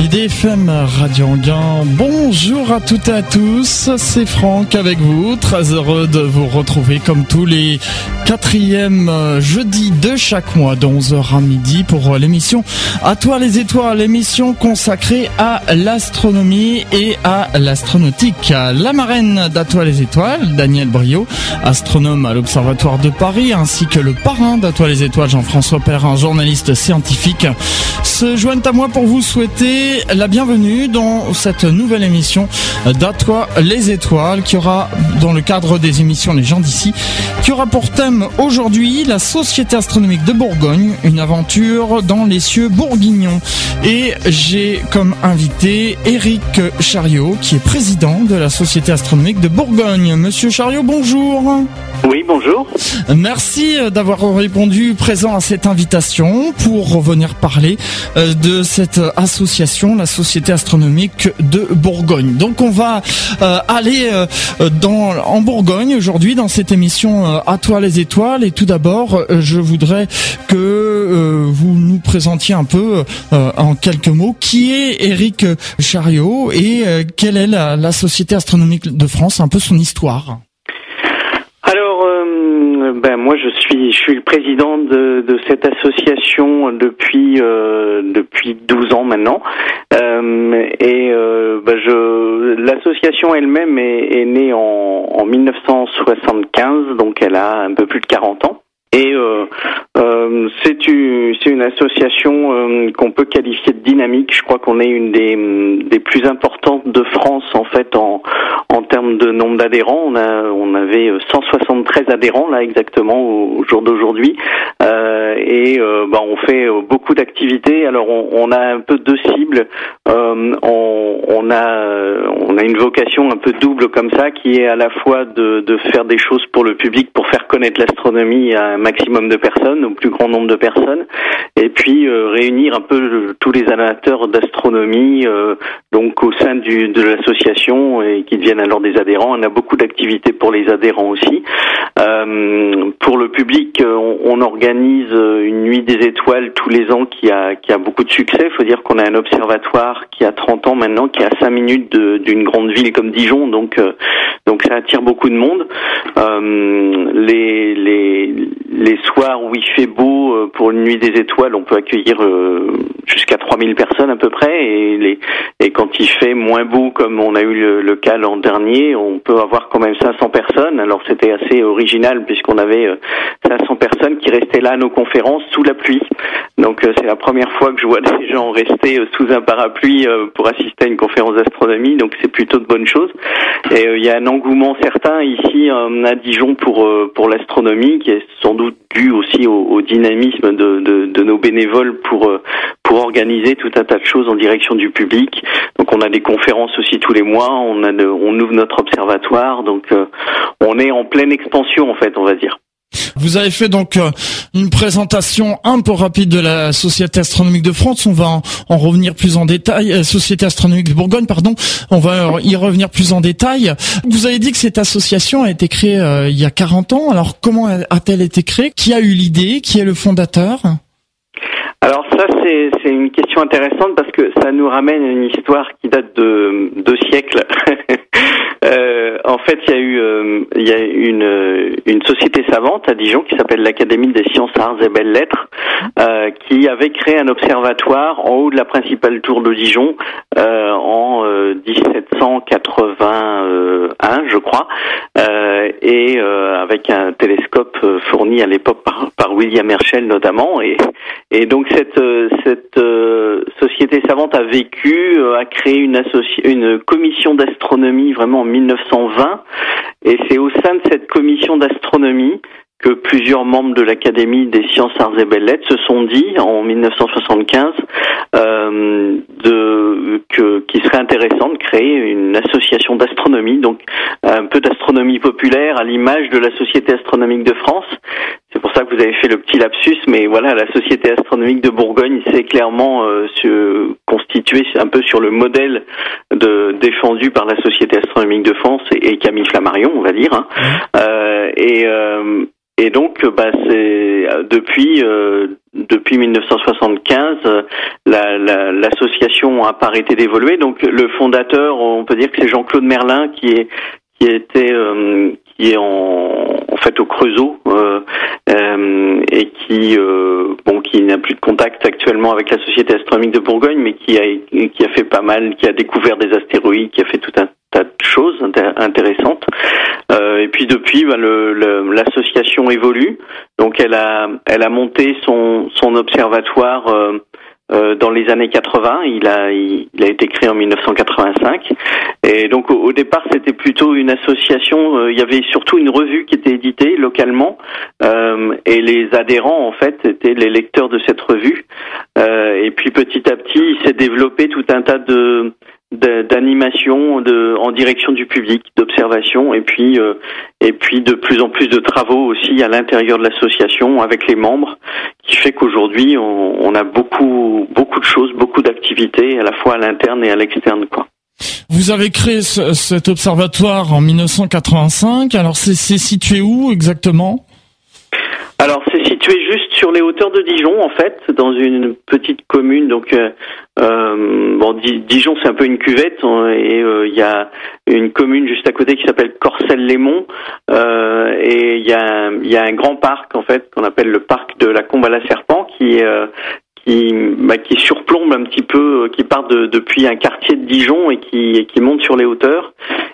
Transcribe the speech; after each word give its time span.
IDFM 0.00 0.70
Radio 1.00 1.26
Anguin, 1.26 1.84
bonjour 1.84 2.70
à 2.70 2.80
toutes 2.80 3.08
et 3.08 3.12
à 3.12 3.22
tous, 3.22 3.90
c'est 3.96 4.26
Franck 4.26 4.76
avec 4.76 5.00
vous, 5.00 5.34
très 5.34 5.72
heureux 5.72 6.06
de 6.06 6.20
vous 6.20 6.46
retrouver 6.46 7.00
comme 7.00 7.24
tous 7.24 7.44
les 7.44 7.80
quatrièmes 8.24 9.10
jeudis 9.40 9.90
de 9.90 10.14
chaque 10.14 10.54
mois 10.54 10.76
de 10.76 10.86
11h 10.86 11.36
à 11.36 11.40
midi 11.40 11.82
pour 11.82 12.16
l'émission 12.16 12.62
À 13.02 13.16
toi 13.16 13.40
les 13.40 13.58
étoiles, 13.58 13.98
l'émission 13.98 14.54
consacrée 14.54 15.28
à 15.36 15.62
l'astronomie 15.74 16.86
et 16.92 17.16
à 17.24 17.48
l'astronautique. 17.58 18.50
La 18.50 18.92
marraine 18.92 19.48
d'À 19.52 19.64
toi 19.64 19.84
les 19.84 20.00
étoiles, 20.00 20.54
Daniel 20.54 20.88
Brio, 20.88 21.26
astronome 21.64 22.24
à 22.24 22.34
l'Observatoire 22.34 22.98
de 22.98 23.10
Paris, 23.10 23.52
ainsi 23.52 23.86
que 23.86 23.98
le 23.98 24.12
parrain 24.12 24.58
d'À 24.58 24.70
toi 24.70 24.86
les 24.86 25.02
étoiles, 25.02 25.30
Jean-François 25.30 25.80
Perrin, 25.80 26.14
journaliste 26.14 26.74
scientifique, 26.74 27.48
se 28.04 28.36
joignent 28.36 28.62
à 28.64 28.72
moi 28.72 28.88
pour 28.88 29.06
vous 29.06 29.22
souhaiter 29.22 29.87
la 30.14 30.28
bienvenue 30.28 30.88
dans 30.88 31.32
cette 31.34 31.64
nouvelle 31.64 32.02
émission 32.02 32.48
d'À 32.84 33.12
toi 33.12 33.48
les 33.60 33.90
étoiles 33.90 34.42
qui 34.42 34.56
aura 34.56 34.88
dans 35.20 35.32
le 35.32 35.40
cadre 35.40 35.78
des 35.78 36.00
émissions 36.00 36.34
Les 36.34 36.42
gens 36.42 36.60
d'ici 36.60 36.92
qui 37.42 37.52
aura 37.52 37.66
pour 37.66 37.90
thème 37.90 38.26
aujourd'hui 38.38 39.04
la 39.04 39.18
Société 39.18 39.76
astronomique 39.76 40.24
de 40.24 40.32
Bourgogne, 40.32 40.94
une 41.04 41.18
aventure 41.18 42.02
dans 42.02 42.24
les 42.24 42.40
cieux 42.40 42.68
bourguignons. 42.68 43.40
Et 43.84 44.14
j'ai 44.26 44.82
comme 44.90 45.14
invité 45.22 45.98
Eric 46.04 46.60
Chariot 46.80 47.36
qui 47.40 47.56
est 47.56 47.62
président 47.62 48.20
de 48.22 48.34
la 48.34 48.50
Société 48.50 48.92
astronomique 48.92 49.40
de 49.40 49.48
Bourgogne. 49.48 50.16
Monsieur 50.16 50.50
Chariot, 50.50 50.82
bonjour. 50.82 51.64
Oui, 52.04 52.22
bonjour. 52.26 52.66
Merci 53.14 53.76
d'avoir 53.92 54.34
répondu 54.34 54.94
présent 54.94 55.34
à 55.34 55.40
cette 55.40 55.66
invitation 55.66 56.52
pour 56.52 56.90
revenir 56.92 57.34
parler 57.34 57.76
euh, 58.16 58.34
de 58.34 58.62
cette 58.62 59.00
association, 59.16 59.94
la 59.94 60.06
Société 60.06 60.52
astronomique 60.52 61.28
de 61.40 61.66
Bourgogne. 61.70 62.36
Donc 62.36 62.60
on 62.60 62.70
va 62.70 63.02
euh, 63.42 63.58
aller 63.68 64.08
euh, 64.12 64.26
dans, 64.80 65.16
en 65.18 65.40
Bourgogne 65.40 65.96
aujourd'hui 65.96 66.34
dans 66.34 66.48
cette 66.48 66.72
émission 66.72 67.42
À 67.46 67.58
toi 67.58 67.80
les 67.80 68.00
étoiles. 68.00 68.44
Et 68.44 68.52
tout 68.52 68.66
d'abord, 68.66 69.24
je 69.28 69.58
voudrais 69.58 70.06
que 70.46 71.46
vous 71.50 71.74
nous 71.74 71.98
présentiez 71.98 72.54
un 72.54 72.64
peu 72.64 73.04
en 73.32 73.74
quelques 73.74 74.08
mots 74.08 74.36
qui 74.38 74.72
est 74.72 75.04
Eric 75.04 75.44
Chariot 75.78 76.52
et 76.52 76.84
quelle 77.16 77.36
est 77.36 77.46
la 77.46 77.92
Société 77.92 78.34
astronomique 78.34 78.96
de 78.96 79.06
France, 79.06 79.40
un 79.40 79.48
peu 79.48 79.58
son 79.58 79.78
histoire. 79.78 80.40
Ben 83.00 83.16
moi 83.16 83.36
je 83.36 83.48
suis 83.60 83.92
je 83.92 83.96
suis 83.96 84.14
le 84.16 84.22
président 84.22 84.76
de, 84.76 85.24
cette 85.46 85.64
association 85.64 86.72
depuis 86.72 87.40
euh, 87.40 88.02
depuis 88.02 88.54
12 88.54 88.92
ans 88.92 89.04
maintenant 89.04 89.40
euh, 89.94 90.68
et 90.80 91.10
euh, 91.12 91.60
ben 91.64 91.78
je 91.78 92.56
l'association 92.60 93.36
elle-même 93.36 93.78
est, 93.78 94.24
née 94.24 94.52
en, 94.52 94.58
en 94.58 95.24
1975 95.24 96.96
donc 96.96 97.22
elle 97.22 97.36
a 97.36 97.60
un 97.60 97.74
peu 97.74 97.86
plus 97.86 98.00
de 98.00 98.06
40 98.06 98.44
ans 98.46 98.62
et 98.92 99.12
euh, 99.12 99.44
euh, 99.96 100.48
c'est 100.64 100.88
une, 100.88 101.62
association 101.62 102.90
qu'on 102.96 103.10
peut 103.10 103.24
qualifier 103.24 103.72
de 103.72 103.80
dynamique. 103.80 104.34
Je 104.34 104.42
crois 104.42 104.58
qu'on 104.58 104.80
est 104.80 104.88
une 104.88 105.12
des, 105.12 105.36
des, 105.84 105.98
plus 105.98 106.24
importantes 106.24 106.86
de 106.86 107.02
France 107.04 107.44
en 107.54 107.64
fait 107.64 107.96
en, 107.96 108.22
en 108.72 108.82
termes 108.82 109.07
de 109.10 109.30
nombre 109.32 109.56
d'adhérents. 109.56 110.12
On, 110.14 110.16
on 110.16 110.74
avait 110.74 111.12
173 111.30 112.04
adhérents 112.08 112.48
là 112.50 112.62
exactement 112.62 113.20
au, 113.20 113.64
jour 113.64 113.82
d'aujourd'hui. 113.82 114.36
Euh, 114.82 115.34
et 115.38 115.78
euh, 115.78 116.06
bah, 116.08 116.20
on 116.22 116.36
fait 116.36 116.68
beaucoup 116.88 117.14
d'activités. 117.14 117.86
Alors 117.86 118.08
on, 118.08 118.52
a 118.52 118.60
un 118.74 118.80
peu 118.80 118.98
deux 118.98 119.18
cibles. 119.18 119.66
On, 120.06 121.50
a, 121.50 121.88
on 122.40 122.58
a 122.58 122.62
une 122.62 122.76
vocation 122.78 123.30
un 123.30 123.36
peu 123.36 123.52
double 123.52 123.88
comme 123.88 124.10
ça 124.10 124.30
qui 124.30 124.56
est 124.56 124.66
à 124.66 124.76
la 124.76 124.90
fois 124.90 125.24
de, 125.24 125.60
de 125.60 125.76
faire 125.92 126.04
des 126.04 126.18
choses 126.18 126.44
pour 126.52 126.64
le 126.64 126.74
public, 126.74 127.12
pour 127.12 127.26
faire 127.28 127.46
connaître 127.46 127.80
l'astronomie 127.80 128.54
à 128.54 128.76
maximum 128.76 129.28
de 129.28 129.36
personnes, 129.36 129.84
au 129.84 129.90
plus 129.90 130.10
grand 130.10 130.28
nombre 130.28 130.48
de 130.48 130.56
personnes, 130.56 131.06
et 131.56 131.68
puis 131.68 132.06
euh, 132.06 132.28
réunir 132.28 132.74
un 132.74 132.80
peu 132.80 133.34
tous 133.40 133.52
les 133.52 133.64
amateurs 133.70 134.28
d'astronomie, 134.28 135.26
euh, 135.26 135.54
donc 135.92 136.22
au 136.22 136.32
sein 136.32 136.54
de 136.56 137.02
l'association 137.02 138.02
et 138.02 138.24
qui 138.24 138.36
deviennent 138.36 138.60
alors 138.60 138.80
des 138.80 138.96
adhérents. 138.98 139.36
On 139.38 139.42
a 139.42 139.48
beaucoup 139.48 139.76
d'activités 139.76 140.32
pour 140.32 140.52
les 140.52 140.68
adhérents 140.68 141.08
aussi. 141.08 141.42
Euh, 141.98 142.90
pour 143.00 143.16
le 143.16 143.28
public, 143.28 143.82
on, 143.84 144.18
on, 144.24 144.40
organise 144.40 145.10
une 145.10 145.62
nuit 145.62 145.82
des 145.82 146.06
étoiles 146.06 146.52
tous 146.52 146.68
les 146.68 146.90
ans 146.92 147.06
qui 147.06 147.30
a 147.30 147.56
qui 147.56 147.72
a 147.72 147.78
beaucoup 147.78 148.04
de 148.04 148.10
succès. 148.10 148.48
Il 148.50 148.56
faut 148.56 148.64
dire 148.64 148.82
qu'on 148.82 148.98
a 148.98 149.08
un 149.08 149.14
observatoire 149.14 150.04
qui 150.10 150.24
a 150.24 150.32
30 150.32 150.66
ans 150.68 150.74
maintenant, 150.74 151.08
qui 151.08 151.22
est 151.22 151.26
à 151.26 151.38
5 151.40 151.50
minutes 151.50 151.96
d'une 151.96 152.44
grande 152.44 152.70
ville 152.70 152.92
comme 152.92 153.10
Dijon, 153.10 153.48
donc 153.48 153.80
donc 154.46 154.62
ça 154.62 154.76
attire 154.76 155.02
beaucoup 155.02 155.28
de 155.28 155.34
monde. 155.34 155.66
les, 157.14 157.74
les 157.74 158.34
les 158.78 158.96
soirs 159.04 159.42
où 159.42 159.54
il 159.54 159.64
fait 159.74 159.86
beau 159.86 160.34
euh, 160.34 160.50
pour 160.52 160.70
une 160.70 160.84
nuit 160.84 160.98
des 160.98 161.20
étoiles, 161.20 161.54
on 161.54 161.62
peut 161.62 161.76
accueillir 161.76 162.22
euh, 162.22 162.72
jusqu'à 163.06 163.36
3000 163.36 163.74
personnes 163.74 164.10
à 164.10 164.16
peu 164.16 164.30
près. 164.30 164.64
Et, 164.64 164.96
les, 164.96 165.18
et 165.60 165.70
quand 165.70 165.98
il 165.98 166.08
fait 166.08 166.34
moins 166.34 166.64
beau, 166.64 166.90
comme 166.90 167.18
on 167.18 167.34
a 167.34 167.42
eu 167.42 167.82
le, 167.82 167.96
cas 167.96 168.16
l'an 168.16 168.36
dernier, 168.36 168.87
on 168.94 169.18
peut 169.18 169.38
avoir 169.38 169.68
quand 169.68 169.80
même 169.80 169.94
500 170.00 170.30
personnes. 170.30 170.80
Alors 170.80 171.00
c'était 171.06 171.32
assez 171.32 171.62
original 171.62 172.24
puisqu'on 172.24 172.58
avait 172.58 172.88
500 173.48 173.64
euh, 173.70 173.76
personnes 173.76 174.18
qui 174.18 174.30
restaient 174.30 174.60
là 174.60 174.72
à 174.72 174.76
nos 174.76 174.90
conférences 174.90 175.42
sous 175.52 175.62
la 175.62 175.74
pluie. 175.74 176.02
Donc 176.56 176.80
c'est 176.82 177.06
la 177.06 177.16
première 177.16 177.50
fois 177.52 177.72
que 177.72 177.80
je 177.80 177.86
vois 177.86 178.00
des 178.18 178.28
gens 178.28 178.50
rester 178.50 179.00
sous 179.16 179.30
un 179.32 179.40
parapluie 179.40 180.06
pour 180.34 180.48
assister 180.48 180.84
à 180.84 180.86
une 180.86 180.96
conférence 180.96 181.34
d'astronomie. 181.34 181.96
Donc 181.96 182.12
c'est 182.20 182.30
plutôt 182.30 182.58
de 182.58 182.66
bonnes 182.66 182.86
choses. 182.86 183.10
Et 183.70 183.84
il 183.96 184.04
y 184.04 184.10
a 184.10 184.16
un 184.16 184.26
engouement 184.26 184.76
certain 184.82 185.22
ici 185.22 185.70
à 185.70 186.14
Dijon 186.14 186.54
pour 186.54 186.86
pour 187.14 187.28
l'astronomie 187.28 187.98
qui 187.98 188.10
est 188.10 188.22
sans 188.42 188.54
doute 188.54 188.76
dû 188.94 189.10
aussi 189.10 189.46
au, 189.46 189.80
dynamisme 189.82 190.54
de, 190.54 190.80
de, 190.80 191.06
de, 191.06 191.22
nos 191.22 191.38
bénévoles 191.38 192.00
pour 192.00 192.28
euh, 192.28 192.42
pour 192.82 192.98
organiser 193.04 193.54
tout 193.54 193.70
un 193.76 193.84
tas 193.84 193.98
de 193.98 194.04
choses 194.04 194.28
en 194.28 194.34
direction 194.34 194.74
du 194.74 194.90
public. 194.90 195.44
Donc 195.78 195.92
on 195.94 196.00
a 196.00 196.08
des 196.08 196.20
conférences 196.20 196.76
aussi 196.78 196.98
tous 196.98 197.12
les 197.12 197.22
mois, 197.22 197.50
on 197.50 197.82
a 197.84 197.92
on 197.92 198.40
ouvre 198.40 198.52
notre 198.52 198.80
observatoire, 198.80 199.62
donc 199.62 199.92
euh, 199.92 200.06
on 200.64 200.78
est 200.78 200.90
en 200.90 201.04
pleine 201.04 201.32
expansion 201.32 201.90
en 201.90 201.94
fait, 201.94 202.16
on 202.16 202.24
va 202.24 202.34
dire. 202.34 202.58
Vous 203.16 203.36
avez 203.36 203.50
fait 203.50 203.68
donc 203.68 203.96
euh, 203.96 204.10
une 204.54 204.70
présentation 204.70 205.58
un 205.64 205.80
peu 205.80 205.92
rapide 205.92 206.28
de 206.28 206.40
la 206.40 206.72
Société 206.72 207.20
astronomique 207.20 207.62
de 207.62 207.72
France. 207.72 208.06
On 208.06 208.12
va 208.12 208.40
en, 208.68 208.76
revenir 208.78 209.14
plus 209.14 209.36
en 209.36 209.44
détail. 209.44 209.92
Euh, 209.92 210.02
Société 210.02 210.46
astronomique 210.46 210.88
de 210.88 210.94
Bourgogne, 210.94 211.26
pardon. 211.26 211.54
On 211.90 211.98
va 211.98 212.40
y 212.42 212.56
revenir 212.56 212.88
plus 212.90 213.12
en 213.12 213.20
détail. 213.20 213.74
Vous 214.08 214.26
avez 214.26 214.38
dit 214.38 214.52
que 214.52 214.56
cette 214.56 214.78
association 214.78 215.42
a 215.42 215.50
été 215.50 215.68
créée 215.68 215.98
euh, 215.98 216.28
il 216.28 216.38
y 216.38 216.44
a 216.44 216.50
40 216.50 216.92
ans. 216.92 217.10
Alors 217.10 217.40
comment 217.40 217.66
a-t-elle 217.66 218.22
été 218.22 218.42
créée? 218.42 218.70
Qui 218.70 218.94
a 218.94 219.00
eu 219.00 219.12
l'idée? 219.12 219.60
Qui 219.60 219.80
est 219.80 219.84
le 219.84 219.94
fondateur? 219.94 220.60
Alors 221.80 222.04
ça 222.10 222.26
c'est 222.42 222.90
une 222.90 223.10
question 223.10 223.42
intéressante 223.42 223.94
parce 223.96 224.10
que 224.12 224.30
ça 224.42 224.52
nous 224.52 224.68
ramène 224.68 225.02
à 225.02 225.10
une 225.12 225.24
histoire 225.24 225.66
qui 225.80 225.88
date 225.88 226.16
de 226.16 226.70
deux 226.84 226.96
siècles. 227.10 227.44
Euh, 228.64 229.07
en 229.24 229.38
fait, 229.38 229.58
il 229.68 229.72
y 229.72 229.76
a 229.76 229.78
eu 229.78 230.00
euh, 230.00 230.40
euh, 230.54 231.70
une 231.86 232.02
société 232.02 232.44
savante 232.50 232.86
à 232.88 232.94
Dijon 232.94 233.22
qui 233.22 233.36
s'appelle 233.36 233.62
l'Académie 233.62 234.08
des 234.08 234.24
sciences, 234.32 234.50
arts 234.58 234.82
et 234.82 234.88
belles 234.88 235.12
lettres, 235.12 235.48
euh, 235.98 236.30
qui 236.30 236.68
avait 236.68 236.90
créé 236.90 237.18
un 237.18 237.28
observatoire 237.28 238.20
en 238.24 238.36
haut 238.36 238.50
de 238.50 238.56
la 238.56 238.64
principale 238.64 239.20
tour 239.20 239.42
de 239.42 239.52
Dijon 239.54 239.96
en 240.36 241.24
1781, 241.66 244.28
je 244.28 244.38
crois, 244.38 244.68
et 245.82 246.20
avec 246.20 246.88
un 246.90 247.12
télescope 247.12 247.76
fourni 248.10 248.42
à 248.42 248.46
l'époque 248.46 248.82
par, 248.84 249.10
par, 249.16 249.34
William 249.34 249.70
Herschel 249.70 250.06
notamment, 250.06 250.60
et 250.60 250.76
donc 251.46 251.66
cette 251.70 252.00
société 253.60 254.02
savante 254.06 254.34
a 254.34 254.42
vécu, 254.44 255.18
a 255.38 255.44
créé 255.44 255.78
une 255.78 256.02
une 256.44 256.78
commission 256.80 257.34
d'astronomie 257.34 258.12
vraiment 258.12 258.44
1920. 258.44 259.07
Et 260.04 260.18
c'est 260.28 260.38
au 260.38 260.50
sein 260.50 260.74
de 260.74 260.80
cette 260.90 261.08
commission 261.08 261.56
d'astronomie 261.56 262.40
que 262.78 262.90
plusieurs 262.90 263.44
membres 263.44 263.74
de 263.74 263.82
l'Académie 263.82 264.46
des 264.46 264.66
sciences, 264.68 264.92
arts 265.00 265.18
et 265.18 265.24
belles 265.24 265.44
lettres 265.44 265.66
se 265.68 265.76
sont 265.84 266.04
dit 266.04 266.38
en 266.38 266.62
1975 266.62 267.72
euh, 268.36 269.18
qu'il 270.68 270.84
serait 270.84 270.98
intéressant 270.98 271.48
de 271.48 271.58
créer 271.58 272.12
une 272.12 272.36
association 272.36 272.94
d'astronomie, 272.94 273.58
donc 273.58 273.80
un 274.22 274.44
peu 274.46 274.60
d'astronomie 274.60 275.18
populaire 275.18 275.80
à 275.80 275.84
l'image 275.84 276.28
de 276.30 276.38
la 276.38 276.56
Société 276.56 276.94
astronomique 276.94 277.42
de 277.44 277.54
France. 277.54 277.86
Ça 278.78 278.84
que 278.84 278.94
vous 278.94 279.02
avez 279.02 279.14
fait 279.14 279.26
le 279.26 279.38
petit 279.38 279.58
lapsus, 279.58 279.98
mais 280.06 280.26
voilà, 280.26 280.54
la 280.54 280.70
Société 280.72 281.10
astronomique 281.10 281.60
de 281.62 281.70
Bourgogne 281.70 282.22
s'est 282.30 282.44
clairement 282.44 283.02
euh, 283.02 283.26
se 283.42 283.94
constituée 284.06 284.64
un 284.76 284.86
peu 284.86 285.02
sur 285.02 285.20
le 285.20 285.32
modèle 285.32 285.82
de, 286.32 286.76
défendu 286.80 287.32
par 287.32 287.44
la 287.44 287.56
Société 287.60 287.98
astronomique 287.98 288.44
de 288.44 288.54
France 288.54 288.82
et, 288.94 289.18
Camille 289.18 289.46
Flammarion, 289.46 289.90
on 289.96 290.02
va 290.02 290.12
dire. 290.12 290.32
Hein. 290.32 290.46
Euh, 290.96 291.50
et 291.56 291.86
euh, 291.86 292.44
et 292.80 292.90
donc, 292.90 293.26
bah, 293.36 293.50
c'est 293.68 294.28
depuis 294.48 295.02
depuis 295.74 296.16
1975, 296.16 297.64
l'association 298.06 299.56
la, 299.56 299.70
a 299.70 299.72
pas 299.72 299.86
arrêté 299.88 300.14
d'évoluer. 300.14 300.56
Donc, 300.56 300.82
le 300.82 301.08
fondateur, 301.18 301.80
on 301.80 302.04
peut 302.04 302.14
dire 302.14 302.30
que 302.30 302.40
c'est 302.40 302.46
Jean-Claude 302.46 302.84
Merlin 302.84 303.26
qui 303.30 303.48
est 303.48 303.68
qui 304.20 304.28
était 304.28 304.72
qui 305.58 305.72
est 305.72 305.76
en, 305.76 305.82
en 305.84 306.76
fait 306.76 306.98
au 307.00 307.06
Creusot 307.06 307.58
euh, 307.66 308.00
euh, 308.50 309.20
et 309.30 309.50
qui 309.50 309.96
euh, 309.98 310.54
bon 310.64 310.80
qui 310.80 311.02
n'a 311.02 311.18
plus 311.18 311.34
de 311.34 311.40
contact 311.40 311.84
actuellement 311.84 312.32
avec 312.32 312.50
la 312.50 312.64
Société 312.64 312.94
astronomique 312.94 313.32
de 313.32 313.40
Bourgogne, 313.40 313.78
mais 313.78 313.94
qui 313.94 314.18
a 314.18 314.22
qui 314.50 314.84
a 314.84 314.88
fait 314.90 315.04
pas 315.04 315.22
mal, 315.22 315.56
qui 315.56 315.66
a 315.66 315.72
découvert 315.72 316.16
des 316.16 316.30
astéroïdes, 316.36 316.90
qui 316.90 317.02
a 317.02 317.04
fait 317.06 317.18
tout 317.18 317.32
un 317.38 317.48
tas 317.70 317.84
de 317.84 317.90
choses 318.02 318.36
intéressantes. 318.76 319.44
Euh, 320.10 320.38
et 320.38 320.48
puis 320.48 320.66
depuis, 320.66 321.04
bah, 321.04 321.16
l'association 321.16 322.66
le, 322.66 322.72
évolue. 322.72 323.18
Donc 323.58 323.80
elle 323.80 323.94
a 323.94 324.28
elle 324.46 324.62
a 324.62 324.68
monté 324.68 325.16
son 325.24 325.68
son 325.74 325.94
observatoire 325.96 326.88
euh, 326.88 327.18
euh, 327.70 327.94
dans 327.96 328.10
les 328.10 328.30
années 328.30 328.48
80. 328.48 329.02
Il 329.04 329.26
a, 329.26 329.52
il, 329.52 329.88
a 330.00 330.06
été 330.06 330.26
créé 330.26 330.48
en 330.48 330.54
1985. 330.54 331.70
Et 332.22 332.48
donc 332.48 332.70
au, 332.70 332.92
départ, 332.92 333.22
c'était 333.30 333.52
plutôt 333.52 333.94
une 333.94 334.10
association. 334.10 334.96
Euh, 334.96 335.12
il 335.12 335.18
y 335.18 335.22
avait 335.22 335.42
surtout 335.50 335.76
une 335.76 335.90
revue 335.90 336.24
qui 336.24 336.36
était 336.36 336.52
éditée 336.52 336.96
localement, 336.96 337.58
euh, 338.02 338.56
et 338.64 338.80
les 338.80 339.08
adhérents 339.12 339.68
en 339.68 339.72
fait 339.72 339.98
étaient 340.04 340.34
les 340.34 340.48
lecteurs 340.48 340.88
de 340.88 340.98
cette 341.06 341.20
revue. 341.20 341.66
et 342.16 342.70
puis 342.70 342.90
petit 342.90 343.30
à 343.30 343.36
petit, 343.36 343.60
il 343.60 343.78
s'est 343.84 343.92
développé 343.92 344.48
tout 344.48 344.64
un 344.70 344.82
tas 344.82 344.98
de 344.98 345.52
d'animation 345.90 347.20
de, 347.22 347.56
en 347.58 347.72
direction 347.72 348.12
du 348.12 348.26
public, 348.26 348.62
d'observation, 348.76 349.54
et 349.54 349.62
puis 349.62 349.98
euh, 349.98 350.14
et 350.60 350.72
puis 350.72 351.00
de 351.00 351.14
plus 351.14 351.40
en 351.40 351.48
plus 351.48 351.68
de 351.68 351.78
travaux 351.78 352.26
aussi 352.26 352.62
à 352.62 352.68
l'intérieur 352.68 353.18
de 353.18 353.24
l'association 353.24 354.02
avec 354.02 354.26
les 354.28 354.36
membres, 354.36 354.78
qui 355.22 355.36
fait 355.36 355.52
qu'aujourd'hui 355.52 356.18
on, 356.18 356.62
on, 356.62 356.74
a 356.74 356.84
beaucoup 356.84 357.66
beaucoup 357.74 358.00
de 358.00 358.04
choses, 358.04 358.32
beaucoup 358.34 358.60
d'activités 358.60 359.38
à 359.38 359.42
la 359.42 359.52
fois 359.52 359.74
à 359.74 359.78
l'interne 359.78 360.22
et 360.24 360.30
à 360.30 360.36
l'externe, 360.36 360.86
quoi. 360.86 361.06
Vous 361.70 361.90
avez 361.90 362.10
créé 362.10 362.42
cet 362.42 363.08
observatoire 363.08 363.92
en 363.92 364.00
1985. 364.00 365.34
Alors 365.34 365.56
c'est 365.56 365.74
situé 365.74 366.40
où 366.40 366.70
exactement? 366.72 367.46
Alors 368.58 368.82
c'est 368.90 369.04
situé 369.06 369.34
juste 369.50 369.72
sur 369.72 369.92
les 369.92 370.00
hauteurs 370.00 370.32
de 370.32 370.42
Dijon 370.42 370.82
en 370.82 370.90
fait, 370.90 371.20
dans 371.36 371.52
une 371.52 371.94
petite 372.06 372.40
commune. 372.48 372.88
Donc 372.88 373.12
euh, 373.12 373.30
euh 373.80 374.56
bon, 374.58 374.72
Dijon 375.08 375.36
c'est 375.42 375.48
un 375.48 375.54
peu 375.54 375.64
une 375.64 375.78
cuvette 375.78 376.18
hein, 376.22 376.50
et 376.50 376.82
euh, 376.82 377.06
il 377.06 377.14
y 377.14 377.22
a 377.22 377.50
une 377.86 378.12
commune 378.12 378.48
juste 378.48 378.68
à 378.68 378.72
côté 378.72 378.96
qui 378.96 379.06
s'appelle 379.06 379.34
Corcelles-les-Monts 379.40 380.26
euh, 380.70 381.38
et 381.40 381.76
il 381.78 381.86
y 381.86 381.92
a, 381.92 382.30
y 382.42 382.56
a 382.56 382.64
un 382.64 382.72
grand 382.72 382.96
parc 382.96 383.34
en 383.36 383.42
fait 383.42 383.70
qu'on 383.74 383.84
appelle 383.84 384.08
le 384.08 384.20
parc 384.20 384.58
de 384.58 384.68
la 384.68 384.82
Combe 384.82 385.04
à 385.04 385.08
la 385.08 385.24
Serpent 385.26 385.66
qui 385.76 386.00
qui, 386.88 387.12
bah, 387.38 387.58
qui 387.58 387.78
surplombe 387.78 388.32
un 388.32 388.44
petit 388.44 388.62
peu, 388.62 389.10
qui 389.12 389.22
part 389.22 389.46
de, 389.46 389.66
depuis 389.66 390.06
un 390.06 390.16
quartier 390.16 390.56
de 390.56 390.64
Dijon 390.64 391.10
et 391.10 391.18
qui, 391.18 391.66
qui 391.66 391.80
monte 391.82 392.02
sur 392.02 392.16
les 392.16 392.24
hauteurs. 392.24 392.72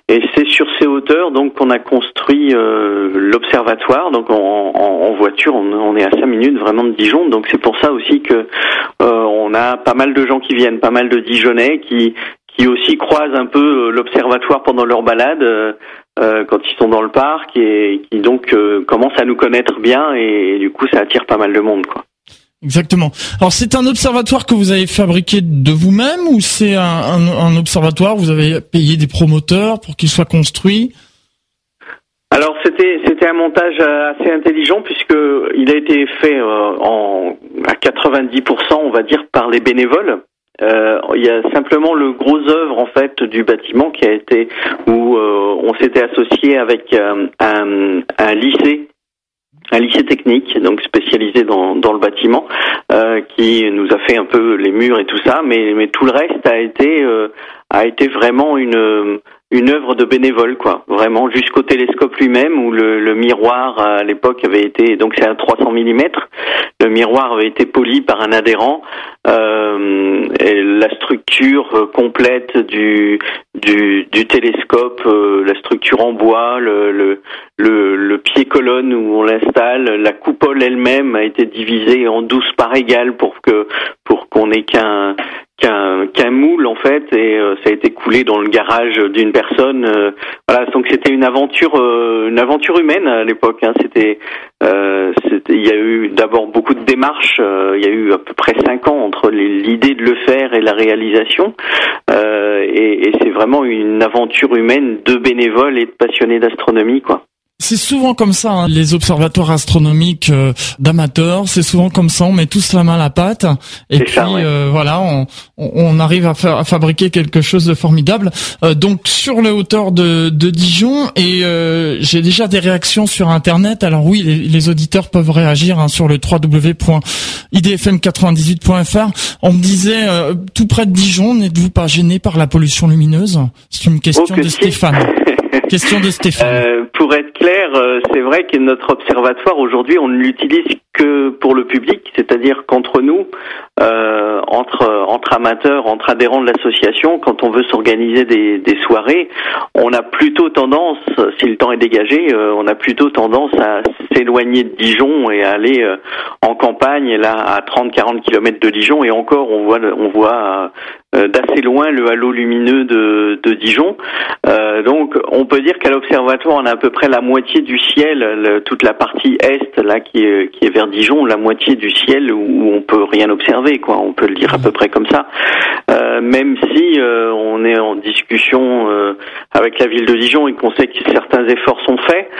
Et 0.08 0.20
c'est 0.34 0.46
sur 0.46 0.66
ces 0.78 0.86
hauteurs 0.86 1.32
donc 1.32 1.54
qu'on 1.54 1.70
a 1.70 1.78
construit 1.80 2.54
euh, 2.54 3.10
l'observatoire. 3.14 4.12
Donc 4.12 4.30
en, 4.30 4.36
en, 4.36 5.14
voiture, 5.14 5.54
on, 5.56 5.72
on, 5.72 5.96
est 5.96 6.04
à 6.04 6.10
5 6.10 6.24
minutes 6.26 6.58
vraiment 6.58 6.84
de 6.84 6.90
Dijon. 6.90 7.28
Donc 7.28 7.48
c'est 7.50 7.60
pour 7.60 7.76
ça 7.80 7.92
aussi 7.92 8.20
que 8.20 8.34
euh, 8.34 8.46
on 9.02 9.52
a 9.54 9.76
pas 9.76 9.94
mal 9.94 10.14
de 10.14 10.26
gens 10.26 10.38
qui 10.38 10.54
viennent, 10.54 10.78
pas 10.78 10.90
mal 10.90 11.08
de 11.08 11.18
Dijonnais 11.18 11.80
qui 11.80 12.14
qui 12.56 12.68
aussi 12.68 12.96
croisent 12.96 13.34
un 13.34 13.46
peu 13.46 13.88
euh, 13.88 13.90
l'observatoire 13.90 14.62
pendant 14.62 14.84
leur 14.84 15.02
balade. 15.02 15.42
Euh, 15.42 16.44
quand 16.44 16.60
ils 16.64 16.76
sont 16.78 16.88
dans 16.88 17.02
le 17.02 17.08
parc 17.08 17.56
et 17.56 18.02
qui 18.08 18.20
donc 18.20 18.54
commencent 18.86 19.18
à 19.18 19.24
nous 19.24 19.34
connaître 19.34 19.80
bien 19.80 20.14
et, 20.14 20.54
et, 20.54 20.58
du 20.60 20.70
coup 20.70 20.86
ça 20.92 21.00
attire 21.00 21.26
pas 21.26 21.38
mal 21.38 21.52
de 21.52 21.58
monde 21.58 21.86
quoi. 21.86 22.04
Exactement. 22.64 23.10
Alors 23.40 23.52
c'est 23.52 23.74
un 23.74 23.86
observatoire 23.86 24.46
que 24.46 24.54
vous 24.54 24.72
avez 24.72 24.86
fabriqué 24.86 25.40
de 25.42 25.70
vous-même 25.70 26.26
ou 26.30 26.40
c'est 26.40 26.74
un, 26.74 26.82
un, 26.82 27.56
observatoire 27.56 28.16
vous 28.16 28.30
avez 28.30 28.60
payé 28.60 28.96
des 28.96 29.06
promoteurs 29.06 29.80
pour 29.80 29.96
qu'il 29.96 30.08
soit 30.08 30.24
construit? 30.24 30.92
Alors 32.30 32.56
c'était 32.64 33.00
c'était 33.06 33.28
un 33.28 33.34
montage 33.34 33.78
assez 33.78 34.30
intelligent 34.30 34.80
puisque 34.82 35.16
il 35.56 35.70
a 35.70 35.76
été 35.76 36.06
fait 36.20 36.34
euh, 36.34 36.76
en 36.80 37.36
à 37.66 37.74
90% 37.74 38.42
on 38.82 38.90
va 38.90 39.02
dire 39.02 39.24
par 39.30 39.50
les 39.50 39.60
bénévoles. 39.60 40.22
Euh, 40.62 41.00
il 41.16 41.26
y 41.26 41.30
a 41.30 41.42
simplement 41.52 41.94
le 41.94 42.12
gros 42.12 42.38
œuvre 42.48 42.78
en 42.78 42.86
fait 42.86 43.22
du 43.24 43.42
bâtiment 43.42 43.90
qui 43.90 44.06
a 44.06 44.12
été 44.12 44.48
où 44.86 45.16
euh, 45.16 45.56
on 45.62 45.74
s'était 45.74 46.04
associé 46.04 46.56
avec 46.58 46.92
euh, 46.94 47.26
un, 47.40 48.02
un 48.18 48.34
lycée 48.34 48.88
un 49.72 49.78
lycée 49.78 50.04
technique, 50.04 50.58
donc 50.62 50.80
spécialisé 50.82 51.44
dans, 51.44 51.76
dans 51.76 51.92
le 51.92 51.98
bâtiment, 51.98 52.46
euh, 52.92 53.20
qui 53.36 53.64
nous 53.70 53.88
a 53.92 53.98
fait 54.06 54.16
un 54.16 54.24
peu 54.24 54.54
les 54.54 54.70
murs 54.70 54.98
et 54.98 55.06
tout 55.06 55.18
ça, 55.24 55.42
mais, 55.44 55.72
mais 55.74 55.88
tout 55.88 56.04
le 56.04 56.12
reste 56.12 56.46
a 56.46 56.58
été 56.58 57.02
euh, 57.02 57.28
a 57.70 57.86
été 57.86 58.08
vraiment 58.08 58.56
une 58.56 59.20
une 59.54 59.70
œuvre 59.70 59.94
de 59.94 60.04
bénévole, 60.04 60.56
quoi. 60.56 60.84
Vraiment 60.88 61.30
jusqu'au 61.30 61.62
télescope 61.62 62.16
lui-même 62.16 62.58
où 62.64 62.72
le, 62.72 62.98
le, 62.98 63.14
miroir 63.14 63.78
à 63.78 64.02
l'époque 64.02 64.44
avait 64.44 64.62
été 64.62 64.96
donc 64.96 65.14
c'est 65.16 65.28
à 65.28 65.34
300 65.36 65.70
mm. 65.70 65.98
Le 66.82 66.88
miroir 66.90 67.34
avait 67.34 67.46
été 67.46 67.64
poli 67.64 68.00
par 68.00 68.20
un 68.20 68.32
adhérent. 68.32 68.82
Euh, 69.28 70.26
et 70.40 70.62
la 70.62 70.90
structure 70.96 71.90
complète 71.94 72.58
du 72.66 73.20
du, 73.54 74.08
du 74.10 74.26
télescope, 74.26 75.02
euh, 75.06 75.44
la 75.46 75.54
structure 75.60 76.04
en 76.04 76.12
bois, 76.12 76.58
le, 76.58 76.90
le, 76.90 77.22
le, 77.56 77.94
le 77.94 78.18
pied 78.18 78.46
colonne 78.46 78.92
où 78.92 79.14
on 79.14 79.22
l'installe, 79.22 79.84
la 79.84 80.12
coupole 80.12 80.62
elle-même 80.62 81.14
a 81.14 81.22
été 81.22 81.46
divisée 81.46 82.08
en 82.08 82.22
12 82.22 82.44
parts 82.56 82.74
égales 82.74 83.16
pour 83.16 83.40
que 83.40 83.68
pour 84.04 84.28
qu'on 84.28 84.50
ait 84.50 84.64
qu'un 84.64 85.14
qu'un 86.12 86.30
moule 86.30 86.66
en 86.66 86.74
fait 86.74 87.04
et 87.12 87.38
euh, 87.38 87.54
ça 87.62 87.70
a 87.70 87.72
été 87.72 87.90
coulé 87.90 88.24
dans 88.24 88.38
le 88.38 88.48
garage 88.48 88.96
d'une 89.12 89.32
personne 89.32 89.84
euh, 89.84 90.10
voilà 90.46 90.66
donc 90.66 90.86
c'était 90.90 91.12
une 91.12 91.24
aventure 91.24 91.74
euh, 91.76 92.28
une 92.28 92.38
aventure 92.38 92.78
humaine 92.78 93.06
à 93.06 93.24
l'époque 93.24 93.62
hein. 93.62 93.72
c'était 93.80 94.18
il 94.60 95.66
y 95.66 95.70
a 95.70 95.76
eu 95.76 96.08
d'abord 96.08 96.46
beaucoup 96.46 96.74
de 96.74 96.84
démarches 96.84 97.38
il 97.38 97.84
y 97.84 97.88
a 97.88 97.92
eu 97.92 98.12
à 98.12 98.18
peu 98.18 98.32
près 98.34 98.54
cinq 98.66 98.88
ans 98.88 98.98
entre 98.98 99.30
l'idée 99.30 99.94
de 99.94 100.02
le 100.02 100.16
faire 100.26 100.54
et 100.54 100.60
la 100.60 100.72
réalisation 100.72 101.54
et, 102.10 103.08
et 103.08 103.12
c'est 103.20 103.30
vraiment 103.30 103.64
une 103.64 104.02
aventure 104.02 104.54
humaine 104.54 105.00
de 105.04 105.16
bénévoles 105.16 105.78
et 105.78 105.84
de 105.84 105.90
passionnés 105.90 106.40
d'astronomie 106.40 107.02
quoi 107.02 107.22
c'est 107.60 107.76
souvent 107.76 108.14
comme 108.14 108.32
ça, 108.32 108.50
hein, 108.50 108.66
les 108.68 108.94
observatoires 108.94 109.52
astronomiques 109.52 110.30
euh, 110.30 110.52
d'amateurs, 110.80 111.44
c'est 111.46 111.62
souvent 111.62 111.88
comme 111.88 112.08
ça, 112.08 112.24
on 112.24 112.32
met 112.32 112.46
tous 112.46 112.72
la 112.72 112.82
main 112.82 112.94
à 112.94 112.98
la 112.98 113.10
pâte, 113.10 113.46
et 113.90 114.00
puis 114.00 114.18
euh, 114.18 114.70
voilà, 114.72 115.00
on, 115.00 115.28
on, 115.56 116.00
arrive 116.00 116.26
à, 116.26 116.34
faire, 116.34 116.56
à, 116.56 116.64
fabriquer 116.64 117.10
quelque 117.10 117.42
chose 117.42 117.64
de 117.64 117.74
formidable. 117.74 118.32
Euh, 118.64 118.74
donc 118.74 119.06
sur 119.06 119.40
les 119.40 119.50
hauteurs 119.50 119.92
de, 119.92 120.30
de 120.30 120.50
Dijon, 120.50 121.12
et 121.14 121.44
j'ai 122.00 122.22
déjà 122.22 122.48
des 122.48 122.58
réactions 122.58 123.06
sur 123.06 123.28
Internet, 123.28 123.84
alors 123.84 124.04
oui, 124.04 124.22
les, 124.22 124.36
les 124.36 124.68
auditeurs 124.68 125.08
peuvent 125.08 125.30
réagir 125.30 125.78
hein, 125.78 125.86
sur 125.86 126.08
le 126.08 126.16
www.idfm98.fr. 126.16 129.12
On 129.42 129.52
me 129.52 129.62
disait, 129.62 130.08
tout 130.54 130.66
près 130.66 130.86
de 130.86 130.92
Dijon, 130.92 131.34
n'êtes-vous 131.34 131.70
pas 131.70 131.86
gêné 131.86 132.18
par 132.18 132.36
la 132.36 132.48
pollution 132.48 132.88
lumineuse? 132.88 133.38
C'est 133.70 133.84
une 133.84 134.00
question 134.00 134.34
oh, 134.36 134.42
de 134.42 134.48
Stéphane. 134.48 134.98
Stéphane. 136.10 136.86
pour 136.94 137.14
être 137.14 137.32
clair, 137.34 137.70
euh, 137.74 138.00
c'est 138.12 138.20
vrai 138.20 138.44
que 138.44 138.58
notre 138.58 138.90
observatoire 138.90 139.58
aujourd'hui, 139.58 139.98
on 139.98 140.08
ne 140.08 140.16
l'utilise 140.16 140.64
que 140.94 141.30
pour 141.30 141.54
le 141.54 141.64
public, 141.64 142.10
c'est-à-dire 142.16 142.64
qu'entre 142.66 143.02
nous, 143.02 143.26
euh, 143.80 144.40
entre 144.46 145.34
amateurs, 145.34 145.86
entre 145.86 146.10
adhérents 146.10 146.40
de 146.40 146.46
l'association, 146.46 147.18
quand 147.18 147.42
on 147.42 147.50
veut 147.50 147.64
s'organiser 147.64 148.24
des, 148.24 148.76
soirées, 148.82 149.28
on 149.74 149.92
a 149.92 150.02
plutôt 150.02 150.48
tendance, 150.48 150.98
si 151.40 151.46
le 151.46 151.56
temps 151.56 151.72
est 151.72 151.76
dégagé, 151.76 152.32
euh, 152.32 152.54
on 152.56 152.66
a 152.66 152.74
plutôt 152.74 153.10
tendance 153.10 153.52
à 153.58 153.82
s'éloigner 154.14 154.62
de 154.62 154.76
Dijon 154.76 155.30
et 155.30 155.42
à 155.42 155.52
aller 155.52 155.82
euh, 155.82 155.96
en 156.42 156.54
campagne, 156.54 157.16
là 157.16 157.32
à 157.32 157.60
30-40 157.60 158.20
km 158.20 158.60
de 158.60 158.70
Dijon, 158.70 159.02
et 159.02 159.10
encore 159.10 159.50
on 159.50 159.64
voit 159.64 159.80
on 159.96 160.08
voit 160.08 160.72
d'assez 161.12 161.62
loin 161.62 161.90
le 161.90 162.10
halo 162.10 162.32
lumineux 162.32 162.84
de, 162.84 163.54
Dijon. 163.54 163.96
donc 164.84 165.16
on 165.30 165.46
peut 165.46 165.60
dire 165.60 165.78
qu'à 165.78 165.90
l'observatoire, 165.90 166.56
on 166.56 166.66
a 166.66 166.72
à 166.72 166.76
peu 166.76 166.90
près 166.90 167.08
la 167.08 167.20
moitié 167.20 167.60
du 167.62 167.78
ciel, 167.78 168.62
toute 168.64 168.82
la 168.82 168.94
partie 168.94 169.38
est 169.40 169.80
là 169.80 170.00
qui 170.00 170.24
est 170.24 170.74
vers 170.74 170.83
Dijon, 170.86 171.24
la 171.24 171.36
moitié 171.36 171.76
du 171.76 171.90
ciel 171.90 172.32
où 172.32 172.72
on 172.72 172.82
peut 172.82 173.04
rien 173.04 173.30
observer, 173.30 173.78
quoi. 173.78 173.98
On 173.98 174.12
peut 174.12 174.26
le 174.26 174.34
dire 174.34 174.52
à 174.54 174.58
peu 174.58 174.70
près 174.70 174.88
comme 174.88 175.06
ça. 175.10 175.26
Euh, 175.90 176.20
même 176.22 176.56
si 176.56 176.98
euh, 176.98 177.32
on 177.32 177.64
est 177.64 177.78
en 177.78 177.96
discussion 177.96 178.88
euh, 178.88 179.18
avec 179.52 179.78
la 179.78 179.86
ville 179.86 180.06
de 180.06 180.14
Dijon 180.14 180.48
et 180.48 180.54
qu'on 180.54 180.70
sait 180.72 180.86
que 180.86 180.98
certains 181.12 181.46
efforts 181.46 181.80
sont 181.84 181.98
faits, 181.98 182.30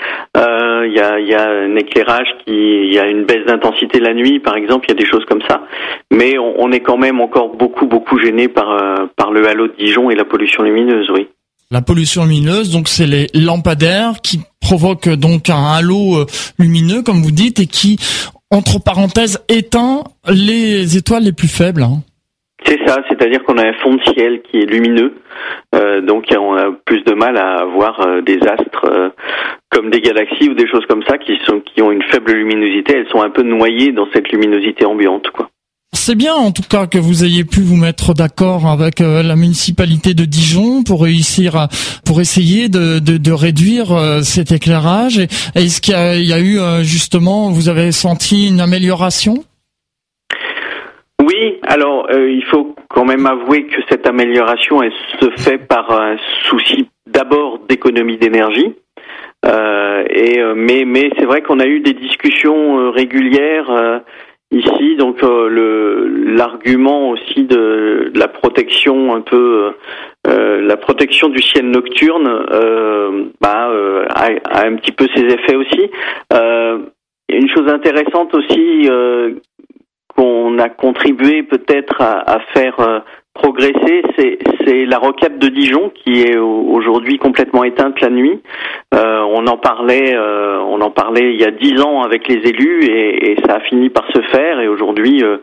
il 0.87 0.93
y 0.93 1.35
a, 1.35 1.49
un 1.49 1.77
éclairage 1.77 2.29
qui, 2.45 2.53
il 2.53 2.93
y 2.93 2.99
a 2.99 3.07
une 3.07 3.25
baisse 3.25 3.45
d'intensité 3.47 4.01
la 4.01 4.15
nuit, 4.15 4.39
par 4.39 4.57
exemple, 4.57 4.87
il 4.89 4.93
y 4.93 4.97
a 4.99 5.03
des 5.03 5.11
choses 5.11 5.25
comme 5.27 5.43
ça. 5.49 5.63
Mais 6.11 6.39
on, 6.39 6.63
on 6.63 6.73
est 6.73 6.81
quand 6.81 6.97
même 6.97 7.21
encore 7.21 7.55
beaucoup 7.55 7.87
beaucoup 7.87 8.19
gêné 8.19 8.49
par 8.49 8.79
par 9.17 9.31
le 9.31 9.47
halo 9.49 9.69
de 9.69 9.75
Dijon 9.79 10.11
et 10.11 10.15
la 10.15 10.25
pollution 10.25 10.63
lumineuse, 10.63 11.11
oui. 11.11 11.29
La 11.71 11.83
pollution 11.83 12.25
lumineuse, 12.25 12.71
donc 12.71 12.89
c'est 12.89 13.07
les 13.07 13.27
lampadaires 13.35 14.21
qui 14.23 14.41
provoquent 14.61 15.09
donc 15.09 15.51
un 15.51 15.65
halo 15.73 16.25
lumineux, 16.59 17.03
comme 17.03 17.23
vous 17.23 17.33
dites, 17.33 17.59
et 17.59 17.67
qui, 17.67 17.99
entre 18.51 18.83
parenthèses, 18.83 19.45
éteint 19.49 20.05
les 20.29 20.97
étoiles 20.97 21.25
les 21.25 21.33
plus 21.33 21.49
faibles. 21.49 21.83
Hein. 21.83 22.03
C'est 22.65 22.79
ça, 22.87 23.03
c'est-à-dire 23.09 23.45
qu'on 23.45 23.59
a 23.59 23.67
un 23.67 23.75
fond 23.75 23.95
de 23.95 24.03
ciel 24.05 24.41
qui 24.43 24.59
est 24.59 24.67
lumineux, 24.67 25.15
euh, 25.75 26.01
donc 26.01 26.27
on 26.39 26.57
a 26.57 26.71
plus 26.85 27.03
de 27.03 27.13
mal 27.13 27.37
à 27.37 27.65
voir 27.65 28.01
euh, 28.01 28.23
des 28.23 28.39
astres 28.47 29.13
comme 29.71 29.91
des 29.91 30.01
galaxies 30.01 30.49
ou 30.49 30.55
des 30.55 30.67
choses 30.69 30.87
comme 30.87 31.03
ça 31.03 31.19
qui 31.19 31.39
sont 31.45 31.61
qui 31.61 31.83
ont 31.83 31.91
une 31.91 32.03
faible 32.05 32.33
luminosité. 32.33 32.97
Elles 32.97 33.09
sont 33.09 33.23
un 33.23 33.31
peu 33.31 33.43
noyées 33.43 33.93
dans 33.93 34.09
cette 34.15 34.31
luminosité 34.31 34.87
ambiante, 34.87 35.31
quoi. 35.31 35.51
C'est 35.95 36.17
bien 36.17 36.35
en 36.35 36.51
tout 36.51 36.67
cas 36.69 36.87
que 36.87 36.99
vous 36.99 37.25
ayez 37.25 37.45
pu 37.45 37.61
vous 37.61 37.77
mettre 37.77 38.15
d'accord 38.15 38.67
avec 38.67 39.01
euh, 39.01 39.23
la 39.23 39.37
municipalité 39.37 40.13
de 40.13 40.25
Dijon 40.25 40.83
pour 40.83 41.03
réussir, 41.03 41.69
pour 42.05 42.21
essayer 42.21 42.69
de, 42.69 43.33
réduire 43.33 43.93
euh, 43.93 44.21
cet 44.21 44.51
éclairage. 44.51 45.19
Est-ce 45.55 45.81
qu'il 45.81 45.95
y, 45.95 46.33
a 46.33 46.41
eu 46.41 46.59
euh, 46.59 46.83
justement, 46.83 47.51
vous 47.51 47.69
avez 47.69 47.93
senti 47.93 48.49
une 48.49 48.61
amélioration? 48.61 49.35
Oui, 51.23 51.59
alors 51.63 52.09
il 52.11 52.45
faut 52.51 52.75
quand 52.91 53.05
même 53.05 53.27
avouer 53.27 53.65
que 53.65 53.81
cette 53.89 54.07
amélioration 54.07 54.81
se 55.21 55.31
fait 55.43 55.59
par 55.59 55.91
un 55.91 56.17
souci 56.51 56.89
d'abord 57.07 57.61
d'économie 57.69 58.19
d'énergie. 58.19 58.75
Mais 60.57 61.11
c'est 61.19 61.25
vrai 61.25 61.43
qu'on 61.43 61.61
a 61.61 61.67
eu 61.67 61.81
des 61.81 61.95
discussions 61.95 62.91
régulières 62.91 64.03
ici. 64.55 64.97
Donc 64.97 65.23
euh, 65.23 65.49
le 65.49 66.35
l'argument 66.37 67.11
aussi 67.11 67.45
de, 67.45 68.11
la 68.15 68.29
protection 68.29 69.15
un 69.15 69.21
peu 69.21 69.73
euh, 70.27 70.61
la 70.61 70.77
protection 70.77 71.29
du 71.29 71.43
ciel 71.43 71.71
nocturne 71.71 72.27
euh, 72.27 73.27
bah, 73.41 73.71
a, 74.11 74.67
un 74.67 74.77
petit 74.77 74.93
peu 74.93 75.07
ses 75.15 75.23
effets 75.23 75.57
aussi. 75.57 75.91
une 77.29 77.49
chose 77.49 77.69
intéressante 77.69 78.35
aussi 78.35 78.89
qu'on 80.15 80.59
a 80.59 80.69
contribué 80.69 81.43
peut-être 81.43 82.01
à, 82.01 82.39
faire 82.53 83.03
progresser, 83.35 84.03
c'est 84.17 84.87
la 84.87 84.99
rocade 84.99 85.39
de 85.39 85.49
Dijon 85.49 85.91
qui 85.95 86.23
est 86.23 86.37
aujourd'hui 86.37 87.19
complètement 87.19 87.65
éteinte 87.65 88.01
la 88.01 88.09
nuit. 88.09 88.41
Euh, 88.95 89.23
on 89.29 89.47
en 89.47 89.59
parlait, 89.59 90.15
euh, 90.15 90.61
on 90.61 90.81
en 90.81 90.91
parlait 90.91 91.35
il 91.35 91.41
y 91.41 91.45
a 91.45 91.51
dix 91.51 91.81
ans 91.83 92.03
avec 92.03 92.29
les 92.29 92.49
élus 92.49 92.85
et, 92.85 93.33
et 93.33 93.37
ça 93.45 93.57
a 93.57 93.61
fini 93.61 93.91
par 93.91 94.07
se 94.13 94.23
faire. 94.31 94.61
Et 94.61 94.69
aujourd'hui, 94.69 95.23
euh, 95.23 95.39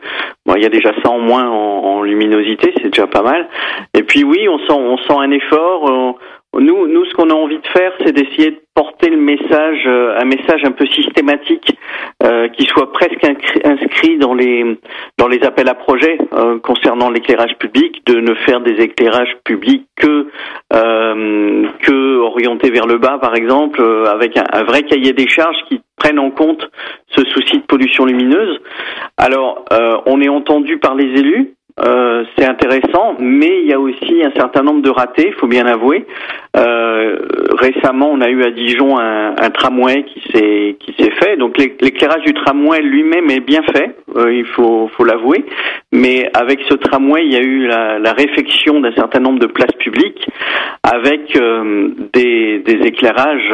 bon, 0.46 0.54
il 0.56 0.62
y 0.62 0.66
a 0.66 0.70
déjà 0.70 0.92
ça 1.02 1.10
en 1.10 1.18
moins 1.18 1.48
en, 1.48 1.84
en 1.84 2.02
luminosité, 2.02 2.72
c'est 2.78 2.88
déjà 2.88 3.06
pas 3.06 3.22
mal. 3.22 3.48
Et 3.94 4.02
puis 4.02 4.24
oui, 4.24 4.48
on 4.48 4.58
sent, 4.58 4.72
on 4.72 4.96
sent 4.96 5.14
un 5.18 5.30
effort. 5.30 6.16
Nous, 6.54 6.86
nous, 6.86 7.04
ce 7.06 7.14
qu'on 7.14 7.30
a 7.30 7.34
envie 7.34 7.58
de 7.58 7.66
faire, 7.68 7.92
c'est 8.04 8.12
d'essayer 8.12 8.50
de 8.50 8.60
porter 8.74 9.08
le 9.08 9.16
message, 9.16 9.84
euh, 9.86 10.18
un 10.20 10.26
message 10.26 10.62
un 10.64 10.72
peu 10.72 10.84
systématique, 10.86 11.78
euh, 12.22 12.48
qui 12.48 12.66
soit 12.66 12.92
presque 12.92 13.24
inscrit 13.64 14.18
dans 14.18 14.34
les 14.34 14.78
dans 15.16 15.28
les 15.28 15.42
appels 15.44 15.68
à 15.70 15.74
projets 15.74 16.18
euh, 16.34 16.58
concernant 16.58 17.08
l'éclairage 17.08 17.56
public, 17.58 18.02
de 18.06 18.20
ne 18.20 18.34
faire 18.34 18.60
des 18.60 18.82
éclairages 18.82 19.34
publics 19.44 19.86
que 19.96 20.26
que 20.70 22.18
orientés 22.18 22.70
vers 22.70 22.86
le 22.86 22.98
bas, 22.98 23.18
par 23.18 23.34
exemple, 23.34 23.82
avec 24.06 24.36
un, 24.36 24.44
un, 24.52 24.64
vrai 24.64 24.82
cahier 24.82 25.12
des 25.12 25.28
charges 25.28 25.56
qui 25.68 25.80
prenne 25.96 26.18
en 26.18 26.30
compte 26.30 26.70
ce 27.08 27.24
souci 27.24 27.58
de 27.58 27.64
pollution 27.64 28.04
lumineuse. 28.04 28.60
Alors, 29.16 29.64
on 30.06 30.20
est 30.20 30.28
entendu 30.28 30.78
par 30.78 30.94
les 30.94 31.04
élus. 31.04 31.54
Euh, 31.80 32.24
c'est 32.36 32.44
intéressant, 32.44 33.16
mais 33.18 33.62
il 33.62 33.68
y 33.68 33.72
a 33.72 33.80
aussi 33.80 34.22
un 34.22 34.30
certain 34.32 34.62
nombre 34.62 34.82
de 34.82 34.90
ratés, 34.90 35.28
il 35.28 35.32
faut 35.34 35.46
bien 35.46 35.66
avouer. 35.66 36.04
Euh, 36.54 37.16
récemment, 37.58 38.10
on 38.12 38.20
a 38.20 38.28
eu 38.28 38.42
à 38.44 38.50
Dijon 38.50 38.98
un, 38.98 39.34
un 39.38 39.50
tramway 39.50 40.04
qui 40.04 40.20
s'est 40.30 40.76
qui 40.80 40.94
s'est 40.98 41.10
fait. 41.12 41.36
Donc 41.38 41.56
l'éclairage 41.56 42.24
du 42.24 42.34
tramway 42.34 42.82
lui-même 42.82 43.30
est 43.30 43.40
bien 43.40 43.62
fait, 43.74 43.96
euh, 44.16 44.32
il 44.34 44.44
faut 44.44 44.90
faut 44.94 45.04
l'avouer. 45.04 45.44
Mais 45.92 46.30
avec 46.34 46.60
ce 46.68 46.74
tramway, 46.74 47.24
il 47.24 47.32
y 47.32 47.36
a 47.36 47.42
eu 47.42 47.66
la, 47.66 47.98
la 47.98 48.12
réfection 48.12 48.80
d'un 48.80 48.92
certain 48.92 49.20
nombre 49.20 49.38
de 49.38 49.46
places 49.46 49.74
publiques 49.78 50.26
avec 50.82 51.34
euh, 51.36 51.88
des, 52.12 52.58
des 52.58 52.86
éclairages 52.86 53.52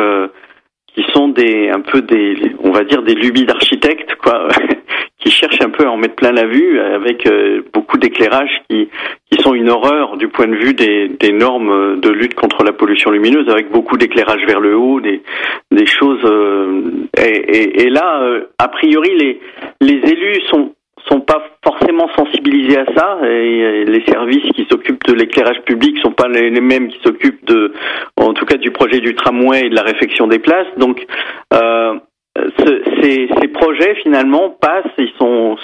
qui 0.99 1.13
sont 1.13 1.29
des 1.29 1.71
un 1.71 1.81
peu 1.81 2.03
des 2.03 2.35
on 2.59 2.73
va 2.73 2.83
dire 2.83 3.03
des 3.03 3.15
lubies 3.15 3.47
d'architectes 3.47 4.17
quoi 4.17 4.49
qui 5.19 5.31
cherchent 5.31 5.61
un 5.61 5.71
peu 5.71 5.87
à 5.87 5.91
en 5.91 5.97
mettre 5.97 6.17
plein 6.17 6.33
la 6.33 6.45
vue 6.45 6.81
avec 6.81 7.25
euh, 7.27 7.63
beaucoup 7.73 7.99
d'éclairages 7.99 8.63
qui 8.69 8.89
qui 9.31 9.41
sont 9.41 9.55
une 9.55 9.69
horreur 9.69 10.17
du 10.17 10.27
point 10.27 10.49
de 10.49 10.57
vue 10.57 10.75
des, 10.75 11.09
des 11.09 11.31
normes 11.31 12.01
de 12.01 12.09
lutte 12.09 12.35
contre 12.35 12.65
la 12.65 12.73
pollution 12.73 13.13
lumineuse 13.13 13.49
avec 13.49 13.71
beaucoup 13.71 13.97
d'éclairage 13.97 14.45
vers 14.47 14.59
le 14.59 14.77
haut 14.77 15.01
des 15.01 15.23
des 15.71 15.87
choses 15.87 16.25
euh, 16.25 16.83
et, 17.17 17.23
et, 17.23 17.83
et, 17.83 17.91
là 17.91 18.21
euh, 18.23 18.49
a 18.59 18.67
priori 18.67 19.17
les 19.17 19.41
les 19.81 20.01
élus 20.11 20.41
sont 20.51 20.73
sont 21.09 21.21
pas 21.21 21.43
forcément 21.65 22.09
sensibilisés 22.17 22.79
à 22.79 22.85
ça 22.97 23.19
et 23.25 23.85
les 23.85 24.05
services 24.07 24.51
qui 24.55 24.67
s'occupent 24.71 25.05
de 25.07 25.15
l'éclairage 25.15 25.61
public 25.63 25.99
sont 26.03 26.13
pas 26.13 26.29
les, 26.29 26.51
mêmes 26.61 26.89
qui 26.89 26.99
s'occupent 27.03 27.45
de 27.47 27.73
en 28.17 28.33
tout 28.35 28.45
cas 28.45 28.57
du 28.57 28.71
projet 28.71 29.01
du 29.01 29.15
tramway 29.15 29.67
et 29.67 29.71
de 29.71 29.75
la 29.75 29.83
réfection 29.83 30.27
des 30.27 30.39
places. 30.39 30.67
Donc 30.77 31.07
euh, 31.55 31.99
ces, 33.03 33.49
projets 33.49 33.97
finalement 33.97 34.51
passent, 34.61 34.93
ils 34.99 35.13
sont, 35.19 35.57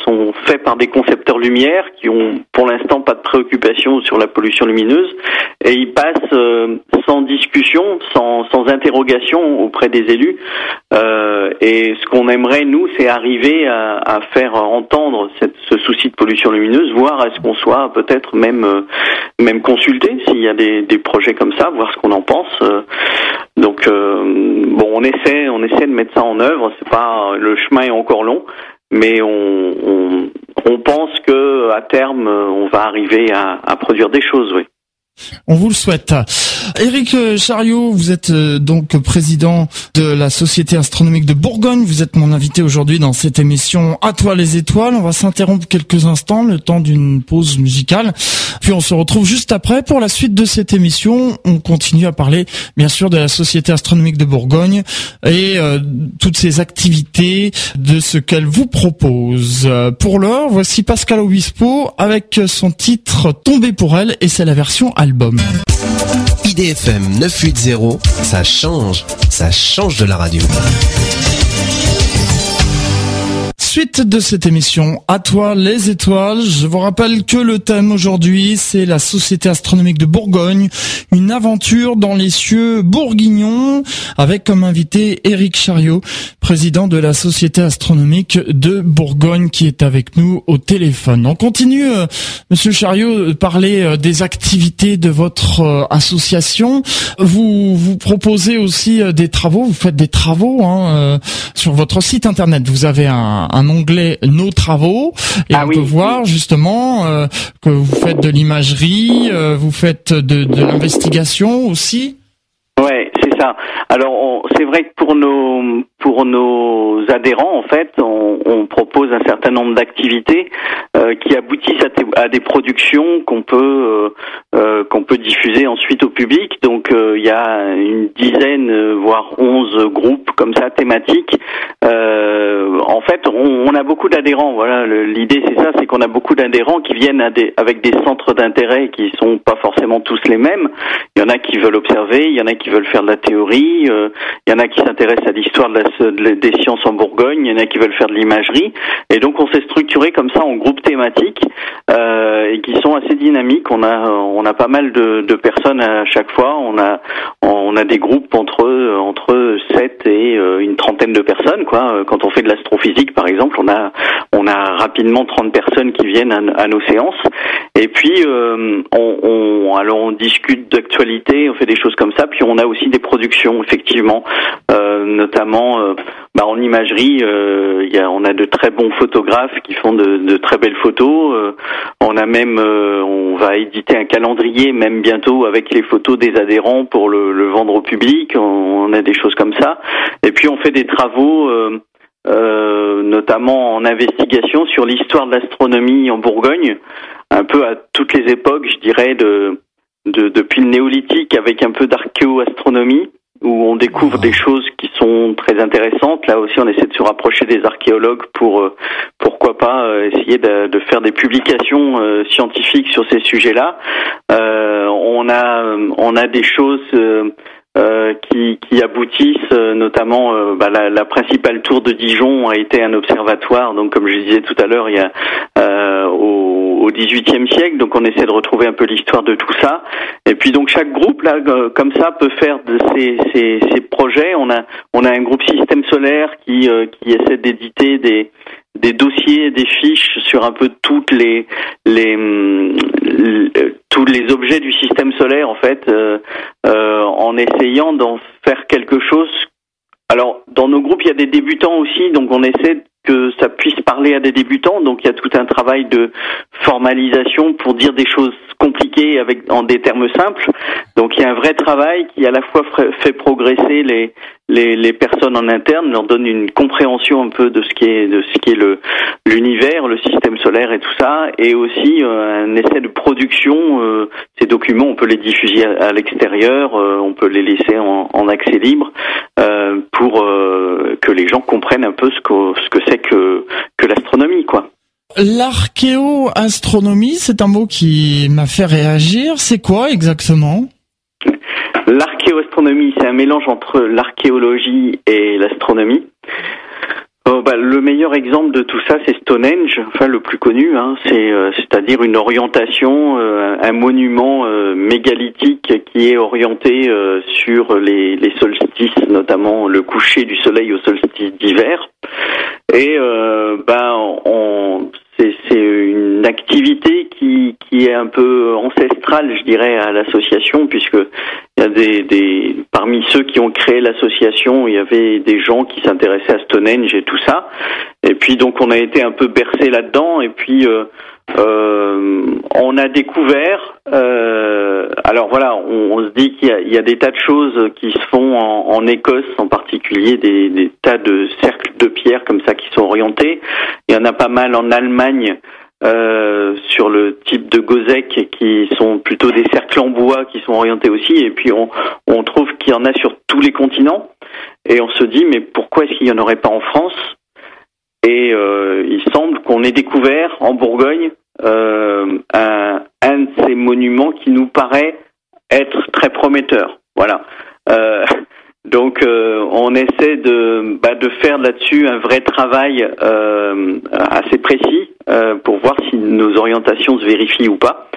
faits 0.46 0.64
par 0.64 0.76
des 0.76 0.88
concepteurs 0.88 1.38
lumière 1.38 1.84
qui 2.00 2.08
ont 2.08 2.40
pour 2.52 2.66
l'instant 2.66 3.00
pas 3.00 3.14
de 3.14 3.20
préoccupation 3.20 4.00
sur 4.02 4.18
la 4.18 4.26
pollution 4.26 4.66
lumineuse 4.66 5.14
et 5.64 5.72
ils 5.72 5.92
passent 5.92 6.32
euh, 6.32 6.76
sans 7.06 7.22
discussion, 7.22 7.98
sans, 8.14 8.48
sans 8.50 8.66
interrogation 8.68 9.60
auprès 9.60 9.88
des 9.88 10.12
élus. 10.12 10.36
Euh, 10.92 11.50
et 11.60 11.94
ce 12.00 12.06
qu'on 12.06 12.28
aimerait 12.28 12.64
nous, 12.64 12.88
c'est 12.96 13.08
arriver 13.08 13.66
à, 13.66 14.20
faire 14.32 14.54
entendre 14.54 15.30
ce 15.70 15.78
souci 15.78 16.08
de 16.08 16.14
pollution 16.14 16.50
lumineuse, 16.50 16.92
voir 16.92 17.20
à 17.20 17.30
ce 17.34 17.40
qu'on 17.40 17.54
soit 17.54 17.92
peut-être 17.92 18.34
même 18.34 18.64
euh, 18.64 18.80
même 19.40 19.60
consulté 19.60 20.16
s'il 20.26 20.40
y 20.40 20.48
a 20.48 20.54
des, 20.54 20.98
projets 20.98 21.34
comme 21.34 21.52
ça, 21.58 21.70
voir 21.70 21.92
ce 21.92 21.98
qu'on 21.98 22.12
en 22.12 22.22
pense. 22.22 22.46
Euh, 23.58 23.62
donc 23.62 23.88
bon, 23.88 24.90
on 24.94 25.02
essaie 25.02 25.48
on 25.48 25.62
essaie 25.62 25.86
de 25.86 25.92
mettre 25.92 26.12
ça 26.14 26.24
en 26.24 26.38
œuvre 26.40 26.72
c'est 26.78 26.88
pas 26.88 27.36
le 27.38 27.56
chemin 27.56 27.82
est 27.82 27.90
encore 27.90 28.24
long, 28.24 28.44
mais 28.90 29.22
on, 29.22 29.28
on, 29.28 30.30
on 30.70 30.78
pense 30.78 31.18
que 31.20 31.70
à 31.70 31.82
terme 31.82 32.26
on 32.28 32.68
va 32.68 32.82
arriver 32.82 33.32
à, 33.32 33.60
à 33.64 33.76
produire 33.76 34.10
des 34.10 34.22
choses, 34.22 34.52
oui. 34.54 34.66
On 35.46 35.56
vous 35.56 35.68
le 35.68 35.74
souhaite. 35.74 36.14
Éric 36.80 37.14
Chariot, 37.36 37.92
vous 37.92 38.10
êtes 38.10 38.30
euh, 38.30 38.58
donc 38.58 38.96
président 38.98 39.68
de 39.94 40.02
la 40.02 40.30
Société 40.30 40.76
astronomique 40.76 41.26
de 41.26 41.34
Bourgogne. 41.34 41.84
Vous 41.84 42.02
êtes 42.02 42.16
mon 42.16 42.32
invité 42.32 42.62
aujourd'hui 42.62 42.98
dans 42.98 43.12
cette 43.12 43.38
émission 43.38 43.98
À 44.00 44.12
toi 44.12 44.34
les 44.34 44.56
étoiles. 44.56 44.94
On 44.94 45.02
va 45.02 45.12
s'interrompre 45.12 45.66
quelques 45.68 46.06
instants, 46.06 46.42
le 46.42 46.58
temps 46.58 46.80
d'une 46.80 47.22
pause 47.22 47.58
musicale. 47.58 48.12
Puis 48.60 48.72
on 48.72 48.80
se 48.80 48.94
retrouve 48.94 49.26
juste 49.26 49.52
après 49.52 49.82
pour 49.82 50.00
la 50.00 50.08
suite 50.08 50.34
de 50.34 50.44
cette 50.44 50.72
émission. 50.72 51.38
On 51.44 51.60
continue 51.60 52.06
à 52.06 52.12
parler 52.12 52.46
bien 52.76 52.88
sûr 52.88 53.10
de 53.10 53.18
la 53.18 53.28
Société 53.28 53.70
astronomique 53.70 54.16
de 54.16 54.24
Bourgogne 54.24 54.82
et 55.26 55.58
euh, 55.58 55.78
toutes 56.18 56.36
ses 56.36 56.60
activités, 56.60 57.52
de 57.76 58.00
ce 58.00 58.18
qu'elle 58.18 58.46
vous 58.46 58.66
propose. 58.66 59.70
Pour 59.98 60.18
l'heure, 60.18 60.48
voici 60.48 60.82
Pascal 60.82 61.20
Obispo 61.20 61.90
avec 61.98 62.40
son 62.46 62.70
titre 62.70 63.32
Tombé 63.32 63.72
pour 63.72 63.98
elle 63.98 64.16
et 64.20 64.28
c'est 64.28 64.44
la 64.44 64.54
version 64.54 64.92
IDFM 66.44 67.18
980, 67.18 67.98
ça 68.22 68.42
change, 68.42 69.04
ça 69.28 69.50
change 69.50 69.98
de 69.98 70.06
la 70.06 70.16
radio 70.16 70.40
suite 73.74 74.02
de 74.02 74.20
cette 74.20 74.46
émission, 74.46 75.02
à 75.08 75.18
toi 75.18 75.56
les 75.56 75.90
étoiles. 75.90 76.42
Je 76.42 76.68
vous 76.68 76.78
rappelle 76.78 77.24
que 77.24 77.38
le 77.38 77.58
thème 77.58 77.90
aujourd'hui, 77.90 78.56
c'est 78.56 78.86
la 78.86 79.00
Société 79.00 79.48
astronomique 79.48 79.98
de 79.98 80.06
Bourgogne, 80.06 80.68
une 81.10 81.32
aventure 81.32 81.96
dans 81.96 82.14
les 82.14 82.30
cieux 82.30 82.82
bourguignons, 82.82 83.82
avec 84.16 84.44
comme 84.44 84.62
invité 84.62 85.28
Éric 85.28 85.56
Chariot, 85.56 86.02
président 86.38 86.86
de 86.86 86.98
la 86.98 87.14
Société 87.14 87.62
astronomique 87.62 88.38
de 88.46 88.80
Bourgogne, 88.80 89.50
qui 89.50 89.66
est 89.66 89.82
avec 89.82 90.16
nous 90.16 90.44
au 90.46 90.56
téléphone. 90.56 91.26
On 91.26 91.34
continue, 91.34 91.90
euh, 91.90 92.06
Monsieur 92.52 92.70
Chariot, 92.70 93.26
de 93.26 93.32
parler 93.32 93.80
euh, 93.80 93.96
des 93.96 94.22
activités 94.22 94.98
de 94.98 95.10
votre 95.10 95.62
euh, 95.62 95.84
association. 95.90 96.84
Vous 97.18 97.76
vous 97.76 97.96
proposez 97.96 98.56
aussi 98.56 99.00
des 99.12 99.28
travaux, 99.28 99.64
vous 99.64 99.74
faites 99.74 99.96
des 99.96 100.06
travaux 100.06 100.64
hein, 100.64 101.18
sur 101.54 101.72
votre 101.72 102.00
site 102.00 102.26
internet. 102.26 102.68
Vous 102.68 102.84
avez 102.84 103.06
un 103.06 103.63
onglet 103.68 104.18
Nos 104.22 104.50
travaux 104.50 105.12
et 105.48 105.54
ah 105.54 105.64
on 105.66 105.68
peut 105.68 105.80
voir 105.80 106.24
justement 106.24 107.06
euh, 107.06 107.26
que 107.62 107.70
vous 107.70 107.94
faites 107.94 108.20
de 108.20 108.28
l'imagerie, 108.28 109.30
euh, 109.32 109.56
vous 109.58 109.72
faites 109.72 110.12
de, 110.12 110.44
de 110.44 110.64
l'investigation 110.64 111.66
aussi? 111.66 112.18
Ouais, 112.80 113.10
c'est 113.22 113.40
ça. 113.40 113.56
Alors 113.88 114.42
c'est 114.56 114.64
vrai 114.64 114.84
que 114.84 114.94
pour 114.96 115.14
nos 115.14 115.84
pour 116.04 116.26
nos 116.26 117.00
adhérents 117.10 117.56
en 117.56 117.62
fait, 117.62 117.90
on, 117.98 118.66
propose 118.66 119.12
un 119.12 119.24
certain 119.24 119.50
nombre 119.50 119.74
d'activités 119.74 120.50
euh, 120.96 121.14
qui 121.14 121.36
aboutissent 121.36 121.84
à, 122.16 122.28
des 122.28 122.40
productions 122.40 123.22
qu'on 123.24 123.42
peut 123.42 124.12
qu'on 124.90 125.04
peut 125.04 125.18
diffuser 125.18 125.66
ensuite 125.66 126.02
au 126.02 126.08
public. 126.08 126.58
Donc 126.62 126.88
il 126.90 127.24
y 127.24 127.30
a 127.30 127.74
une 127.74 128.08
dizaine, 128.16 128.94
voire 128.94 129.38
onze 129.38 129.86
groupes 129.92 130.30
comme 130.36 130.54
ça 130.54 130.70
thématiques. 130.70 131.38
en 131.82 133.00
fait, 133.02 133.20
on, 133.28 133.66
on 133.68 133.74
a 133.74 133.82
beaucoup 133.82 134.08
d'adhérents. 134.08 134.54
Voilà, 134.54 134.86
l'idée 134.86 135.42
c'est 135.46 135.62
ça, 135.62 135.70
c'est 135.78 135.86
qu'on 135.86 136.00
a 136.00 136.08
beaucoup 136.08 136.34
d'adhérents 136.34 136.80
qui 136.80 136.94
viennent 136.94 137.20
avec 137.20 137.80
des 137.82 137.92
centres 138.04 138.32
d'intérêt 138.32 138.88
qui 138.88 139.12
sont 139.18 139.38
pas 139.38 139.56
forcément 139.62 140.00
tous 140.00 140.20
les 140.28 140.38
mêmes. 140.38 140.68
Il 141.16 141.22
y 141.22 141.24
en 141.24 141.28
a 141.28 141.38
qui 141.38 141.58
veulent 141.58 141.76
observer, 141.76 142.24
il 142.26 142.36
y 142.36 142.40
en 142.40 142.46
a 142.46 142.54
qui 142.54 142.70
veulent 142.70 142.86
faire 142.86 143.02
de 143.02 143.08
la 143.08 143.16
théorie, 143.16 143.86
il 143.86 144.50
y 144.50 144.52
en 144.52 144.58
a 144.58 144.68
qui 144.68 144.80
s'intéressent 144.80 145.28
à 145.28 145.32
l'histoire 145.32 145.68
de 145.68 145.78
la, 145.78 145.84
des 146.00 146.52
sciences 146.62 146.84
en 146.84 146.92
Bourgogne, 146.92 147.46
il 147.46 147.52
y 147.52 147.54
en 147.54 147.58
a 147.58 147.66
qui 147.66 147.78
veulent 147.78 147.94
faire 147.94 148.08
de 148.08 148.14
l'imagerie. 148.14 148.72
Et 149.10 149.18
donc 149.18 149.38
on 149.38 149.46
s'est 149.48 149.62
structuré 149.62 150.12
comme 150.12 150.30
ça 150.30 150.44
en 150.44 150.56
groupes 150.56 150.82
thématiques 150.82 151.40
euh, 151.90 152.50
et 152.50 152.60
qui 152.60 152.74
sont 152.80 152.94
assez 152.94 153.14
dynamiques. 153.14 153.70
On 153.70 153.82
a 153.82 154.10
on 154.10 154.44
a 154.44 154.54
pas 154.54 154.68
mal 154.68 154.92
de, 154.92 155.34
personnes 155.34 155.80
à 155.80 156.04
chaque 156.06 156.30
fois. 156.32 156.56
On 156.58 156.78
a 156.78 157.00
on 157.42 157.76
a 157.76 157.84
des 157.84 157.98
groupes 157.98 158.34
entre 158.34 158.64
entre 158.98 159.58
7 159.74 160.02
et 160.06 160.36
euh, 160.36 160.60
une 160.60 160.76
trentaine 160.76 161.12
de 161.12 161.20
personnes. 161.20 161.64
Quand 161.64 162.24
on 162.24 162.30
fait 162.30 162.42
de 162.42 162.48
l'astrophysique 162.48 163.14
par 163.14 163.26
exemple, 163.26 163.56
on 163.60 163.68
a 163.68 163.92
on 164.32 164.46
a 164.46 164.76
rapidement 164.76 165.24
30 165.24 165.52
personnes 165.52 165.92
qui 165.92 166.06
viennent 166.06 166.32
à, 166.32 166.66
nos 166.66 166.80
séances. 166.82 167.20
Et 167.74 167.88
puis 167.88 168.24
euh, 168.26 168.82
on, 168.96 169.76
alors 169.76 169.98
on 169.98 170.12
discute 170.12 170.70
d'actualité, 170.72 171.50
on 171.50 171.54
fait 171.54 171.66
des 171.66 171.76
choses 171.76 171.94
comme 171.96 172.12
ça. 172.16 172.26
Puis 172.26 172.42
on 172.42 172.58
a 172.58 172.66
aussi 172.66 172.88
des 172.88 172.98
productions 172.98 173.62
effectivement, 173.62 174.24
notamment 174.70 175.73
euh, 175.80 175.94
bah, 176.34 176.46
en 176.46 176.60
imagerie. 176.60 177.20
Euh, 177.22 177.88
on 178.08 178.24
a 178.24 178.32
de 178.32 178.44
très 178.44 178.70
bons 178.70 178.90
photographes 178.92 179.58
qui 179.64 179.74
font 179.74 179.92
de, 179.92 180.36
très 180.38 180.58
belles 180.58 180.76
photos. 180.76 181.34
Euh, 181.34 181.52
on 182.00 182.16
a 182.16 182.26
même, 182.26 182.58
on 182.58 183.36
va 183.36 183.56
éditer 183.56 183.96
un 183.96 184.04
calendrier 184.04 184.72
même 184.72 185.02
bientôt 185.02 185.46
avec 185.46 185.72
les 185.72 185.82
photos 185.82 186.18
des 186.18 186.34
adhérents 186.36 186.84
pour 186.84 187.08
le, 187.08 187.48
vendre 187.48 187.74
au 187.74 187.82
public. 187.82 188.34
On, 188.36 188.92
a 188.92 189.02
des 189.02 189.14
choses 189.14 189.34
comme 189.34 189.54
ça. 189.54 189.80
Et 190.22 190.32
puis 190.32 190.48
on 190.48 190.56
fait 190.58 190.70
des 190.70 190.86
travaux. 190.86 191.50
Notamment 192.26 193.76
en 193.76 193.84
investigation 193.84 194.66
sur 194.66 194.86
l'histoire 194.86 195.26
de 195.26 195.36
l'astronomie 195.36 196.10
en 196.10 196.18
Bourgogne, 196.18 196.78
un 197.30 197.44
peu 197.44 197.64
à 197.64 197.76
toutes 197.92 198.14
les 198.14 198.32
époques, 198.32 198.66
je 198.66 198.78
dirais, 198.78 199.14
de 199.14 199.60
depuis 200.06 200.60
le 200.60 200.68
néolithique 200.68 201.34
avec 201.36 201.62
un 201.62 201.70
peu 201.70 201.86
d'archéoastronomie 201.86 203.10
où 203.44 203.66
on 203.66 203.76
découvre 203.76 204.18
des 204.18 204.32
choses 204.32 204.66
qui 204.78 204.90
sont 204.94 205.34
très 205.36 205.60
intéressantes. 205.60 206.26
Là 206.26 206.38
aussi, 206.38 206.58
on 206.58 206.66
essaie 206.66 206.86
de 206.86 206.94
se 206.94 207.02
rapprocher 207.02 207.44
des 207.44 207.62
archéologues 207.64 208.24
pour 208.32 208.60
euh, 208.60 208.74
pourquoi 209.18 209.58
pas 209.58 209.84
euh, 209.84 210.10
essayer 210.10 210.38
de, 210.38 210.66
de, 210.66 210.80
faire 210.80 211.02
des 211.02 211.12
publications 211.12 212.00
euh, 212.00 212.24
scientifiques 212.30 212.88
sur 212.88 213.04
ces 213.10 213.20
sujets-là. 213.20 213.78
on 214.30 215.28
a 215.28 215.76
on 215.98 216.16
a 216.16 216.26
des 216.26 216.42
choses 216.42 216.80
qui, 218.30 218.58
qui, 218.58 218.82
aboutissent, 218.82 219.50
notamment 219.50 220.54
bah, 220.54 220.70
la, 220.70 220.90
la, 220.90 221.04
principale 221.04 221.62
tour 221.62 221.80
de 221.80 221.92
Dijon 221.92 222.48
a 222.48 222.56
été 222.56 222.82
un 222.82 222.92
observatoire. 222.92 223.74
Donc, 223.74 223.92
comme 223.92 224.08
je 224.08 224.18
disais 224.18 224.40
tout 224.42 224.54
à 224.62 224.66
l'heure, 224.66 224.88
il 224.88 224.96
y 224.96 225.00
a 225.00 226.08
au 226.84 226.90
XVIIIe 226.92 227.48
siècle. 227.48 227.78
Donc 227.78 227.94
on 227.94 228.04
essaie 228.04 228.26
de 228.26 228.32
retrouver 228.32 228.66
un 228.66 228.72
peu 228.72 228.84
l'histoire 228.84 229.22
de 229.22 229.34
tout 229.34 229.52
ça. 229.60 229.82
Et 230.26 230.34
puis 230.34 230.52
donc 230.52 230.68
chaque 230.68 230.92
groupe 230.92 231.22
là, 231.22 231.36
euh, 231.46 231.70
comme 231.70 231.92
ça, 231.92 232.12
peut 232.12 232.30
faire 232.40 232.60
de 232.64 232.78
projets. 233.90 234.34
On 234.36 234.50
a 234.50 234.64
on 234.92 235.04
a 235.04 235.10
un 235.10 235.22
groupe 235.22 235.42
système 235.42 235.84
solaire 235.84 236.30
qui 236.44 236.68
euh, 236.68 236.86
qui 236.86 237.10
essaie 237.10 237.36
d'éditer 237.36 237.98
des 237.98 238.30
des 238.78 238.92
dossiers, 238.92 239.50
des 239.50 239.66
fiches 239.66 240.18
sur 240.26 240.44
un 240.44 240.52
peu 240.52 240.70
toutes 240.82 241.12
les 241.12 241.46
les, 241.86 242.16
tous 243.88 244.04
les 244.04 244.32
objets 244.32 244.60
du 244.60 244.72
système 244.72 245.12
solaire 245.12 245.48
en 245.48 245.54
fait, 245.56 245.88
euh, 245.88 246.18
en 246.66 247.36
essayant 247.36 247.92
d'en 247.92 248.18
faire 248.44 248.66
quelque 248.66 248.98
chose. 249.00 249.30
Alors 250.08 250.42
dans 250.48 250.68
nos 250.68 250.80
groupes 250.80 251.02
il 251.02 251.08
y 251.08 251.12
a 251.12 251.14
des 251.14 251.26
débutants 251.26 251.78
aussi, 251.78 252.10
donc 252.12 252.30
on 252.30 252.42
essaie 252.42 252.84
que 253.04 253.30
ça 253.38 253.48
puisse 253.48 253.78
parler 253.82 254.14
à 254.14 254.20
des 254.20 254.32
débutants. 254.32 254.80
Donc 254.80 255.00
il 255.04 255.06
y 255.06 255.10
a 255.10 255.12
tout 255.12 255.30
un 255.34 255.44
travail 255.44 255.84
de 255.84 256.10
formalisation 256.62 257.52
pour 257.54 257.74
dire 257.74 257.92
des 257.92 258.06
choses 258.06 258.34
compliquées 258.58 259.18
avec 259.18 259.50
en 259.52 259.62
des 259.62 259.80
termes 259.80 260.08
simples. 260.16 260.50
Donc 260.96 261.16
il 261.16 261.22
y 261.22 261.24
a 261.24 261.30
un 261.30 261.34
vrai 261.34 261.54
travail 261.54 262.06
qui 262.14 262.26
à 262.26 262.30
la 262.30 262.42
fois 262.42 262.62
fait 263.00 263.12
progresser 263.12 263.82
les 263.82 264.14
les, 264.48 264.76
les 264.76 264.92
personnes 264.92 265.36
en 265.36 265.48
interne, 265.48 265.90
leur 265.90 266.04
donne 266.04 266.26
une 266.26 266.50
compréhension 266.50 267.22
un 267.22 267.30
peu 267.30 267.50
de 267.50 267.62
ce 267.62 267.68
qui 267.74 267.84
est 267.84 268.06
de 268.08 268.22
ce 268.22 268.38
qui 268.40 268.50
est 268.50 268.56
le 268.56 268.78
l'univers, 269.26 269.88
le 269.88 269.98
système 269.98 270.36
solaire 270.38 270.72
et 270.72 270.78
tout 270.78 270.94
ça, 270.98 271.28
et 271.38 271.54
aussi 271.54 272.02
euh, 272.02 272.44
un 272.44 272.54
essai 272.56 272.80
de 272.80 272.88
production. 272.88 273.80
Euh, 273.80 274.10
ces 274.38 274.46
documents, 274.46 274.86
on 274.86 274.94
peut 274.94 275.06
les 275.06 275.16
diffuser 275.16 275.64
à, 275.64 275.92
l'extérieur, 275.92 276.74
euh, 276.76 276.98
on 276.98 277.14
peut 277.14 277.28
les 277.28 277.42
laisser 277.42 277.78
en, 277.78 278.08
en 278.12 278.28
accès 278.28 278.58
libre 278.58 278.92
pour 279.92 280.24
que 281.00 281.12
les 281.12 281.28
gens 281.28 281.40
comprennent 281.40 281.84
un 281.84 281.92
peu 281.92 282.10
ce 282.10 282.20
que 282.20 282.60
ce 282.60 282.68
que 282.70 282.78
c'est 282.86 282.98
que 282.98 283.46
que 283.76 283.86
l'astronomie, 283.86 284.44
quoi. 284.44 284.70
L'archéoastronomie, 285.16 287.14
c'est 287.14 287.40
un 287.40 287.46
mot 287.46 287.66
qui 287.66 288.28
m'a 288.30 288.46
fait 288.46 288.64
réagir. 288.64 289.34
C'est 289.36 289.60
quoi 289.60 289.90
exactement? 289.90 290.68
L'archéoastronomie, 291.86 292.14
c'est 292.98 293.06
un 293.06 293.12
mélange 293.12 293.48
entre 293.48 293.80
l'archéologie 293.80 295.00
et 295.06 295.38
l'astronomie. 295.38 296.06
Oh, 297.26 297.40
bah, 297.40 297.56
le 297.56 297.80
meilleur 297.80 298.14
exemple 298.14 298.50
de 298.50 298.60
tout 298.60 298.80
ça, 298.86 298.98
c'est 299.06 299.16
Stonehenge, 299.16 299.80
enfin 299.88 300.08
le 300.08 300.20
plus 300.20 300.36
connu, 300.36 300.76
hein, 300.76 300.94
euh, 301.10 301.50
à 301.72 301.80
dire 301.80 302.02
une 302.02 302.16
orientation, 302.16 303.18
euh, 303.18 303.56
un 303.62 303.72
monument 303.72 304.44
euh, 304.44 304.74
mégalithique 304.74 305.72
qui 305.86 306.10
est 306.10 306.18
orienté 306.18 306.90
sur 307.24 307.78
les, 307.78 308.18
solstices, 308.38 309.08
notamment 309.08 309.68
le 309.68 309.80
coucher 309.80 310.24
du 310.24 310.36
soleil 310.36 310.74
au 310.74 310.78
solstice 310.80 311.32
d'hiver. 311.40 311.88
Et 312.74 312.98
ben, 313.66 314.18
on, 314.26 314.90
c'est 315.18 315.54
une 315.54 316.26
activité 316.26 317.08
qui, 317.18 317.56
qui 317.60 317.86
est 317.86 317.94
un 317.94 318.06
peu 318.06 318.54
ancestrale, 318.56 319.36
je 319.38 319.44
dirais, 319.44 319.76
à 319.76 319.92
l'association, 319.92 320.66
puisque 320.66 320.98
il 321.56 321.62
y 321.62 321.66
a 321.66 321.68
des, 321.68 322.02
des 322.02 322.56
parmi 322.72 323.04
ceux 323.08 323.22
qui 323.22 323.38
ont 323.40 323.50
créé 323.50 323.80
l'association, 323.80 324.66
il 324.66 324.74
y 324.74 324.78
avait 324.78 325.20
des 325.20 325.40
gens 325.40 325.64
qui 325.64 325.80
s'intéressaient 325.82 326.34
à 326.34 326.38
Stonehenge 326.40 326.94
et 326.94 327.02
tout 327.02 327.18
ça. 327.26 327.48
Et 328.02 328.14
puis 328.14 328.36
donc 328.36 328.60
on 328.60 328.70
a 328.70 328.78
été 328.78 329.02
un 329.02 329.12
peu 329.12 329.28
bercé 329.28 329.70
là-dedans. 329.70 330.20
Et 330.20 330.30
puis 330.30 330.66
euh, 330.66 330.84
euh, 331.36 332.26
on 332.54 332.78
a 332.78 332.88
découvert. 332.88 333.78
Euh, 333.92 334.88
alors 335.04 335.28
voilà, 335.28 335.56
on, 335.56 336.04
se 336.04 336.10
dit 336.10 336.36
qu'il 336.36 336.72
y, 336.72 336.78
a 336.78 336.82
des 336.82 336.98
tas 336.98 337.10
de 337.10 337.18
choses 337.18 337.70
qui 337.76 337.90
se 337.90 337.98
font 338.10 338.38
en, 338.38 338.86
Écosse, 338.86 339.24
en 339.38 339.48
particulier 339.48 340.16
des, 340.16 340.50
des, 340.50 340.70
tas 340.82 340.98
de 340.98 341.28
cercles 341.42 341.72
de 341.78 341.86
pierre 341.86 342.24
comme 342.24 342.40
ça 342.46 342.54
qui 342.54 342.68
sont 342.74 342.82
orientés. 342.82 343.40
Il 343.88 343.94
y 343.94 343.98
en 343.98 344.04
a 344.04 344.12
pas 344.12 344.28
mal 344.28 344.54
en 344.54 344.70
Allemagne. 344.70 345.38
Euh, 345.82 346.56
sur 346.68 346.88
le 346.88 347.18
type 347.26 347.50
de 347.50 347.58
gozek 347.58 348.30
qui 348.38 348.68
sont 348.78 349.00
plutôt 349.00 349.30
des 349.32 349.44
cercles 349.52 349.80
en 349.80 349.90
bois 349.90 350.24
qui 350.26 350.40
sont 350.40 350.52
orientés 350.52 350.88
aussi 350.88 351.12
et 351.16 351.30
puis 351.30 351.52
on, 351.52 351.68
on 352.06 352.22
trouve 352.22 352.48
qu'il 352.58 352.72
y 352.72 352.76
en 352.76 352.86
a 352.86 352.94
sur 352.94 353.16
tous 353.26 353.40
les 353.40 353.52
continents 353.52 354.08
et 354.66 354.80
on 354.80 354.88
se 354.88 355.04
dit 355.04 355.26
mais 355.26 355.40
pourquoi 355.40 355.84
est-ce 355.84 355.98
qu'il 355.98 356.06
n'y 356.06 356.12
en 356.12 356.22
aurait 356.22 356.36
pas 356.36 356.48
en 356.48 356.60
France? 356.60 356.94
Et 358.06 358.32
euh, 358.32 358.84
il 358.86 359.02
semble 359.12 359.40
qu'on 359.40 359.62
ait 359.62 359.72
découvert 359.72 360.36
en 360.40 360.54
Bourgogne 360.54 361.10
euh, 361.42 362.18
un, 362.32 363.18
de 363.18 363.28
ces 363.44 363.54
monuments 363.54 364.12
qui 364.12 364.30
nous 364.30 364.46
paraît 364.46 364.98
être 365.50 365.90
très 365.92 366.10
prometteur. 366.10 366.80
Voilà. 366.96 367.24
Euh, 367.70 368.04
donc 368.64 369.02
euh, 369.02 369.44
on 369.52 369.74
essaie 369.74 370.16
de, 370.16 370.78
bah, 370.82 370.94
de 370.94 371.10
faire 371.22 371.36
là-dessus 371.36 371.86
un 371.86 371.98
vrai 371.98 372.20
travail 372.20 372.88
euh, 373.02 373.78
assez 373.92 374.38
précis 374.38 374.90
euh, 375.06 375.34
pour 375.34 375.58
voir 375.58 375.76
si 375.90 375.96
nos 375.98 376.34
orientations 376.38 376.98
se 376.98 377.04
vérifient 377.04 377.48
ou 377.48 377.56
pas 377.56 377.90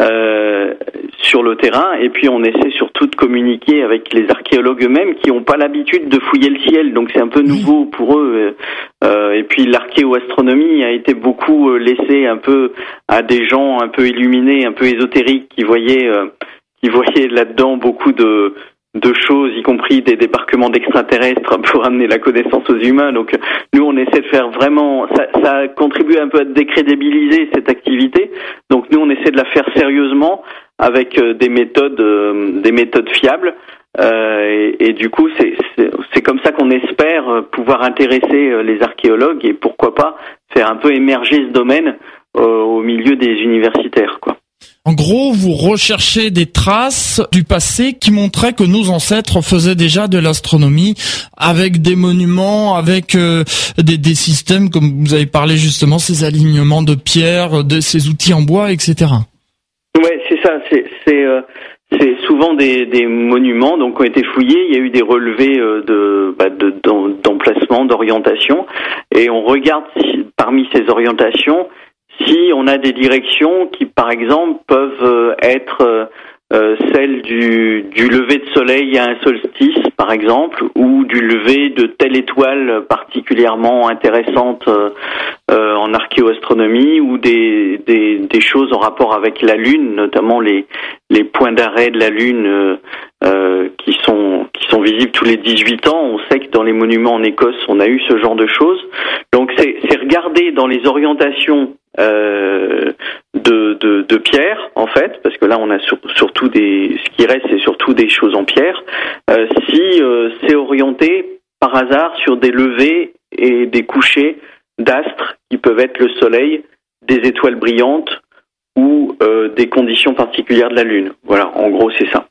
euh, 0.00 0.72
sur 1.18 1.42
le 1.42 1.56
terrain. 1.56 1.92
Et 2.00 2.08
puis 2.08 2.30
on 2.30 2.42
essaie 2.42 2.70
surtout 2.70 3.06
de 3.06 3.14
communiquer 3.14 3.82
avec 3.82 4.14
les 4.14 4.26
archéologues 4.30 4.84
eux-mêmes 4.84 5.16
qui 5.16 5.30
n'ont 5.30 5.42
pas 5.42 5.58
l'habitude 5.58 6.08
de 6.08 6.18
fouiller 6.18 6.48
le 6.48 6.60
ciel, 6.60 6.94
donc 6.94 7.10
c'est 7.12 7.20
un 7.20 7.28
peu 7.28 7.42
nouveau 7.42 7.84
pour 7.84 8.18
eux. 8.18 8.56
Euh, 9.04 9.32
et 9.32 9.42
puis 9.42 9.66
l'archéoastronomie 9.66 10.82
a 10.82 10.92
été 10.92 11.12
beaucoup 11.12 11.76
laissée 11.76 12.26
un 12.26 12.38
peu 12.38 12.72
à 13.06 13.20
des 13.20 13.46
gens 13.46 13.82
un 13.82 13.88
peu 13.88 14.06
illuminés, 14.06 14.64
un 14.64 14.72
peu 14.72 14.86
ésotériques 14.86 15.50
qui 15.54 15.62
voyaient 15.62 16.10
qui 16.82 16.88
voyaient 16.88 17.28
là-dedans 17.28 17.76
beaucoup 17.76 18.12
de 18.12 18.54
de 18.96 19.12
choses, 19.14 19.52
y 19.56 19.62
compris 19.62 20.02
des 20.02 20.16
débarquements 20.16 20.70
d'extraterrestres 20.70 21.60
pour 21.72 21.84
amener 21.84 22.06
la 22.06 22.18
connaissance 22.18 22.68
aux 22.68 22.78
humains. 22.78 23.12
Donc 23.12 23.32
nous, 23.72 23.84
on 23.84 23.96
essaie 23.96 24.20
de 24.20 24.26
faire 24.26 24.50
vraiment, 24.50 25.06
ça, 25.42 25.68
contribue 25.68 26.18
un 26.18 26.28
peu 26.28 26.40
à 26.40 26.44
décrédibiliser 26.44 27.48
cette 27.54 27.68
activité. 27.68 28.30
Donc 28.70 28.86
nous, 28.90 29.00
on 29.00 29.10
essaie 29.10 29.30
de 29.30 29.36
la 29.36 29.44
faire 29.46 29.66
sérieusement 29.74 30.42
avec 30.78 31.18
euh, 31.18 31.34
des 31.34 31.48
méthodes, 31.48 32.00
euh, 32.00 32.60
des 32.60 32.72
méthodes 32.72 33.08
fiables. 33.10 33.54
Euh, 33.98 34.72
et, 34.78 34.88
et, 34.88 34.92
du 34.92 35.08
coup, 35.08 35.28
c'est 35.38 36.22
comme 36.22 36.38
ça 36.44 36.52
qu'on 36.52 36.70
espère 36.70 37.44
pouvoir 37.50 37.82
intéresser 37.82 38.62
les 38.62 38.82
archéologues 38.82 39.42
et 39.44 39.54
pourquoi 39.54 39.94
pas 39.94 40.18
faire 40.52 40.70
un 40.70 40.76
peu 40.76 40.92
émerger 40.92 41.36
ce 41.36 41.52
domaine 41.52 41.96
au 42.34 42.82
milieu 42.82 43.16
des 43.16 43.40
universitaires, 43.42 44.18
quoi. 44.20 44.36
En 44.86 44.94
gros, 44.94 45.32
vous 45.32 45.52
recherchez 45.52 46.30
des 46.30 46.46
traces 46.46 47.20
du 47.32 47.42
passé 47.42 47.94
qui 48.00 48.12
montraient 48.12 48.52
que 48.52 48.62
nos 48.62 48.90
ancêtres 48.90 49.42
faisaient 49.42 49.74
déjà 49.74 50.06
de 50.06 50.16
l'astronomie 50.16 50.94
avec 51.36 51.82
des 51.82 51.96
monuments, 51.96 52.76
avec 52.76 53.16
euh, 53.16 53.42
des, 53.78 54.14
systèmes, 54.14 54.70
comme 54.70 55.04
vous 55.04 55.12
avez 55.12 55.26
parlé 55.26 55.56
justement, 55.56 55.98
ces 55.98 56.24
alignements 56.24 56.82
de 56.82 56.94
pierres, 56.94 57.64
ces 57.80 58.08
outils 58.08 58.32
en 58.32 58.42
bois, 58.42 58.70
etc. 58.70 59.10
Ouais, 59.96 60.20
c'est 60.28 60.40
ça. 60.40 60.52
C'est 60.70 61.24
euh, 61.24 61.40
souvent 62.28 62.54
des, 62.54 62.86
monuments 63.08 63.76
donc 63.78 63.96
qui 63.96 64.02
ont 64.02 64.04
été 64.04 64.22
fouillés. 64.34 64.66
Il 64.68 64.76
y 64.76 64.78
a 64.78 64.82
eu 64.82 64.90
des 64.90 65.02
relevés 65.02 65.58
euh, 65.58 65.82
de 65.82 66.34
bah, 66.38 66.48
d'emplacement, 67.24 67.86
d'orientation, 67.86 68.66
et 69.12 69.30
on 69.30 69.42
regarde 69.42 69.84
parmi 70.36 70.68
ces 70.72 70.88
orientations 70.88 71.66
si 72.24 72.50
on 72.54 72.66
a 72.66 72.78
des 72.78 72.92
directions 72.92 73.66
qui, 73.66 73.86
par 73.86 74.10
exemple, 74.10 74.60
peuvent 74.66 75.02
euh, 75.02 75.34
être 75.42 75.82
euh, 75.82 76.04
euh, 76.52 76.76
celles 76.94 77.22
du, 77.22 77.82
du, 77.90 78.08
lever 78.08 78.38
de 78.38 78.48
soleil 78.54 78.96
à 78.98 79.04
un 79.04 79.16
solstice, 79.22 79.82
par 79.96 80.12
exemple, 80.12 80.64
ou 80.76 81.04
du 81.04 81.20
lever 81.20 81.70
de 81.70 81.86
telle 81.86 82.16
étoile 82.16 82.84
particulièrement 82.88 83.88
intéressante 83.88 84.68
en 85.48 85.94
archéoastronomie, 85.94 87.00
ou 87.00 87.18
des, 87.18 87.80
choses 88.40 88.72
en 88.72 88.78
rapport 88.78 89.14
avec 89.14 89.42
la 89.42 89.54
Lune, 89.54 89.96
notamment 89.96 90.40
les, 90.40 90.66
points 91.32 91.50
d'arrêt 91.50 91.90
de 91.90 91.98
la 91.98 92.10
Lune 92.10 92.78
qui 93.78 93.92
sont 94.04 94.46
qui 94.52 94.68
sont 94.68 94.82
visibles 94.82 95.10
tous 95.10 95.24
les 95.24 95.38
18 95.38 95.88
ans. 95.88 96.00
On 96.00 96.18
sait 96.30 96.38
que 96.38 96.50
dans 96.50 96.62
les 96.62 96.72
monuments 96.72 97.14
en 97.14 97.24
Écosse, 97.24 97.56
on 97.66 97.80
a 97.80 97.88
eu 97.88 98.00
ce 98.08 98.18
genre 98.18 98.36
de 98.36 98.46
choses. 98.46 98.80
Donc 99.32 99.50
c'est 99.56 99.98
regarder 99.98 100.52
dans 100.52 100.68
les 100.68 100.86
orientations 100.86 101.74
euh, 101.98 102.92
de, 103.34 104.16
pierre 104.18 104.70
en 104.74 104.86
fait, 104.86 105.20
parce 105.22 105.36
que 105.36 105.44
là 105.44 105.56
on 105.60 105.70
a 105.70 105.78
surtout 105.78 106.48
des, 106.48 106.98
ce 107.04 107.10
qui 107.10 107.26
reste 107.26 107.46
c'est 107.48 107.60
surtout 107.60 107.94
des 107.94 108.08
choses 108.08 108.34
en 108.34 108.44
pierre. 108.44 108.82
Euh, 109.30 109.46
si 109.68 110.02
euh, 110.02 110.30
c'est 110.40 110.54
orienté 110.54 111.40
par 111.60 111.76
hasard 111.76 112.16
sur 112.16 112.36
des 112.38 112.50
levées 112.50 113.14
et 113.30 113.66
des 113.66 113.84
couchers 113.84 114.38
d'astres 114.78 115.36
qui 115.50 115.58
peuvent 115.58 115.78
être 115.78 115.98
le 115.98 116.08
Soleil, 116.20 116.64
des 117.02 117.16
étoiles 117.28 117.56
brillantes 117.56 118.20
ou 118.76 119.16
des 119.56 119.68
conditions 119.68 120.12
particulières 120.12 120.68
de 120.68 120.74
la 120.74 120.84
Lune. 120.84 121.12
Voilà, 121.24 121.48
en 121.56 121.70
gros 121.70 121.90
c'est 121.92 122.10
ça 122.10 122.26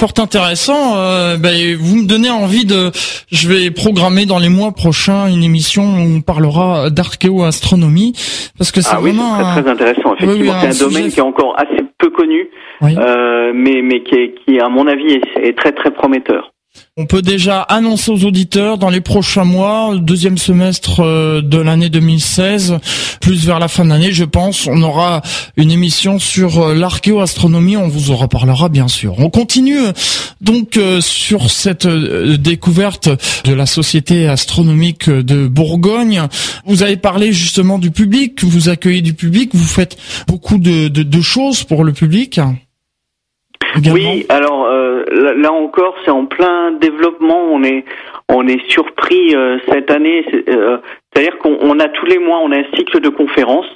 fort 0.00 0.14
intéressant. 0.18 0.96
Euh, 0.96 1.36
ben, 1.36 1.76
vous 1.78 1.96
me 1.96 2.06
donnez 2.06 2.30
envie 2.30 2.64
de. 2.64 2.90
Je 3.30 3.48
vais 3.48 3.70
programmer 3.70 4.24
dans 4.24 4.38
les 4.38 4.48
mois 4.48 4.72
prochains 4.72 5.26
une 5.26 5.44
émission 5.44 5.82
où 5.82 6.16
on 6.16 6.20
parlera 6.22 6.90
d'archéoastronomie 6.90 8.12
parce 8.56 8.72
que 8.72 8.80
c'est 8.80 8.94
ah 8.94 9.00
oui, 9.02 9.10
vraiment 9.10 9.36
très, 9.38 9.68
intéressant. 9.68 10.14
Effectivement, 10.16 10.54
c'est 10.60 10.82
un, 10.82 10.88
domaine 10.88 11.10
qui 11.10 11.18
est 11.18 11.22
encore 11.22 11.54
assez 11.58 11.84
peu 11.98 12.10
connu, 12.10 12.48
euh, 12.82 13.52
mais 13.54 13.82
mais 13.82 14.02
qui, 14.02 14.14
est, 14.14 14.34
qui 14.44 14.58
à 14.58 14.68
mon 14.68 14.86
avis 14.86 15.20
est 15.42 15.56
très 15.56 15.72
très 15.72 15.90
prometteur. 15.90 16.52
On 16.96 17.06
peut 17.06 17.22
déjà 17.22 17.62
annoncer 17.62 18.10
aux 18.10 18.24
auditeurs 18.24 18.78
dans 18.78 18.90
les 18.90 19.00
prochains 19.00 19.44
mois, 19.44 19.96
deuxième 19.96 20.38
semestre 20.38 21.00
euh, 21.00 21.40
de 21.40 21.58
l'année 21.58 21.88
2016, 21.88 22.78
plus 23.20 23.46
vers 23.46 23.58
la 23.58 23.68
fin 23.68 23.84
de 23.84 23.90
l'année, 23.90 24.12
je 24.12 24.24
pense, 24.24 24.66
on 24.66 24.82
aura 24.82 25.22
une 25.56 25.70
émission 25.70 26.18
sur 26.18 26.58
euh, 26.58 26.74
l'archéoastronomie. 26.74 27.76
On 27.76 27.88
vous 27.88 28.10
en 28.10 28.16
reparlera 28.16 28.68
bien 28.68 28.86
sûr. 28.86 29.18
On 29.18 29.30
continue 29.30 29.78
euh, 29.78 29.92
donc 30.40 30.78
sur 31.00 31.50
cette 31.50 31.86
découverte 31.86 33.08
de 33.44 33.52
la 33.52 33.66
Société 33.66 34.26
astronomique 34.26 35.10
de 35.10 35.46
Bourgogne. 35.46 36.22
Vous 36.66 36.82
avez 36.82 36.96
parlé 36.96 37.32
justement 37.32 37.78
du 37.78 37.90
public, 37.90 38.42
vous 38.42 38.68
accueillez 38.68 39.02
du 39.02 39.14
public, 39.14 39.50
vous 39.54 39.66
faites 39.66 39.96
beaucoup 40.26 40.58
de, 40.58 40.88
de 40.88 41.20
choses 41.20 41.64
pour 41.64 41.84
le 41.84 41.92
public. 41.92 42.40
Oui, 43.76 44.26
alors 44.28 44.59
euh, 45.10 45.34
là, 45.34 45.52
encore, 45.52 45.94
c'est 46.04 46.10
en 46.10 46.26
plein 46.26 46.72
développement. 46.72 47.44
On 47.50 47.62
est 47.62 47.84
on 48.28 48.46
est 48.46 48.70
surpris 48.70 49.34
euh, 49.34 49.58
cette 49.68 49.90
année. 49.90 50.24
Euh, 50.48 50.78
c'est-à-dire 51.12 51.38
qu'on 51.38 51.80
a 51.80 51.88
tous 51.88 52.06
les 52.06 52.18
mois, 52.18 52.38
on 52.38 52.52
a 52.52 52.58
un 52.58 52.64
cycle 52.76 53.00
de 53.00 53.08
conférences 53.08 53.66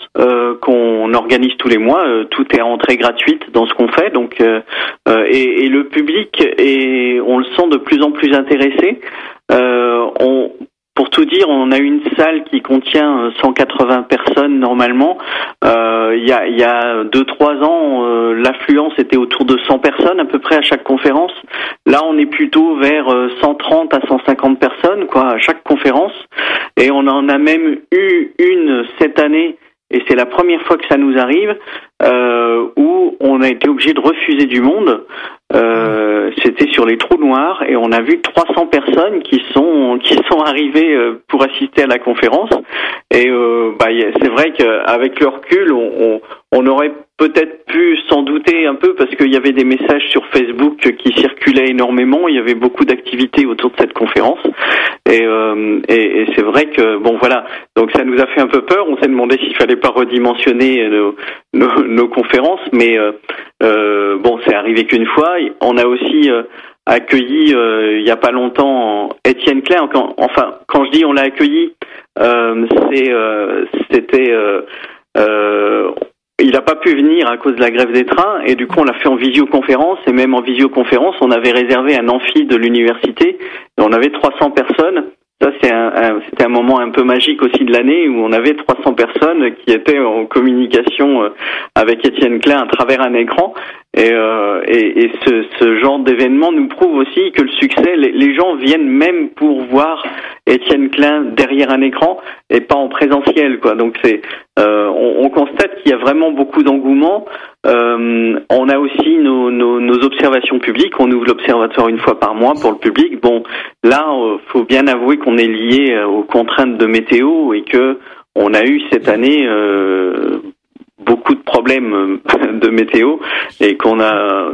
qu'on 0.61 1.13
organise 1.15 1.57
tous 1.59 1.67
les 1.67 1.79
mois. 1.79 2.05
tout 2.31 2.47
est 2.55 2.61
à 2.61 2.67
entrée 2.67 2.97
gratuite 2.97 3.51
dans 3.53 3.67
ce 3.67 3.75
qu'on 3.75 3.89
fait, 3.89 4.11
donc 4.11 4.41
et, 4.41 5.69
le 5.69 5.83
public 5.89 6.41
et 6.59 7.21
on 7.27 7.39
le 7.39 7.45
sent 7.57 7.69
de 7.73 7.79
plus 7.79 8.01
en 8.03 8.13
plus 8.13 8.33
intéressé. 8.33 9.01
Pour 10.95 11.11
tout 11.11 11.25
dire, 11.25 11.49
on 11.49 11.73
a 11.73 11.79
une 11.79 12.01
salle 12.17 12.45
qui 12.45 12.63
contient 12.63 13.33
180 13.41 13.99
euh, 13.99 14.03
personnes 14.03 14.61
normalement. 14.61 15.19
Euh, 15.65 16.17
il 16.17 16.29
y 16.29 16.33
a, 16.33 16.47
y 16.47 16.63
a 16.63 17.03
deux 17.05 17.25
trois 17.25 17.55
ans, 17.57 18.05
euh, 18.05 18.35
l'affluence 18.35 18.93
était 18.99 19.17
autour 19.17 19.45
de 19.45 19.59
100 19.67 19.81
personnes 19.81 20.21
à 20.21 20.25
peu 20.25 20.39
près 20.39 20.57
à 20.57 20.63
chaque 20.63 20.85
conférence. 20.85 21.33
Là, 21.87 22.03
on 22.05 22.17
est 22.17 22.27
plutôt 22.27 22.77
vers 22.77 23.07
130 23.41 23.93
à 23.93 24.01
150 24.07 24.61
personnes 24.61 25.07
quoi 25.07 25.31
à 25.31 25.39
chaque 25.39 25.65
conférence. 25.65 26.13
Et 26.77 26.91
on 26.93 27.07
en 27.09 27.29
a 27.29 27.39
même 27.39 27.79
eu 27.93 28.33
une 28.39 28.85
cette 29.01 29.19
année 29.19 29.59
et 29.91 30.03
c'est 30.09 30.17
la 30.17 30.27
première 30.27 30.63
fois 30.63 30.77
que 30.77 30.87
ça 30.89 30.97
nous 30.97 31.17
arrive 31.19 31.57
euh, 32.05 32.67
où 32.77 33.17
on 33.21 33.41
a 33.41 33.49
été 33.49 33.69
obligé 33.69 33.95
de 33.95 34.01
refuser 34.01 34.47
du 34.47 34.61
monde. 34.61 35.05
Euh, 35.55 36.31
C'était 36.43 36.71
sur 36.73 36.85
les 36.85 36.97
trous 36.99 37.19
noirs 37.19 37.63
et 37.69 37.77
on 37.77 37.93
a 37.93 38.01
vu 38.01 38.21
300 38.21 38.67
personnes 38.67 39.23
qui 39.23 39.43
sont 39.53 39.99
qui 40.03 40.15
sont 40.29 40.41
arrivées 40.41 40.95
euh, 40.95 41.23
pour 41.29 41.43
assister 41.45 41.83
à 41.83 41.87
la 41.87 41.99
conférence. 41.99 42.51
Et 43.11 43.31
bah, 43.79 43.87
c'est 44.21 44.29
vrai 44.29 44.53
qu'avec 44.53 45.21
le 45.21 45.29
recul, 45.29 45.73
on, 45.73 46.21
on, 46.51 46.67
aurait 46.67 46.93
peut-être 47.17 47.65
pu 47.67 47.97
s'en 48.09 48.23
douter 48.23 48.67
un 48.67 48.75
peu 48.75 48.95
parce 48.95 49.15
qu'il 49.15 49.33
y 49.33 49.37
avait 49.37 49.53
des 49.53 49.65
messages 49.65 50.09
sur 50.09 50.27
Facebook 50.33 50.79
qui 50.79 51.13
circulaient 51.21 51.69
énormément. 51.69 52.27
Il 52.27 52.35
y 52.35 52.39
avait 52.39 52.57
beaucoup 52.57 52.85
d'activités 52.85 53.47
autour 53.47 53.71
de 53.71 53.77
cette 53.79 53.93
conférence. 53.93 54.41
Et, 55.09 55.23
c'est 56.35 56.43
vrai 56.43 56.67
que 56.67 56.97
bon 56.97 57.17
voilà. 57.21 57.45
Donc 57.77 57.93
ça 57.93 58.03
nous 58.05 58.21
a 58.21 58.27
fait 58.27 58.41
un 58.41 58.49
peu 58.49 58.63
peur. 58.63 58.87
On 58.89 58.97
s'est 58.97 59.09
demandé 59.09 59.37
s'il 59.39 59.55
fallait 59.55 59.77
pas 59.77 59.91
redimensionner 59.91 60.89
nos, 61.53 61.94
nos 61.95 62.09
conférences, 62.09 62.61
mais 62.73 62.99
euh, 62.99 63.13
euh, 63.63 64.19
bon, 64.19 64.39
c'est 64.47 64.55
arrivé 64.55 64.85
qu'une 64.85 65.07
fois. 65.07 65.37
On 65.61 65.79
a 65.79 65.87
aussi 65.87 66.31
euh, 66.31 66.43
accueilli 66.87 67.55
il 67.55 68.07
y 68.07 68.11
a 68.11 68.17
pas 68.17 68.31
longtemps 68.31 69.11
Étienne 69.25 69.63
Klein. 69.63 69.89
enfin, 70.19 70.59
quand 70.67 70.85
je 70.85 70.91
dis 70.91 71.05
on 71.05 71.13
l'a 71.13 71.23
accueilli, 71.23 71.73
c'était 73.91 74.33
il 76.41 76.51
n'a 76.51 76.63
pas 76.63 76.75
pu 76.75 76.91
venir 76.91 77.31
à 77.31 77.39
cause 77.39 77.55
de 77.55 77.61
la 77.61 77.71
grève 77.71 77.93
des 77.93 78.05
trains 78.05 78.41
et 78.45 78.55
du 78.55 78.67
coup 78.67 78.81
on 78.81 78.85
l'a 78.85 78.93
fait 78.95 79.09
en 79.09 79.17
visioconférence 79.17 79.99
et 80.07 80.13
même 80.13 80.35
en 80.35 80.43
visioconférence 80.43 81.15
on 81.21 81.31
avait 81.31 81.53
réservé 81.53 81.97
un 81.97 82.09
amphi 82.09 82.45
de 82.45 82.57
l'université 82.57 83.39
on 83.79 83.93
avait 83.93 84.11
300 84.11 84.51
personnes 84.51 85.07
ça, 85.41 85.51
c'est 85.61 85.73
un, 85.73 86.21
c'était 86.29 86.45
un 86.45 86.49
moment 86.49 86.79
un 86.79 86.91
peu 86.91 87.03
magique 87.03 87.43
aussi 87.43 87.65
de 87.65 87.73
l'année 87.73 88.09
où 88.09 88.25
on 88.25 88.33
avait 88.33 88.55
300 88.55 88.95
personnes 88.95 89.55
qui 89.57 89.73
étaient 89.73 89.99
en 89.99 90.27
communication 90.27 91.25
euh, 91.25 91.29
avec 91.75 92.07
Étienne 92.07 92.39
Klein 92.39 92.63
à 92.63 92.67
travers 92.67 93.03
un 93.03 93.15
écran. 93.15 93.53
Et, 93.97 94.11
euh, 94.13 94.61
et, 94.67 95.05
et 95.05 95.13
ce, 95.25 95.45
ce, 95.61 95.79
genre 95.79 96.01
d'événement 96.01 96.51
nous 96.51 96.67
prouve 96.67 96.97
aussi 96.97 97.31
que 97.31 97.43
le 97.43 97.51
succès, 97.61 97.95
les, 97.97 98.35
gens 98.35 98.57
viennent 98.57 98.89
même 98.89 99.29
pour 99.31 99.63
voir 99.67 100.05
Étienne 100.47 100.91
Klein 100.91 101.23
derrière 101.37 101.71
un 101.71 101.81
écran 101.81 102.19
et 102.51 102.61
pas 102.61 102.75
en 102.75 102.89
présentiel. 102.89 103.61
Quoi. 103.61 103.77
Donc 103.77 103.97
c'est, 104.03 104.21
euh, 104.59 104.89
on, 104.89 105.25
on, 105.25 105.31
constate 105.31 105.81
qu'il 105.81 105.93
y 105.93 105.95
a 105.95 105.99
vraiment 105.99 106.33
beaucoup 106.33 106.65
d'engouement. 106.65 107.25
Euh, 107.67 108.41
on 108.51 108.69
a 108.69 108.79
aussi 108.79 109.17
nos, 109.19 109.53
nos, 109.53 109.79
nos, 109.79 110.05
observations 110.05 110.59
publiques. 110.59 110.99
On 110.99 111.11
ouvre 111.13 111.27
l'observatoire 111.27 111.89
une 111.89 111.99
fois 111.99 112.19
par 112.19 112.35
mois 112.35 112.55
pour 112.61 112.73
le 112.73 112.79
public. 112.79 113.21
Bon, 113.21 113.45
là, 113.85 114.07
euh, 114.13 114.39
faut 114.49 114.65
bien 114.65 114.89
avouer 114.89 115.19
qu'on 115.19 115.39
est 115.39 115.47
lié 115.47 115.93
euh, 115.93 116.07
aux 116.07 116.25
contraintes 116.25 116.79
de 116.79 116.87
météo 116.87 117.55
et 117.55 117.63
que 117.63 117.99
on 118.37 118.53
a 118.53 118.65
eu 118.65 118.83
cette 118.91 119.09
année 119.09 119.47
euh, 119.47 120.39
beaucoup 121.05 121.35
de 121.35 121.43
problèmes 121.43 121.95
euh, 121.95 122.59
de 122.61 122.69
météo 122.69 123.17
et 123.61 123.77
qu'on 123.77 124.01
a, 124.01 124.51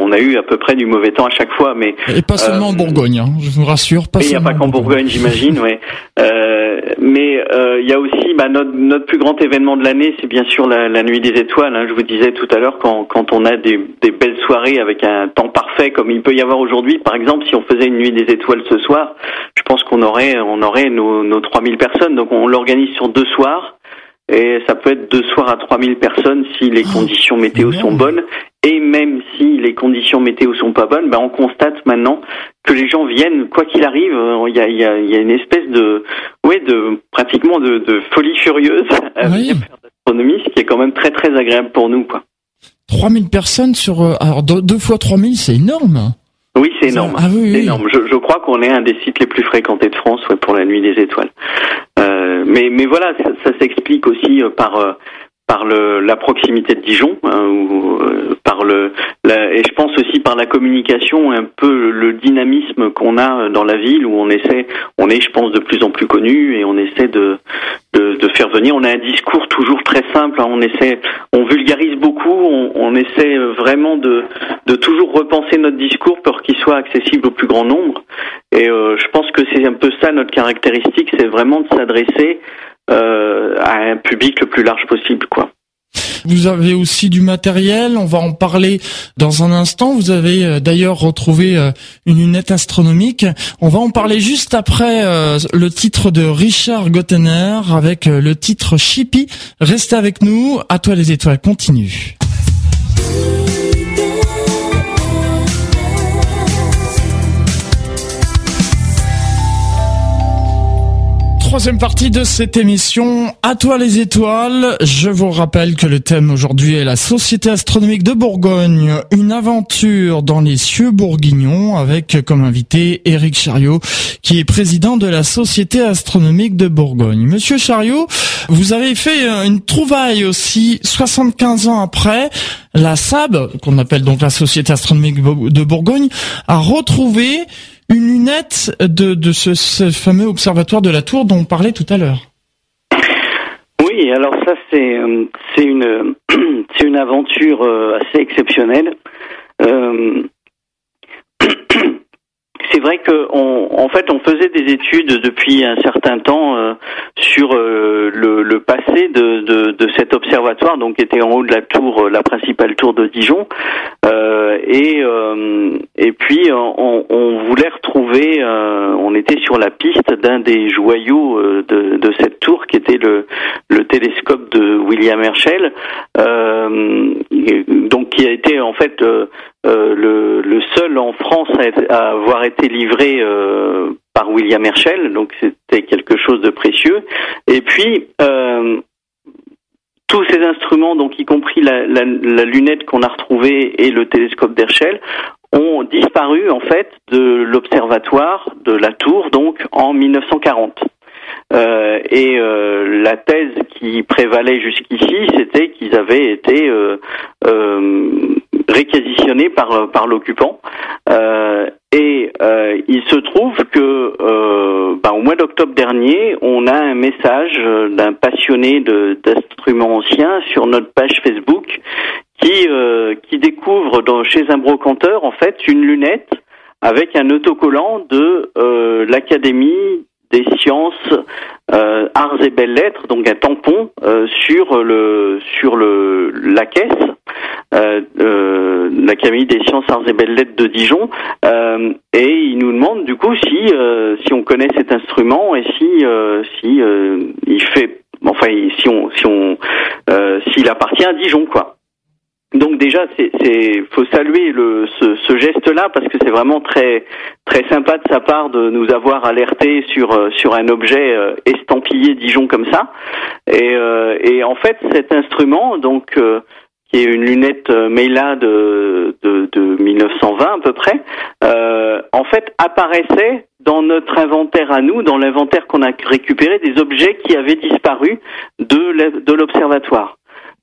on 0.00 0.12
a 0.12 0.18
eu 0.18 0.36
à 0.36 0.42
peu 0.42 0.56
près 0.56 0.74
du 0.74 0.86
mauvais 0.86 1.10
temps 1.10 1.26
à 1.26 1.30
chaque 1.30 1.52
fois. 1.52 1.74
Mais 1.76 1.94
et 2.14 2.22
pas 2.22 2.36
seulement 2.36 2.68
en 2.68 2.72
Bourgogne, 2.72 3.18
hein, 3.18 3.32
je 3.40 3.50
vous 3.50 3.64
rassure. 3.64 4.08
Pas 4.08 4.20
il 4.22 4.28
n'y 4.28 4.36
a 4.36 4.40
pas 4.40 4.54
qu'en 4.54 4.68
Bourgogne, 4.68 5.06
j'imagine, 5.06 5.58
ouais. 5.60 5.80
Euh, 6.18 6.80
mais 6.98 7.42
euh, 7.52 7.80
il 7.80 7.88
y 7.88 7.92
a 7.92 8.00
aussi 8.00 8.34
bah, 8.36 8.48
notre, 8.48 8.72
notre 8.72 9.06
plus 9.06 9.18
grand 9.18 9.40
événement 9.40 9.76
de 9.76 9.84
l'année, 9.84 10.14
c'est 10.20 10.26
bien 10.26 10.44
sûr 10.44 10.66
la, 10.66 10.88
la, 10.88 11.02
nuit 11.02 11.20
des 11.20 11.40
étoiles. 11.40 11.74
Hein. 11.74 11.86
Je 11.88 11.94
vous 11.94 12.02
disais 12.02 12.32
tout 12.32 12.48
à 12.54 12.58
l'heure 12.58 12.78
quand, 12.80 13.04
quand 13.04 13.32
on 13.32 13.44
a 13.44 13.56
des, 13.56 13.78
des 14.02 14.10
belles 14.10 14.38
soirées 14.46 14.78
avec 14.78 15.04
un 15.04 15.28
temps 15.28 15.48
parfait 15.48 15.90
comme 15.90 16.10
il 16.10 16.22
peut 16.22 16.34
y 16.34 16.40
avoir 16.40 16.58
aujourd'hui. 16.58 16.98
Par 16.98 17.14
exemple, 17.14 17.46
si 17.46 17.54
on 17.54 17.62
faisait 17.62 17.86
une 17.86 17.98
nuit 17.98 18.12
des 18.12 18.32
étoiles 18.32 18.62
ce 18.68 18.78
soir, 18.78 19.14
je 19.56 19.62
pense 19.62 19.82
qu'on 19.84 20.02
aurait 20.02 20.38
on 20.38 20.62
aurait 20.62 20.90
nos, 20.90 21.24
nos 21.24 21.40
3000 21.40 21.76
personnes. 21.78 22.14
Donc 22.14 22.32
on 22.32 22.46
l'organise 22.46 22.94
sur 22.94 23.08
deux 23.08 23.26
soirs 23.34 23.77
et 24.28 24.58
ça 24.66 24.74
peut 24.74 24.92
être 24.92 25.10
deux 25.10 25.22
soirs 25.34 25.48
à 25.48 25.56
3000 25.56 25.96
personnes 25.96 26.44
si 26.58 26.70
les 26.70 26.84
oh, 26.86 26.98
conditions 26.98 27.36
météo 27.36 27.72
sont 27.72 27.92
bonnes 27.92 28.22
et 28.62 28.80
même 28.80 29.22
si 29.36 29.58
les 29.58 29.74
conditions 29.74 30.20
météo 30.20 30.52
sont 30.54 30.72
pas 30.72 30.86
bonnes, 30.86 31.08
ben 31.08 31.18
on 31.18 31.28
constate 31.28 31.84
maintenant 31.86 32.20
que 32.64 32.72
les 32.74 32.88
gens 32.88 33.06
viennent 33.06 33.48
quoi 33.48 33.64
qu'il 33.64 33.84
arrive. 33.84 34.12
Il 34.48 34.56
y 34.56 34.60
a, 34.60 34.68
y, 34.68 34.84
a, 34.84 34.98
y 34.98 35.14
a, 35.14 35.20
une 35.20 35.30
espèce 35.30 35.68
de, 35.70 36.04
ouais, 36.44 36.60
de 36.60 37.00
pratiquement 37.10 37.60
de, 37.60 37.78
de 37.78 38.00
folie 38.12 38.36
furieuse 38.36 38.88
à 39.16 39.28
venir 39.28 39.56
faire 39.56 39.78
d'astronomie, 39.82 40.42
ce 40.44 40.50
qui 40.50 40.60
est 40.60 40.64
quand 40.64 40.78
même 40.78 40.92
très 40.92 41.10
très 41.10 41.34
agréable 41.34 41.70
pour 41.70 41.88
nous, 41.88 42.04
quoi. 42.04 42.24
3000 42.88 43.28
personnes 43.28 43.74
sur... 43.74 44.00
alors 44.20 44.42
deux, 44.42 44.78
fois 44.78 44.98
3000, 44.98 45.36
c'est 45.36 45.54
énorme 45.56 46.14
oui, 46.56 46.72
c'est 46.80 46.88
énorme. 46.88 47.14
Ah, 47.16 47.28
oui, 47.32 47.54
énorme. 47.54 47.86
Je, 47.92 48.00
je, 48.10 48.16
crois 48.16 48.40
qu'on 48.40 48.60
est 48.62 48.68
un 48.68 48.80
des 48.80 48.96
sites 49.04 49.20
les 49.20 49.28
plus 49.28 49.44
fréquentés 49.44 49.90
de 49.90 49.94
France 49.94 50.20
pour 50.40 50.56
la 50.56 50.64
nuit 50.64 50.82
des 50.82 51.00
étoiles. 51.00 51.30
Euh, 51.98 52.44
mais, 52.46 52.70
mais 52.70 52.86
voilà, 52.86 53.12
ça, 53.18 53.30
ça 53.44 53.58
s'explique 53.58 54.06
aussi 54.06 54.42
par 54.56 54.98
par 55.48 55.64
le, 55.64 56.00
la 56.00 56.16
proximité 56.16 56.74
de 56.74 56.82
Dijon, 56.82 57.16
hein, 57.24 57.46
ou, 57.48 57.98
euh, 58.02 58.36
par 58.44 58.62
le, 58.64 58.92
la, 59.24 59.50
et 59.54 59.62
je 59.66 59.72
pense 59.72 59.90
aussi 59.98 60.20
par 60.20 60.36
la 60.36 60.44
communication, 60.44 61.32
un 61.32 61.44
peu 61.44 61.90
le 61.90 62.12
dynamisme 62.12 62.90
qu'on 62.90 63.16
a 63.16 63.48
dans 63.48 63.64
la 63.64 63.76
ville 63.76 64.04
où 64.06 64.14
on 64.14 64.28
essaie, 64.28 64.66
on 64.98 65.08
est, 65.08 65.22
je 65.22 65.30
pense, 65.30 65.50
de 65.52 65.60
plus 65.60 65.82
en 65.82 65.90
plus 65.90 66.06
connu 66.06 66.56
et 66.58 66.64
on 66.66 66.76
essaie 66.76 67.08
de, 67.08 67.38
de, 67.94 68.16
de 68.16 68.28
faire 68.36 68.50
venir. 68.50 68.76
On 68.76 68.84
a 68.84 68.90
un 68.90 68.98
discours 68.98 69.48
toujours 69.48 69.82
très 69.82 70.04
simple. 70.12 70.38
Hein, 70.40 70.46
on 70.48 70.60
essaie, 70.60 71.00
on 71.32 71.44
vulgarise 71.44 71.96
beaucoup, 71.96 72.30
on, 72.30 72.72
on 72.74 72.94
essaie 72.94 73.36
vraiment 73.56 73.96
de, 73.96 74.24
de 74.66 74.76
toujours 74.76 75.12
repenser 75.12 75.56
notre 75.56 75.78
discours 75.78 76.20
pour 76.22 76.42
qu'il 76.42 76.56
soit 76.56 76.76
accessible 76.76 77.28
au 77.28 77.30
plus 77.30 77.46
grand 77.46 77.64
nombre. 77.64 78.04
Et 78.52 78.68
euh, 78.68 78.96
je 78.98 79.08
pense 79.08 79.30
que 79.30 79.42
c'est 79.52 79.66
un 79.66 79.72
peu 79.72 79.90
ça 80.02 80.12
notre 80.12 80.30
caractéristique, 80.30 81.08
c'est 81.18 81.26
vraiment 81.26 81.62
de 81.62 81.68
s'adresser 81.68 82.40
à 82.88 83.92
un 83.92 83.96
public 83.96 84.40
le 84.40 84.46
plus 84.46 84.62
large 84.62 84.86
possible, 84.88 85.26
quoi. 85.30 85.50
Vous 86.24 86.46
avez 86.46 86.74
aussi 86.74 87.08
du 87.08 87.20
matériel, 87.20 87.96
on 87.96 88.04
va 88.04 88.18
en 88.18 88.32
parler 88.32 88.80
dans 89.16 89.44
un 89.44 89.52
instant. 89.52 89.94
Vous 89.94 90.10
avez 90.10 90.44
euh, 90.44 90.60
d'ailleurs 90.60 90.98
retrouvé 90.98 91.56
euh, 91.56 91.70
une 92.06 92.18
lunette 92.18 92.50
astronomique. 92.50 93.24
On 93.60 93.68
va 93.68 93.78
en 93.78 93.90
parler 93.90 94.20
juste 94.20 94.54
après 94.54 95.04
le 95.52 95.70
titre 95.70 96.10
de 96.10 96.24
Richard 96.24 96.90
Gottener 96.90 97.60
avec 97.72 98.06
le 98.06 98.34
titre 98.34 98.76
Chippy. 98.76 99.28
Restez 99.60 99.96
avec 99.96 100.22
nous, 100.22 100.60
à 100.68 100.78
toi 100.78 100.94
les 100.94 101.12
étoiles, 101.12 101.40
continue. 101.40 102.18
Troisième 111.48 111.78
partie 111.78 112.10
de 112.10 112.24
cette 112.24 112.58
émission. 112.58 113.34
À 113.42 113.54
toi 113.54 113.78
les 113.78 114.00
étoiles. 114.00 114.76
Je 114.82 115.08
vous 115.08 115.30
rappelle 115.30 115.76
que 115.76 115.86
le 115.86 115.98
thème 115.98 116.30
aujourd'hui 116.30 116.74
est 116.74 116.84
la 116.84 116.94
Société 116.94 117.48
astronomique 117.48 118.02
de 118.02 118.12
Bourgogne, 118.12 118.92
une 119.12 119.32
aventure 119.32 120.22
dans 120.22 120.42
les 120.42 120.58
cieux 120.58 120.90
bourguignons 120.90 121.78
avec 121.78 122.18
comme 122.26 122.44
invité 122.44 123.00
Éric 123.06 123.34
Chariot, 123.34 123.80
qui 124.20 124.38
est 124.38 124.44
président 124.44 124.98
de 124.98 125.06
la 125.06 125.22
Société 125.22 125.80
astronomique 125.80 126.54
de 126.54 126.68
Bourgogne. 126.68 127.26
Monsieur 127.26 127.56
Chariot, 127.56 128.06
vous 128.50 128.74
avez 128.74 128.94
fait 128.94 129.26
une 129.46 129.62
trouvaille 129.62 130.26
aussi 130.26 130.80
75 130.82 131.66
ans 131.68 131.80
après. 131.80 132.28
La 132.74 132.94
SAB, 132.94 133.58
qu'on 133.62 133.78
appelle 133.78 134.02
donc 134.02 134.20
la 134.20 134.28
Société 134.28 134.70
astronomique 134.74 135.22
de 135.22 135.64
Bourgogne, 135.64 136.08
a 136.46 136.58
retrouvé 136.58 137.38
une 137.90 138.06
lunette 138.06 138.72
de, 138.80 139.14
de 139.14 139.32
ce, 139.32 139.90
fameux 139.90 140.26
observatoire 140.26 140.82
de 140.82 140.90
la 140.90 141.02
Tour 141.02 141.24
dont 141.24 141.36
on 141.36 141.44
parlait 141.44 141.72
tout 141.72 141.86
à 141.88 141.96
l'heure. 141.96 142.30
Oui, 143.82 144.10
alors 144.10 144.34
ça 144.46 144.54
c'est 144.70 144.98
euh, 144.98 145.24
c'est 145.54 145.64
une 145.64 146.14
c'est 146.76 146.86
une 146.86 146.96
aventure 146.96 147.62
euh, 147.62 147.98
assez 147.98 148.22
exceptionnelle. 148.22 148.94
Euh, 149.62 150.22
c'est 152.70 152.80
vrai 152.80 152.98
que 152.98 153.28
en 153.32 153.88
fait, 153.88 154.10
on 154.10 154.18
faisait 154.20 154.48
des 154.48 154.72
études 154.72 155.20
depuis 155.20 155.64
un 155.64 155.76
certain 155.76 156.18
temps 156.18 156.56
euh, 156.56 156.74
sur 157.18 157.54
euh, 157.54 158.10
le, 158.12 158.60
passé 158.60 159.08
de, 159.08 159.40
de, 159.70 159.88
cet 159.96 160.14
observatoire, 160.14 160.76
donc 160.78 160.96
qui 160.96 161.02
était 161.02 161.22
en 161.22 161.30
haut 161.30 161.42
de 161.42 161.52
la 161.52 161.62
tour, 161.62 162.06
euh, 162.06 162.10
la 162.10 162.22
principale 162.22 162.74
tour 162.74 162.92
de 162.92 163.06
Dijon, 163.06 163.46
et 164.04 165.02
et 165.96 166.12
puis 166.12 166.50
on, 166.52 167.06
on, 167.08 167.44
voulait 167.44 167.68
retrouver, 167.68 168.44
on 168.44 169.14
était 169.14 169.40
sur 169.40 169.58
la 169.58 169.70
piste 169.70 170.12
d'un 170.20 170.40
des 170.40 170.68
joyaux 170.68 171.40
de, 171.42 171.96
de 171.96 172.14
cette 172.20 172.40
tour, 172.40 172.66
qui 172.66 172.76
était 172.76 172.98
le 172.98 173.26
le 173.70 173.84
télescope 173.86 174.50
de 174.50 174.76
William 174.78 175.22
Herschel, 175.22 175.72
donc 177.88 178.10
qui 178.10 178.26
a 178.26 178.30
été 178.30 178.60
en 178.60 178.72
fait 178.72 179.00
euh, 179.02 179.26
le, 179.68 180.40
le, 180.40 180.60
seul 180.74 180.98
en 180.98 181.12
France 181.12 181.48
à, 181.90 182.10
avoir 182.10 182.44
été 182.44 182.68
livré 182.68 183.20
euh, 183.20 183.90
par 184.14 184.30
William 184.30 184.64
Herschel, 184.64 185.12
donc 185.12 185.32
c'était 185.40 185.82
quelque 185.82 186.16
chose 186.16 186.40
de 186.40 186.50
précieux. 186.50 187.04
Et 187.46 187.60
puis 187.60 188.08
euh, 188.20 188.80
tous 190.08 190.24
ces 190.30 190.40
instruments, 190.42 190.96
donc 190.96 191.18
y 191.18 191.24
compris 191.24 191.60
la, 191.60 191.84
lunette 191.84 192.84
qu'on 192.86 193.02
a 193.02 193.08
retrouvée 193.08 193.84
et 193.84 193.90
le 193.90 194.08
télescope 194.08 194.54
d'Herschel, 194.54 195.00
ont 195.52 195.82
disparu 195.84 196.50
en 196.50 196.60
fait 196.60 196.90
de 197.12 197.18
l'observatoire 197.18 198.50
de 198.64 198.72
la 198.72 198.92
Tour, 198.92 199.30
donc 199.30 199.62
en 199.70 199.92
1940. 199.92 200.80
Euh, 201.52 202.00
et 202.10 202.38
euh, 202.38 203.02
la 203.02 203.16
thèse 203.16 203.54
qui 203.70 204.02
prévalait 204.02 204.60
jusqu'ici, 204.60 205.26
c'était 205.36 205.70
qu'ils 205.70 205.94
avaient 205.94 206.32
été 206.32 206.68
euh, 206.68 206.96
réquisitionnés 208.68 209.50
par 209.50 209.90
par 209.90 210.06
l'occupant. 210.06 210.60
et 211.92 212.32
il 212.88 213.02
se 213.08 213.16
trouve 213.16 213.56
que 213.72 214.96
bah, 215.02 215.12
au 215.12 215.22
mois 215.22 215.36
d'octobre 215.36 215.74
dernier, 215.74 216.36
on 216.42 216.66
a 216.66 216.76
un 216.76 216.94
message 216.94 217.58
d'un 217.90 218.12
passionné 218.12 218.80
d'instruments 218.80 219.96
anciens 219.96 220.40
sur 220.52 220.66
notre 220.66 220.92
page 220.92 221.20
Facebook 221.22 221.80
qui 222.40 222.68
qui 223.28 223.38
découvre 223.38 224.02
dans, 224.02 224.22
chez 224.24 224.44
un 224.50 224.58
brocanteur 224.58 225.24
en 225.24 225.32
fait 225.32 225.56
une 225.66 225.82
lunette 225.82 226.30
avec 226.82 227.16
un 227.16 227.30
autocollant 227.30 228.06
de 228.08 228.52
l'Académie 229.08 230.04
des 230.30 230.44
sciences, 230.58 230.94
euh, 231.72 232.08
arts 232.14 232.42
et 232.42 232.50
belles 232.50 232.74
lettres, 232.74 233.06
donc 233.06 233.28
un 233.28 233.34
tampon 233.34 233.90
euh, 234.02 234.26
sur 234.46 234.82
le 234.82 235.38
sur 235.58 235.76
le 235.76 236.30
la 236.34 236.66
caisse, 236.66 237.08
euh, 237.74 238.00
euh 238.20 238.90
l'Académie 239.06 239.46
des 239.46 239.60
sciences, 239.64 239.84
arts 239.88 240.06
et 240.06 240.12
belles 240.12 240.34
lettres 240.34 240.56
de 240.56 240.66
Dijon, 240.66 241.10
euh, 241.44 241.92
et 242.12 242.28
il 242.28 242.58
nous 242.58 242.72
demande 242.72 243.04
du 243.04 243.16
coup 243.16 243.34
si 243.36 243.72
si 244.24 244.32
on 244.32 244.42
connaît 244.42 244.68
cet 244.76 244.92
instrument 244.92 245.54
et 245.54 245.64
si 245.78 246.04
si 246.60 246.80
il 247.46 247.62
fait, 247.74 248.00
enfin 248.24 248.48
si 248.78 248.88
on 248.88 249.10
si 249.10 249.26
on 249.26 249.58
s'il 250.52 250.68
appartient 250.68 251.04
à 251.04 251.12
Dijon 251.14 251.46
quoi. 251.46 251.78
Donc 252.54 252.78
déjà, 252.78 253.04
c'est 253.18 253.82
faut 253.90 254.06
saluer 254.06 254.52
le, 254.52 254.86
ce, 254.98 255.16
ce 255.16 255.36
geste-là 255.36 255.90
parce 255.92 256.08
que 256.08 256.16
c'est 256.22 256.30
vraiment 256.30 256.60
très 256.60 257.04
très 257.44 257.68
sympa 257.68 257.98
de 257.98 258.04
sa 258.10 258.20
part 258.20 258.48
de 258.48 258.70
nous 258.70 258.90
avoir 258.90 259.26
alerté 259.26 259.84
sur 259.88 260.10
euh, 260.12 260.30
sur 260.30 260.54
un 260.54 260.68
objet 260.68 261.14
euh, 261.14 261.34
estampillé 261.44 262.14
Dijon 262.14 262.46
comme 262.46 262.64
ça. 262.72 262.90
Et, 263.52 263.74
euh, 263.74 264.16
et 264.22 264.42
en 264.44 264.54
fait, 264.54 264.78
cet 264.92 265.12
instrument, 265.12 265.76
donc 265.76 266.18
qui 266.88 267.02
est 267.02 267.04
une 267.04 267.24
lunette 267.24 267.68
Mela 267.68 268.36
de, 268.36 269.16
de, 269.22 269.48
de 269.52 269.82
1920 269.82 270.44
à 270.44 270.58
peu 270.62 270.72
près, 270.72 271.02
en 271.42 272.24
fait 272.24 272.54
apparaissait 272.58 273.46
dans 273.60 273.82
notre 273.82 274.16
inventaire 274.18 274.72
à 274.72 274.80
nous, 274.80 275.02
dans 275.02 275.18
l'inventaire 275.18 275.66
qu'on 275.66 275.82
a 275.82 275.90
récupéré, 276.04 276.58
des 276.60 276.80
objets 276.80 277.18
qui 277.24 277.36
avaient 277.36 277.56
disparu 277.56 278.18
de 278.58 279.32
l'observatoire. 279.32 280.18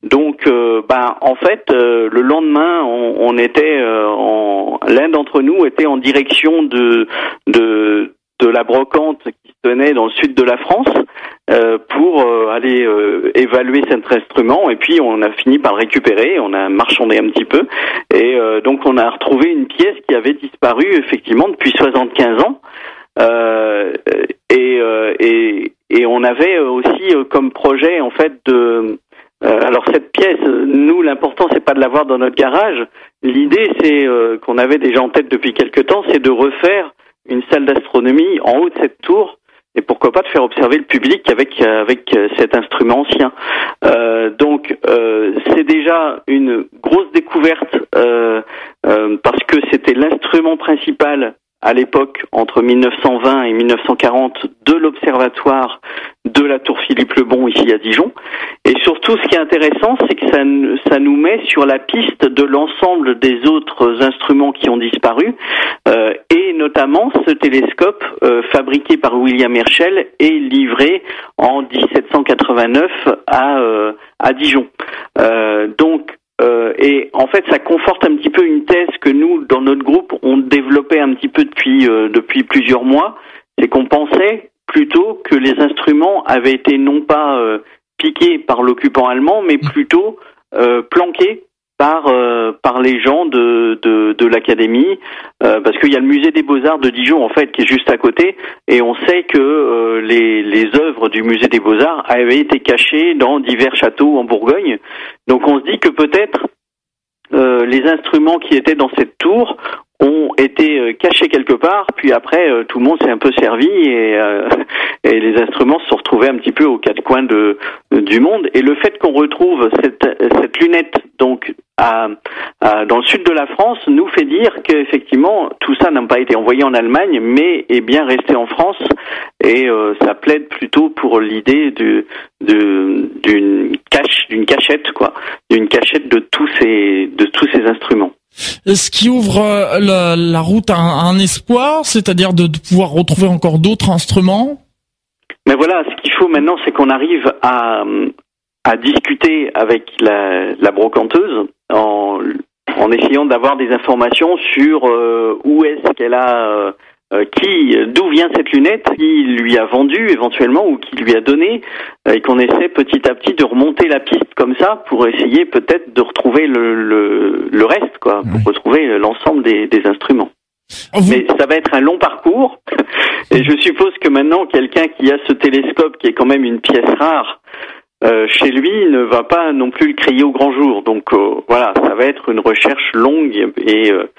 Donc, 0.06 0.46
euh, 0.46 0.84
bah, 0.88 1.18
en 1.22 1.36
fait, 1.36 1.66
euh, 1.72 2.10
le 2.12 2.22
lendemain, 2.22 2.84
on, 2.84 3.38
était, 3.38 3.80
euh, 3.80 4.08
en, 4.08 4.80
l'un 4.88 5.10
d'entre 5.10 5.42
nous 5.42 5.66
était 5.66 5.88
en 5.88 5.98
direction 5.98 6.64
de, 6.64 7.08
de 7.48 8.14
de 8.42 8.48
la 8.48 8.64
brocante 8.64 9.24
qui 9.24 9.52
se 9.52 9.70
tenait 9.70 9.94
dans 9.94 10.06
le 10.06 10.12
sud 10.12 10.36
de 10.36 10.44
la 10.44 10.58
France 10.58 10.90
pour 11.90 12.22
aller 12.52 12.88
évaluer 13.36 13.82
cet 13.90 14.12
instrument. 14.12 14.70
Et 14.70 14.78
puis 14.78 15.00
on 15.02 15.22
a 15.22 15.32
fini 15.32 15.60
par 15.60 15.74
le 15.74 15.80
récupérer, 15.80 16.40
on 16.40 16.54
a 16.54 16.70
marchandé 16.70 17.20
un 17.20 17.30
petit 17.30 17.46
peu. 17.46 17.68
Et 18.14 18.38
donc 18.64 18.82
on 18.86 18.98
a 18.98 19.10
retrouvé 19.10 19.52
une 19.52 19.68
pièce 19.68 19.96
qui 20.08 20.16
avait 20.16 20.34
disparu 20.34 20.86
effectivement 20.94 21.48
depuis 21.48 21.72
75 21.72 22.44
ans. 22.44 22.62
Et, 24.50 24.82
et, 25.20 25.74
et 25.90 26.06
on 26.06 26.24
avait 26.24 26.58
aussi 26.60 27.14
comme 27.30 27.52
projet 27.52 28.02
en 28.02 28.10
fait 28.10 28.34
de 28.46 28.98
euh, 29.44 29.60
alors 29.62 29.84
cette 29.92 30.12
pièce, 30.12 30.40
nous 30.40 31.02
l'important 31.02 31.48
c'est 31.52 31.64
pas 31.64 31.74
de 31.74 31.80
l'avoir 31.80 32.06
dans 32.06 32.18
notre 32.18 32.36
garage. 32.36 32.86
L'idée 33.22 33.70
c'est 33.82 34.08
euh, 34.08 34.38
qu'on 34.38 34.58
avait 34.58 34.78
déjà 34.78 35.02
en 35.02 35.10
tête 35.10 35.30
depuis 35.30 35.54
quelque 35.54 35.82
temps, 35.82 36.04
c'est 36.10 36.22
de 36.22 36.32
refaire 36.32 36.94
une 37.28 37.44
salle 37.52 37.66
d'astronomie 37.66 38.40
en 38.44 38.60
haut 38.60 38.70
de 38.70 38.76
cette 38.82 39.02
tour 39.02 39.38
et 39.76 39.82
pourquoi 39.82 40.12
pas 40.12 40.22
de 40.22 40.28
faire 40.28 40.44
observer 40.44 40.78
le 40.78 40.84
public 40.84 41.30
avec 41.30 41.62
avec 41.62 42.16
cet 42.38 42.56
instrument 42.56 43.02
ancien. 43.02 43.32
Euh, 43.84 44.30
donc 44.30 44.78
c'est 45.48 45.64
déjà 45.64 46.24
une 46.28 46.66
grosse 46.82 47.12
découverte 47.14 47.76
parce 47.92 49.44
que 49.48 49.58
c'était 49.72 49.94
l'instrument 49.94 50.58
principal 50.58 51.36
à 51.66 51.74
l'époque, 51.74 52.24
entre 52.32 52.62
1920 52.62 53.44
et 53.44 53.54
1940, 53.54 54.46
de 54.68 54.74
l'observatoire 54.74 55.82
de 56.26 56.44
la 56.44 56.60
tour 56.60 56.80
Philippe 56.82 57.14
Lebon 57.14 57.48
ici 57.48 57.74
à 57.74 57.80
Dijon. 57.80 58.12
Et 58.66 58.74
surtout, 58.84 59.14
ce 59.18 59.28
qui 59.28 59.36
est 59.36 59.40
intéressant, 59.40 59.98
c'est 60.08 60.16
que 60.16 60.28
ça, 60.28 60.44
ça, 60.92 61.00
nous 61.00 61.16
met 61.16 61.44
sur 61.46 61.66
la 61.66 61.80
piste 61.80 62.24
de 62.24 62.44
l'ensemble 62.44 63.18
des 63.18 63.48
autres 63.48 64.04
instruments 64.04 64.52
qui 64.52 64.70
ont 64.70 64.78
disparu, 64.78 65.34
euh, 65.88 66.14
notamment 66.66 67.12
ce 67.28 67.34
télescope 67.34 68.04
euh, 68.24 68.42
fabriqué 68.52 68.98
par 68.98 69.16
William 69.20 69.56
Herschel 69.56 70.08
et 70.20 70.32
livré 70.32 71.04
en 71.38 71.62
1789 71.62 72.92
à, 73.28 73.60
euh, 73.60 73.94
à 74.18 74.34
Dijon. 74.34 74.68
Euh, 75.20 75.68
donc, 75.78 76.12
et 76.78 77.10
en 77.14 77.28
fait, 77.28 77.46
ça 77.50 77.60
conforte 77.60 78.04
un 78.04 78.18
petit 78.18 78.30
peu 78.30 78.46
une 78.46 78.66
thèse 78.66 78.90
que 79.00 79.10
nous, 79.10 79.46
dans 79.46 79.62
notre 79.62 79.84
groupe, 79.84 80.14
on 80.22 80.38
développait 80.38 81.00
un 81.00 81.14
petit 81.14 81.30
peu 81.30 81.46
depuis 81.46 82.44
plusieurs 82.44 82.84
mois. 82.84 83.18
C'est 83.58 83.70
qu'on 83.70 83.86
pensait 83.86 84.50
plutôt 84.68 85.22
que 85.24 85.36
les 85.36 85.54
instruments 85.60 86.24
avaient 86.26 86.52
été 86.52 86.78
non 86.78 87.02
pas 87.02 87.42
piqués 87.98 88.38
par 88.38 88.64
l'occupant 88.64 89.08
allemand, 89.08 89.44
mais 89.48 89.58
plutôt 89.58 90.20
planqués 90.92 91.46
par 91.78 92.06
par 92.62 92.82
les 92.82 93.02
gens 93.02 93.26
de 93.26 93.80
de, 93.82 94.14
de 94.14 94.26
l'académie 94.26 95.00
parce 95.40 95.78
qu'il 95.80 95.92
y 95.92 95.96
a 95.96 96.00
le 96.00 96.06
musée 96.06 96.32
des 96.32 96.44
beaux-arts 96.44 96.80
de 96.80 96.90
Dijon 96.90 97.24
en 97.24 97.30
fait 97.30 97.52
qui 97.52 97.64
est 97.64 97.68
juste 97.68 97.90
à 97.90 97.98
côté 97.98 98.38
et 98.68 98.82
on 98.82 98.96
sait 99.08 99.24
que 99.24 100.00
les 100.04 100.42
les 100.44 100.70
œuvres 100.80 101.10
du 101.10 101.22
musée 101.24 101.48
des 101.48 101.60
beaux-arts 101.60 102.04
avaient 102.08 102.40
été 102.40 102.60
cachées 102.60 103.14
dans 103.16 103.40
divers 103.40 103.76
châteaux 103.76 104.18
en 104.18 104.24
Bourgogne. 104.24 104.78
Donc 105.28 105.48
on 105.48 105.60
se 105.60 105.66
dit 105.72 105.80
que 105.80 105.90
peut-être 105.90 106.48
euh, 107.34 107.66
les 107.66 107.84
instruments 107.84 108.38
qui 108.38 108.56
étaient 108.56 108.76
dans 108.76 108.90
cette 108.98 109.18
tour 109.18 109.58
ont 110.02 110.32
été 110.38 110.80
euh, 110.80 110.94
cachés 110.94 111.28
quelque 111.28 111.54
part, 111.54 111.88
puis 111.96 112.12
après 112.12 112.50
euh, 112.50 112.64
tout 112.66 112.80
le 112.80 112.86
monde 112.86 113.02
s'est 113.02 113.10
un 113.10 113.18
peu 113.18 113.32
servi 113.40 113.68
et, 113.68 114.20
et, 115.04 115.20
les 115.20 115.42
instruments 115.42 115.80
se 115.80 115.88
sont 115.88 115.96
retrouvés 115.96 116.30
un 116.30 116.36
petit 116.36 116.52
peu 116.52 116.66
aux 116.66 116.78
quatre 116.78 117.02
coins 117.02 117.24
de, 117.24 117.58
du 117.92 118.20
monde. 118.20 118.50
Et 118.54 118.62
le 118.62 118.76
fait 118.76 118.98
qu'on 119.00 119.14
retrouve 119.14 119.70
cette, 119.82 120.06
cette 120.20 120.58
lunette 120.58 120.96
donc 121.18 121.54
à, 121.78 122.08
dans 122.86 122.98
le 122.98 123.04
sud 123.04 123.24
de 123.24 123.32
la 123.32 123.48
France 123.48 123.80
nous 123.88 124.08
fait 124.08 124.26
dire 124.26 124.56
qu'effectivement 124.64 125.50
tout 125.60 125.76
ça 125.76 125.92
n'a 125.92 126.02
pas 126.04 126.20
été 126.20 126.36
envoyé 126.36 126.64
en 126.64 126.74
Allemagne, 126.74 127.20
mais 127.22 127.66
est 127.70 127.82
bien 127.82 128.06
resté 128.06 128.36
en 128.36 128.48
France 128.48 128.82
et 129.44 129.68
ça 130.02 130.14
plaide 130.16 130.48
plutôt 130.48 130.90
pour 130.90 131.20
l'idée 131.20 131.72
d'une 131.72 132.06
cache 133.90 134.28
d'une 134.30 134.46
cachette 134.46 134.92
quoi, 134.94 135.14
d'une 135.50 135.68
cachette 135.68 136.08
de 136.10 136.20
tous 136.20 136.48
ces 136.60 137.08
de 137.08 137.26
tous 137.26 137.48
ces 137.54 137.64
instruments. 137.66 138.12
Ce 138.36 138.92
qui 138.92 139.10
ouvre 139.10 139.42
euh, 139.42 139.80
la, 140.16 140.42
route 140.42 140.70
à 140.70 140.78
un, 140.78 141.18
espoir, 141.20 141.86
c'est-à-dire 141.86 142.34
de, 142.34 142.48
pouvoir 142.48 142.90
retrouver 142.90 143.28
encore 143.28 143.60
d'autres 143.60 143.90
instruments. 143.90 144.62
Mais 145.48 145.56
voilà, 145.56 145.84
ce 145.90 146.02
qu'il 146.02 146.12
faut 146.14 146.28
maintenant, 146.28 146.56
c'est 146.66 146.72
qu'on 146.72 146.90
arrive 146.90 147.32
à, 147.42 147.84
discuter 148.82 149.52
avec 149.54 149.90
la, 150.02 150.72
brocanteuse 150.72 151.48
en, 151.72 152.20
essayant 152.92 153.26
d'avoir 153.26 153.56
des 153.56 153.70
informations 153.70 154.38
sur 154.54 154.86
euh, 154.86 155.40
où 155.44 155.64
est-ce 155.64 155.94
qu'elle 155.94 156.14
a 156.14 156.50
euh, 156.50 156.72
qui, 157.32 157.78
d'où 157.88 158.10
vient 158.10 158.30
cette 158.36 158.52
lunette, 158.52 158.88
qui 158.98 159.24
lui 159.24 159.58
a 159.58 159.66
vendu 159.66 160.10
éventuellement 160.10 160.68
ou 160.68 160.78
qui 160.78 160.96
lui 160.96 161.16
a 161.16 161.22
donné, 161.22 161.62
euh, 162.08 162.14
et 162.14 162.22
qu'on 162.22 162.40
essaie 162.40 162.70
petit 162.70 163.08
à 163.10 163.16
petit 163.16 163.34
de 163.34 163.44
remonter 163.44 163.88
la 163.88 164.00
piste 164.00 164.34
comme 164.36 164.56
ça 164.56 164.84
pour 164.88 165.08
essayer 165.08 165.46
peut-être 165.46 165.94
de 165.94 166.02
retrouver 166.02 166.48
le, 166.48 166.76
le, 166.76 167.48
le, 167.52 167.66
reste, 167.66 167.98
quoi, 168.00 168.22
pour 168.24 168.44
retrouver 168.44 168.98
l'ensemble 168.98 169.44
des, 169.44 169.68
des 169.68 169.86
instruments. 169.86 170.32
Mais 170.96 171.28
ça 171.40 171.46
va 171.46 171.56
être 171.56 171.74
un 171.74 171.82
long 171.82 172.00
parcours, 172.00 172.60
et 173.32 173.44
je 173.44 173.58
suppose 173.62 173.94
que 174.02 174.10
maintenant 174.10 174.48
quelqu'un 174.48 174.88
qui 174.88 175.12
a 175.12 175.18
ce 175.28 175.34
télescope, 175.34 175.98
qui 175.98 176.08
est 176.08 176.14
quand 176.14 176.26
même 176.26 176.44
une 176.44 176.60
pièce 176.60 176.90
rare, 177.00 177.42
euh, 178.04 178.28
chez 178.28 178.52
lui 178.52 178.90
ne 178.90 179.04
va 179.04 179.24
pas 179.24 179.52
non 179.52 179.72
plus 179.72 179.88
le 179.88 179.94
crier 179.94 180.24
au 180.24 180.32
grand 180.32 180.52
jour. 180.52 180.84
Donc 180.84 181.14
euh, 181.14 181.42
voilà, 181.48 181.74
ça 181.76 181.96
va 181.96 182.06
être 182.06 182.30
une 182.30 182.40
recherche 182.40 182.92
longue 182.94 183.54
et 183.58 183.92
euh, 183.92 184.12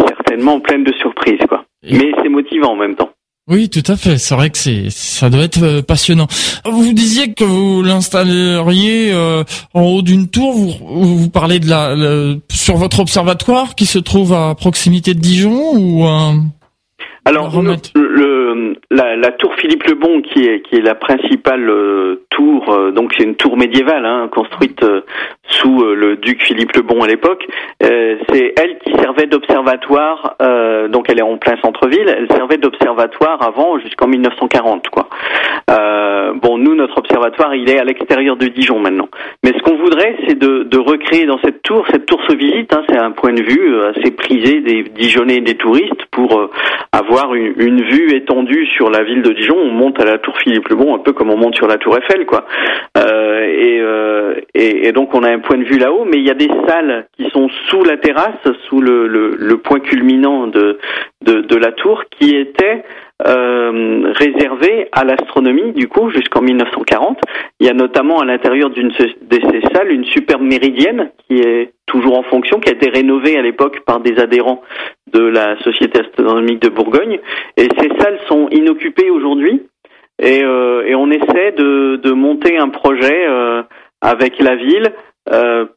certainement 0.00 0.60
pleine 0.60 0.84
de 0.84 0.92
surprises, 0.94 1.44
quoi. 1.48 1.64
Mais 1.90 2.12
c'est 2.22 2.28
motivant 2.28 2.72
en 2.72 2.76
même 2.76 2.94
temps. 2.96 3.10
Oui, 3.46 3.68
tout 3.68 3.82
à 3.92 3.96
fait. 3.96 4.16
C'est 4.16 4.34
vrai 4.34 4.48
que 4.48 4.56
c'est 4.56 4.88
ça 4.88 5.28
doit 5.28 5.42
être 5.42 5.62
euh, 5.62 5.82
passionnant. 5.82 6.26
Vous 6.64 6.94
disiez 6.94 7.34
que 7.34 7.44
vous 7.44 7.82
l'installeriez 7.82 9.12
euh, 9.12 9.44
en 9.74 9.82
haut 9.82 10.02
d'une 10.02 10.30
tour. 10.30 10.54
Vous, 10.54 11.18
vous 11.18 11.30
parlez 11.30 11.58
de 11.60 11.68
la, 11.68 11.94
sur 12.50 12.76
votre 12.76 13.00
observatoire 13.00 13.74
qui 13.74 13.84
se 13.84 13.98
trouve 13.98 14.32
à 14.32 14.54
proximité 14.54 15.12
de 15.12 15.20
Dijon 15.20 15.74
ou 15.74 16.06
alors 17.26 17.62
le, 17.62 18.76
la, 18.90 19.16
la, 19.16 19.30
tour 19.32 19.54
Philippe 19.54 19.84
le 19.84 19.94
Bon 19.94 20.20
qui 20.20 20.44
est 20.44 20.60
qui 20.60 20.76
est 20.76 20.82
la 20.82 20.94
principale 20.94 21.70
euh, 21.70 22.22
tour 22.28 22.70
euh, 22.70 22.90
donc 22.90 23.14
c'est 23.16 23.24
une 23.24 23.34
tour 23.34 23.56
médiévale 23.56 24.04
hein, 24.04 24.28
construite 24.30 24.82
euh, 24.82 25.00
sous 25.48 25.84
le 25.84 26.16
duc 26.16 26.42
Philippe 26.42 26.74
le 26.74 26.82
Bon 26.82 27.02
à 27.02 27.06
l'époque 27.06 27.46
c'est 27.80 28.54
elle 28.60 28.78
qui 28.78 28.92
servait 28.94 29.26
d'observatoire 29.26 30.36
donc 30.88 31.10
elle 31.10 31.18
est 31.18 31.22
en 31.22 31.36
plein 31.36 31.56
centre-ville 31.62 32.08
elle 32.08 32.28
servait 32.36 32.56
d'observatoire 32.56 33.42
avant 33.42 33.78
jusqu'en 33.78 34.06
1940 34.06 34.88
quoi 34.88 35.08
bon 36.34 36.58
nous 36.58 36.74
notre 36.74 36.98
observatoire 36.98 37.54
il 37.54 37.70
est 37.70 37.78
à 37.78 37.84
l'extérieur 37.84 38.36
de 38.36 38.46
Dijon 38.46 38.78
maintenant 38.78 39.08
mais 39.44 39.52
ce 39.56 39.62
qu'on 39.62 39.76
voudrait 39.76 40.16
c'est 40.26 40.38
de, 40.38 40.78
recréer 40.78 41.26
dans 41.26 41.38
cette 41.38 41.62
tour 41.62 41.86
cette 41.90 42.06
tour 42.06 42.20
se 42.28 42.34
visite 42.36 42.72
hein, 42.74 42.82
c'est 42.88 42.98
un 42.98 43.10
point 43.10 43.32
de 43.32 43.42
vue 43.42 43.82
assez 43.84 44.10
prisé 44.10 44.60
des 44.60 44.82
Dijonnais 44.82 45.36
et 45.36 45.40
des 45.40 45.56
touristes 45.56 46.04
pour 46.10 46.50
avoir 46.92 47.34
une, 47.34 47.82
vue 47.82 48.14
étendue 48.14 48.66
sur 48.66 48.90
la 48.90 49.02
ville 49.02 49.22
de 49.22 49.32
Dijon. 49.32 49.56
On 49.56 49.70
monte 49.70 50.00
à 50.00 50.04
la 50.04 50.18
tour 50.18 50.36
Philippe 50.38 50.68
le 50.68 50.76
Bon, 50.76 50.94
un 50.94 50.98
peu 50.98 51.12
comme 51.12 51.30
on 51.30 51.36
monte 51.36 51.56
sur 51.56 51.66
la 51.66 51.76
tour 51.76 51.96
Eiffel, 51.96 52.24
quoi. 52.26 52.46
Euh, 52.96 53.02
euh, 53.04 54.34
et, 54.54 54.92
donc 54.92 55.14
on 55.14 55.22
a 55.22 55.33
un 55.34 55.40
point 55.40 55.58
de 55.58 55.64
vue 55.64 55.78
là-haut, 55.78 56.04
mais 56.04 56.18
il 56.18 56.26
y 56.26 56.30
a 56.30 56.34
des 56.34 56.50
salles 56.66 57.06
qui 57.16 57.28
sont 57.30 57.48
sous 57.68 57.82
la 57.84 57.96
terrasse, 57.96 58.46
sous 58.68 58.80
le, 58.80 59.56
point 59.62 59.80
culminant 59.80 60.46
de, 60.46 60.78
la 61.26 61.72
tour, 61.72 62.04
qui 62.10 62.36
étaient 62.36 62.84
euh, 63.26 64.12
réservées 64.14 64.88
à 64.92 65.04
l'astronomie, 65.04 65.72
du 65.72 65.88
coup, 65.88 66.10
jusqu'en 66.10 66.42
1940. 66.42 67.18
Il 67.60 67.66
y 67.66 67.70
a 67.70 67.74
notamment 67.74 68.20
à 68.20 68.24
l'intérieur 68.24 68.70
d'une 68.70 68.88
de 68.88 69.38
ces 69.50 69.60
salles 69.72 69.92
une 69.92 70.04
superbe 70.04 70.42
méridienne 70.42 71.10
qui 71.26 71.40
est 71.40 71.72
toujours 71.86 72.18
en 72.18 72.22
fonction, 72.24 72.60
qui 72.60 72.70
a 72.70 72.72
été 72.72 72.90
rénovée 72.90 73.36
à 73.38 73.42
l'époque 73.42 73.80
par 73.84 74.00
des 74.00 74.18
adhérents 74.18 74.62
de 75.12 75.20
la 75.20 75.56
Société 75.62 76.00
astronomique 76.00 76.60
de 76.60 76.68
Bourgogne. 76.68 77.18
Et 77.56 77.68
ces 77.78 77.88
salles 77.98 78.18
sont 78.28 78.48
inoccupées 78.50 79.10
aujourd'hui. 79.10 79.62
Et, 80.20 80.42
euh, 80.44 80.94
on 80.96 81.10
essaie 81.10 81.52
de, 81.52 82.12
monter 82.12 82.56
un 82.56 82.68
projet 82.68 83.26
euh, 83.28 83.62
avec 84.00 84.38
la 84.38 84.54
ville 84.54 84.92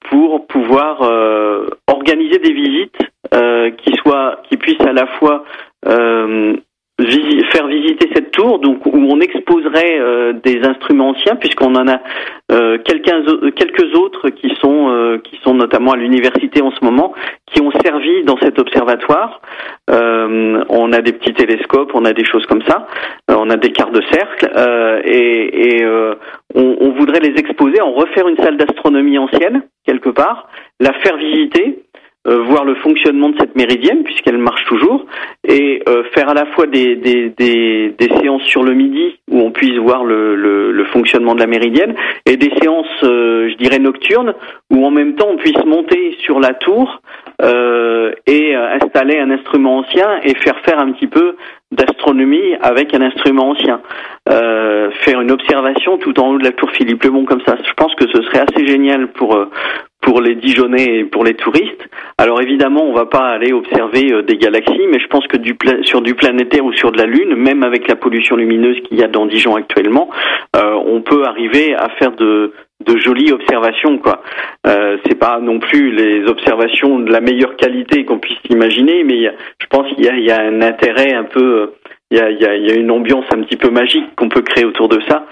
pour 0.10 0.47
pouvoir 0.47 1.01
euh, 1.01 1.67
organiser 1.88 2.39
des 2.39 2.53
visites 2.53 2.97
euh, 3.33 3.71
qui 3.71 3.93
soient, 3.95 4.41
qui 4.49 4.57
puissent 4.57 4.86
à 4.86 4.93
la 4.93 5.07
fois 5.07 5.43
visiter 7.88 8.10
cette 8.13 8.32
tour, 8.32 8.60
donc 8.60 8.86
où 8.86 8.91
on 8.93 9.19
exposerait 9.19 10.00
euh, 10.00 10.34
des 10.43 10.62
instruments 10.63 11.10
anciens, 11.10 11.36
puisqu'on 11.36 11.76
en 11.76 11.88
a 11.88 12.00
euh, 12.52 12.78
quelques 12.84 13.95
autres 13.95 14.30
qui 14.30 14.54
sont 14.62 14.89
euh, 14.89 15.17
qui 15.19 15.38
sont 15.43 15.54
notamment 15.54 15.93
à 15.93 15.97
l'université 15.97 16.62
en 16.62 16.71
ce 16.71 16.84
moment, 16.84 17.13
qui 17.45 17.62
ont 17.62 17.71
servi 17.84 18.23
dans 18.23 18.38
cet 18.38 18.60
observatoire. 18.60 19.41
on 19.89 20.93
a 20.93 21.02
des 21.02 21.13
petits 21.13 21.34
télescopes, 21.34 21.91
on 21.93 22.06
a 22.06 22.13
des 22.13 22.26
choses 22.26 22.45
comme 22.45 22.62
ça, 22.67 22.88
on 23.30 23.50
a 23.50 23.58
des 23.58 23.71
cartes 23.71 23.93
de 23.93 24.04
cercle, 24.12 24.50
et, 25.06 25.86
on, 26.56 26.78
on 26.80 26.91
voudrait 26.91 27.19
les 27.19 27.39
exposer, 27.39 27.82
en 27.82 27.91
refaire 27.91 28.28
une 28.28 28.38
salle 28.38 28.58
d'astronomie 28.58 29.17
ancienne 29.17 29.63
quelque 29.86 30.10
part, 30.10 30.50
la 30.80 30.93
faire 30.93 31.17
visiter 31.17 31.80
voir 32.36 32.66
le 32.66 32.76
fonctionnement 32.76 33.30
de 33.30 33.38
cette 33.40 33.56
méridienne 33.56 34.04
puisqu'elle 34.04 34.38
marche 34.38 34.66
toujours 34.66 35.06
et 35.48 35.82
euh, 35.88 36.04
faire 36.13 36.30
à 36.30 36.34
la 36.34 36.46
fois 36.48 36.68
des, 36.68 36.96
des, 36.96 37.30
des, 37.30 37.96
des, 37.98 38.10
séances 38.20 38.44
sur 38.44 38.63
le 38.63 38.74
midi 38.74 39.20
où 39.32 39.40
on 39.40 39.52
puisse 39.52 39.78
voir 39.78 40.04
le, 40.04 40.36
le, 40.36 40.72
le 40.72 40.86
fonctionnement 40.86 41.36
de 41.36 41.40
la 41.40 41.48
méridienne 41.48 41.96
et 42.26 42.36
des 42.36 42.52
séances, 42.62 42.86
euh, 43.04 43.50
je 43.50 43.56
dirais, 43.56 43.80
nocturnes 43.80 44.34
où 44.72 44.86
en 44.86 44.92
même 44.92 45.16
temps 45.16 45.30
on 45.30 45.38
puisse 45.38 45.63
monter 45.66 46.18
sur 46.20 46.40
la 46.40 46.54
tour 46.54 47.02
et 48.26 48.56
installer 48.56 49.20
un 49.20 49.30
instrument 49.30 49.78
ancien 49.78 50.20
et 50.24 50.34
faire 50.36 50.60
faire 50.66 50.80
un 50.80 50.92
petit 50.92 51.06
peu 51.06 51.36
d'astronomie 51.72 52.56
avec 52.62 52.96
un 52.96 53.02
instrument 53.02 53.50
ancien. 53.52 53.80
faire 54.26 55.22
une 55.22 55.32
observation 55.32 56.00
tout 56.00 56.20
en 56.20 56.32
haut 56.32 56.40
de 56.40 56.44
la 56.44 56.52
tour 56.52 56.71
Philippe 56.71 57.04
Lebon 57.04 57.25
comme 57.25 57.42
ça. 57.46 57.56
Je 57.63 57.73
pense 57.73 57.94
que 57.94 58.08
ce 58.12 58.23
serait 58.23 58.40
assez 58.40 58.65
génial 58.65 59.10
pour 59.10 59.38
pour 60.08 60.21
les 60.21 60.35
Dijonais 60.35 60.99
et 60.99 61.03
pour 61.03 61.25
les 61.25 61.33
touristes. 61.33 61.89
Alors 62.17 62.41
évidemment, 62.41 62.85
on 62.85 62.93
va 62.93 63.08
pas 63.08 63.27
aller 63.27 63.51
observer 63.51 64.13
euh, 64.13 64.21
des 64.21 64.37
galaxies, 64.37 64.87
mais 64.89 64.99
je 65.01 65.08
pense 65.08 65.27
que 65.27 65.35
du 65.35 65.58
sur 65.81 66.01
du 66.01 66.15
planétaire 66.15 66.63
ou 66.63 66.71
sur 66.71 66.93
de 66.93 66.97
la 66.97 67.05
Lune, 67.05 67.35
même 67.35 67.62
avec 67.62 67.89
la 67.89 67.97
pollution 67.97 68.37
lumineuse 68.37 68.79
qu'il 68.83 68.97
y 68.97 69.03
a 69.03 69.10
dans 69.10 69.25
Dijon 69.25 69.58
actuellement, 69.58 70.10
euh, 70.55 70.75
on 70.85 71.01
peut 71.01 71.25
arriver 71.25 71.75
à 71.75 71.89
faire 71.99 72.13
de 72.13 72.53
de 72.85 72.95
jolies 72.97 73.33
observations 73.33 73.97
quoi. 73.97 74.21
Euh, 74.65 74.97
c'est 75.05 75.19
pas 75.19 75.39
non 75.41 75.60
plus 75.60 75.91
les 75.91 76.25
observations 76.29 76.99
de 76.99 77.12
la 77.12 77.19
meilleure 77.19 77.58
qualité 77.58 78.05
qu'on 78.05 78.19
puisse 78.19 78.39
imaginer, 78.49 79.03
mais 79.03 79.23
je 79.60 79.67
pense 79.69 79.91
qu'il 79.93 80.05
y 80.05 80.31
a, 80.31 80.39
un 80.39 80.62
intérêt 80.62 81.13
un 81.15 81.25
peu, 81.25 81.73
il 82.12 82.17
y 82.17 82.21
a, 82.21 82.31
y 82.31 82.71
a, 82.71 82.75
une 82.75 82.91
ambiance 82.91 83.25
un 83.33 83.41
petit 83.41 83.58
peu 83.58 83.69
magique 83.69 84.15
qu'on 84.15 84.29
peut 84.29 84.41
créer 84.41 84.65
autour 84.65 84.87
de 84.87 84.99
ça, 85.10 85.25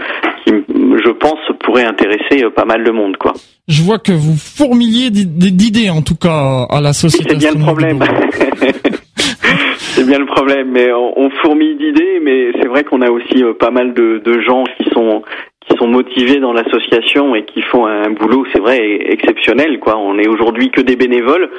qui 0.43 0.51
je 0.51 1.11
pense 1.11 1.39
pourrait 1.63 1.85
intéresser 1.85 2.43
euh, 2.43 2.49
pas 2.49 2.65
mal 2.65 2.83
de 2.83 2.91
monde 2.91 3.17
quoi. 3.17 3.33
Je 3.67 3.81
vois 3.81 3.97
que 3.97 4.11
vous 4.11 4.35
fourmiliez 4.37 5.09
d'idées 5.09 5.89
en 5.89 6.01
tout 6.01 6.15
cas 6.15 6.65
à 6.69 6.81
la 6.81 6.93
société. 6.93 7.31
C'est 7.31 7.37
bien 7.37 7.51
le 7.53 7.59
problème. 7.59 7.99
c'est 9.15 10.05
bien 10.05 10.19
le 10.19 10.25
problème, 10.25 10.69
mais 10.71 10.91
on, 10.93 11.29
fourmille 11.41 11.75
d'idées, 11.77 12.19
mais 12.21 12.51
c'est 12.59 12.67
vrai 12.67 12.83
qu'on 12.83 13.01
a 13.01 13.09
aussi 13.09 13.43
euh, 13.43 13.53
pas 13.53 13.71
mal 13.71 13.93
de, 13.93 14.21
de 14.23 14.41
gens 14.41 14.63
qui 14.77 14.89
sont 14.91 15.23
qui 15.67 15.75
sont 15.77 15.87
motivés 15.87 16.39
dans 16.39 16.53
l'association 16.53 17.33
et 17.35 17.43
qui 17.43 17.61
font 17.63 17.87
un 17.87 18.11
boulot, 18.11 18.45
c'est 18.53 18.59
vrai, 18.59 18.99
exceptionnel. 19.09 19.79
Quoi, 19.79 19.97
on 19.97 20.19
est 20.19 20.27
aujourd'hui 20.27 20.69
que 20.69 20.81
des 20.81 20.95
bénévoles 20.95 21.49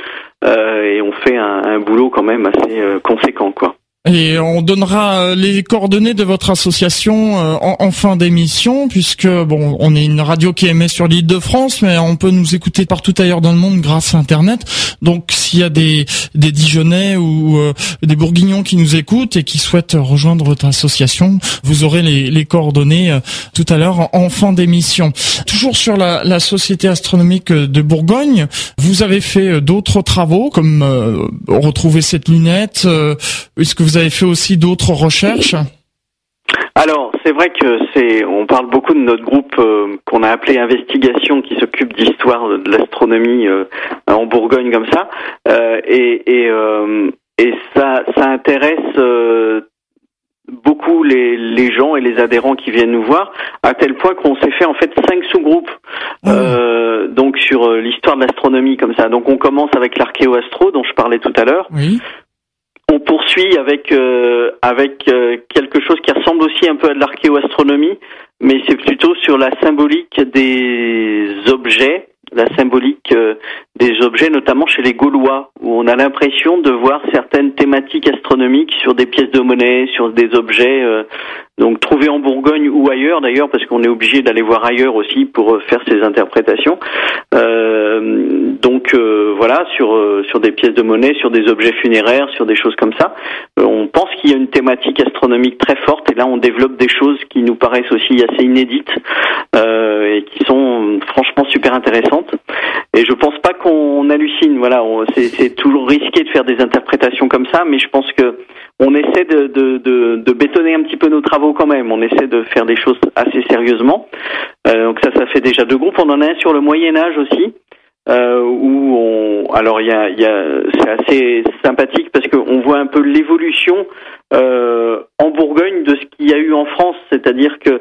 euh, 0.44 0.82
et 0.82 1.02
on 1.02 1.12
fait 1.12 1.36
un, 1.36 1.62
un, 1.64 1.80
boulot 1.80 2.10
quand 2.10 2.22
même 2.22 2.46
assez 2.46 2.78
euh, 2.78 3.00
conséquent, 3.00 3.50
quoi. 3.50 3.74
Et 4.06 4.38
on 4.38 4.62
donnera 4.62 5.18
euh, 5.18 5.34
les 5.34 5.64
coordonnées 5.64 6.14
de 6.14 6.22
votre 6.22 6.50
association 6.50 7.40
euh, 7.40 7.56
en, 7.60 7.90
fin 7.90 8.14
d'émission, 8.14 8.86
puisque 8.86 9.26
bon, 9.26 9.76
on 9.80 9.96
est 9.96 10.04
une 10.04 10.20
radio 10.20 10.52
qui 10.52 10.68
émet 10.68 10.86
sur 10.86 11.08
l'île 11.08 11.26
de 11.26 11.40
France, 11.40 11.82
mais 11.82 11.98
on 11.98 12.14
peut 12.14 12.30
nous 12.30 12.54
écouter 12.54 12.86
partout 12.86 13.14
ailleurs 13.18 13.40
dans 13.40 13.50
le 13.50 13.58
monde 13.58 13.80
grâce 13.80 14.14
à 14.14 14.18
Internet. 14.18 14.60
Donc, 15.02 15.30
s'il 15.32 15.58
y 15.58 15.64
a 15.64 15.70
des 15.70 16.06
des 16.36 16.52
Dijonais 16.52 17.16
ou 17.16 17.58
euh, 17.58 17.72
des 18.02 18.14
Bourguignons 18.14 18.62
qui 18.62 18.76
nous 18.76 18.94
écoutent 18.94 19.36
et 19.36 19.42
qui 19.42 19.58
souhaitent 19.58 19.96
rejoindre 19.98 20.44
votre 20.44 20.66
association, 20.66 21.40
vous 21.64 21.82
aurez 21.82 22.02
les, 22.02 22.30
les 22.30 22.44
coordonnées 22.44 23.18
tout 23.54 23.66
à 23.68 23.76
l'heure 23.76 24.08
en, 24.14 24.28
fin 24.28 24.52
d'émission. 24.52 25.12
Toujours 25.46 25.76
sur 25.76 25.96
la, 25.96 26.22
la, 26.22 26.38
Société 26.38 26.86
astronomique 26.86 27.50
de 27.52 27.82
Bourgogne, 27.82 28.46
vous 28.78 29.02
avez 29.02 29.20
fait 29.20 29.60
d'autres 29.60 30.02
travaux, 30.02 30.50
comme 30.50 30.84
retrouver 31.48 32.02
cette 32.02 32.28
lunette. 32.28 32.86
Est-ce 33.58 33.74
que 33.74 33.82
vous 33.82 33.95
vous 33.96 34.02
avez 34.02 34.10
fait 34.10 34.26
aussi 34.26 34.58
d'autres 34.58 34.92
recherches? 34.92 35.54
Alors, 36.74 37.12
c'est 37.24 37.32
vrai 37.32 37.48
que 37.48 37.78
c'est, 37.94 38.26
on 38.26 38.44
parle 38.44 38.68
beaucoup 38.68 38.92
de 38.92 38.98
notre 38.98 39.24
groupe 39.24 39.54
euh, 39.58 39.96
qu'on 40.04 40.22
a 40.22 40.28
appelé 40.28 40.58
Investigation, 40.58 41.40
qui 41.40 41.56
s'occupe 41.58 41.96
d'histoire 41.96 42.46
de 42.58 42.70
l'astronomie 42.70 43.48
euh, 43.48 43.64
en 44.06 44.26
Bourgogne 44.26 44.70
comme 44.70 44.84
ça, 44.92 45.08
euh, 45.48 45.80
et 45.86 46.22
et, 46.26 46.50
et 47.38 47.54
ça, 47.74 48.02
ça 48.14 48.28
intéresse 48.28 49.00
beaucoup 50.62 51.02
les, 51.02 51.38
les 51.38 51.72
gens 51.72 51.96
et 51.96 52.02
les 52.02 52.18
adhérents 52.18 52.54
qui 52.54 52.70
viennent 52.70 52.92
nous 52.92 53.02
voir, 53.02 53.32
à 53.62 53.72
tel 53.72 53.94
point 53.94 54.14
qu'on 54.14 54.36
s'est 54.36 54.52
fait 54.58 54.66
en 54.66 54.74
fait 54.74 54.92
cinq 55.08 55.24
sous-groupes, 55.32 55.70
ah 56.26 57.06
donc 57.08 57.38
sur 57.38 57.72
l'histoire 57.72 58.16
de 58.16 58.26
l'astronomie 58.26 58.76
comme 58.76 58.94
ça. 58.94 59.08
Donc 59.08 59.26
on 59.28 59.38
commence 59.38 59.70
avec 59.74 59.96
l'archéoastro 59.96 60.70
dont 60.70 60.84
je 60.84 60.92
parlais 60.92 61.18
tout 61.18 61.32
à 61.34 61.44
l'heure. 61.44 61.66
Oui 61.72 61.98
on 62.92 63.00
poursuit 63.00 63.56
avec 63.58 63.90
euh, 63.92 64.52
avec 64.62 65.08
euh, 65.08 65.38
quelque 65.48 65.80
chose 65.80 65.96
qui 66.02 66.12
ressemble 66.12 66.44
aussi 66.44 66.68
un 66.68 66.76
peu 66.76 66.90
à 66.90 66.94
de 66.94 67.00
l'archéoastronomie, 67.00 67.98
mais 68.40 68.62
c'est 68.66 68.76
plutôt 68.76 69.14
sur 69.16 69.38
la 69.38 69.50
symbolique 69.60 70.20
des 70.32 71.28
objets, 71.48 72.08
la 72.32 72.46
symbolique 72.56 73.12
euh, 73.12 73.34
des 73.76 74.00
objets, 74.02 74.30
notamment 74.30 74.66
chez 74.66 74.82
les 74.82 74.94
Gaulois, 74.94 75.50
où 75.60 75.72
on 75.72 75.86
a 75.86 75.96
l'impression 75.96 76.58
de 76.58 76.70
voir 76.70 77.00
certaines 77.12 77.52
thématiques 77.52 78.08
astronomiques 78.08 78.72
sur 78.80 78.94
des 78.94 79.06
pièces 79.06 79.30
de 79.30 79.40
monnaie, 79.40 79.86
sur 79.94 80.10
des 80.10 80.34
objets 80.34 80.82
donc 81.58 81.80
trouvé 81.80 82.10
en 82.10 82.18
Bourgogne 82.18 82.68
ou 82.68 82.90
ailleurs 82.90 83.22
d'ailleurs, 83.22 83.48
parce 83.48 83.64
qu'on 83.64 83.82
est 83.82 83.88
obligé 83.88 84.20
d'aller 84.20 84.42
voir 84.42 84.64
ailleurs 84.66 84.94
aussi 84.94 85.24
pour 85.24 85.54
euh, 85.54 85.60
faire 85.70 85.80
ces 85.88 86.02
interprétations. 86.02 86.78
Euh, 87.34 88.52
donc 88.60 88.92
euh, 88.94 89.34
voilà, 89.38 89.64
sur 89.74 89.94
euh, 89.94 90.22
sur 90.28 90.40
des 90.40 90.52
pièces 90.52 90.74
de 90.74 90.82
monnaie, 90.82 91.14
sur 91.14 91.30
des 91.30 91.48
objets 91.48 91.72
funéraires, 91.80 92.28
sur 92.34 92.44
des 92.44 92.56
choses 92.56 92.76
comme 92.76 92.92
ça. 92.98 93.14
on 93.58 93.86
pense 93.86 94.10
qu'il 94.16 94.30
y 94.30 94.34
a 94.34 94.36
une 94.36 94.48
thématique 94.48 95.00
astronomique 95.00 95.56
très 95.56 95.76
forte, 95.86 96.10
et 96.12 96.14
là 96.14 96.26
on 96.26 96.36
développe 96.36 96.76
des 96.76 96.88
choses 96.90 97.18
qui 97.30 97.42
nous 97.42 97.54
paraissent 97.54 97.90
aussi 97.90 98.22
assez 98.22 98.44
inédites 98.44 98.90
et 99.54 100.24
qui 100.30 100.44
sont 100.44 101.00
franchement 101.08 101.44
super 101.48 101.72
intéressantes. 101.72 102.34
Et 102.94 103.04
je 103.04 103.12
pense 103.14 103.38
pas 103.42 103.54
hallucine. 104.10 104.58
Voilà, 104.58 104.82
c'est 105.16 105.54
toujours 105.56 105.88
risqué 105.88 106.24
de 106.24 106.28
faire 106.30 106.44
des 106.44 106.60
interprétations 106.60 107.28
comme 107.28 107.46
ça, 107.52 107.64
mais 107.66 107.78
je 107.78 107.88
pense 107.88 108.10
que 108.12 108.38
on 108.78 108.94
essaie 108.94 109.24
de, 109.24 110.32
bétonner 110.32 110.74
un 110.74 110.82
petit 110.82 110.96
peu 110.96 111.08
nos 111.08 111.20
travaux 111.20 111.54
quand 111.54 111.66
même. 111.66 111.90
On 111.90 112.02
essaie 112.02 112.26
de 112.26 112.42
faire 112.42 112.66
des 112.66 112.76
choses 112.76 112.98
assez 113.14 113.42
sérieusement. 113.48 114.08
Euh, 114.66 114.86
donc 114.86 115.00
ça, 115.02 115.10
ça 115.14 115.26
fait 115.26 115.40
déjà 115.40 115.64
deux 115.64 115.78
groupes. 115.78 115.98
On 115.98 116.10
en 116.10 116.20
a 116.20 116.26
un 116.26 116.38
sur 116.38 116.52
le 116.52 116.60
Moyen 116.60 116.96
Âge 116.96 117.16
aussi. 117.16 117.54
Euh, 118.08 118.40
où 118.40 118.96
on, 118.96 119.52
alors 119.52 119.80
il 119.80 119.88
y 119.88 119.90
a, 119.90 120.08
c'est 120.78 120.88
assez 120.88 121.44
sympathique 121.64 122.10
parce 122.12 122.28
qu'on 122.28 122.60
voit 122.60 122.78
un 122.78 122.86
peu 122.86 123.00
l'évolution 123.00 123.84
euh, 124.32 125.02
en 125.18 125.30
Bourgogne 125.30 125.82
de 125.82 125.96
ce 125.96 126.06
qu'il 126.16 126.30
y 126.30 126.32
a 126.32 126.38
eu 126.38 126.52
en 126.52 126.66
France, 126.66 126.94
c'est-à-dire 127.10 127.58
que 127.58 127.80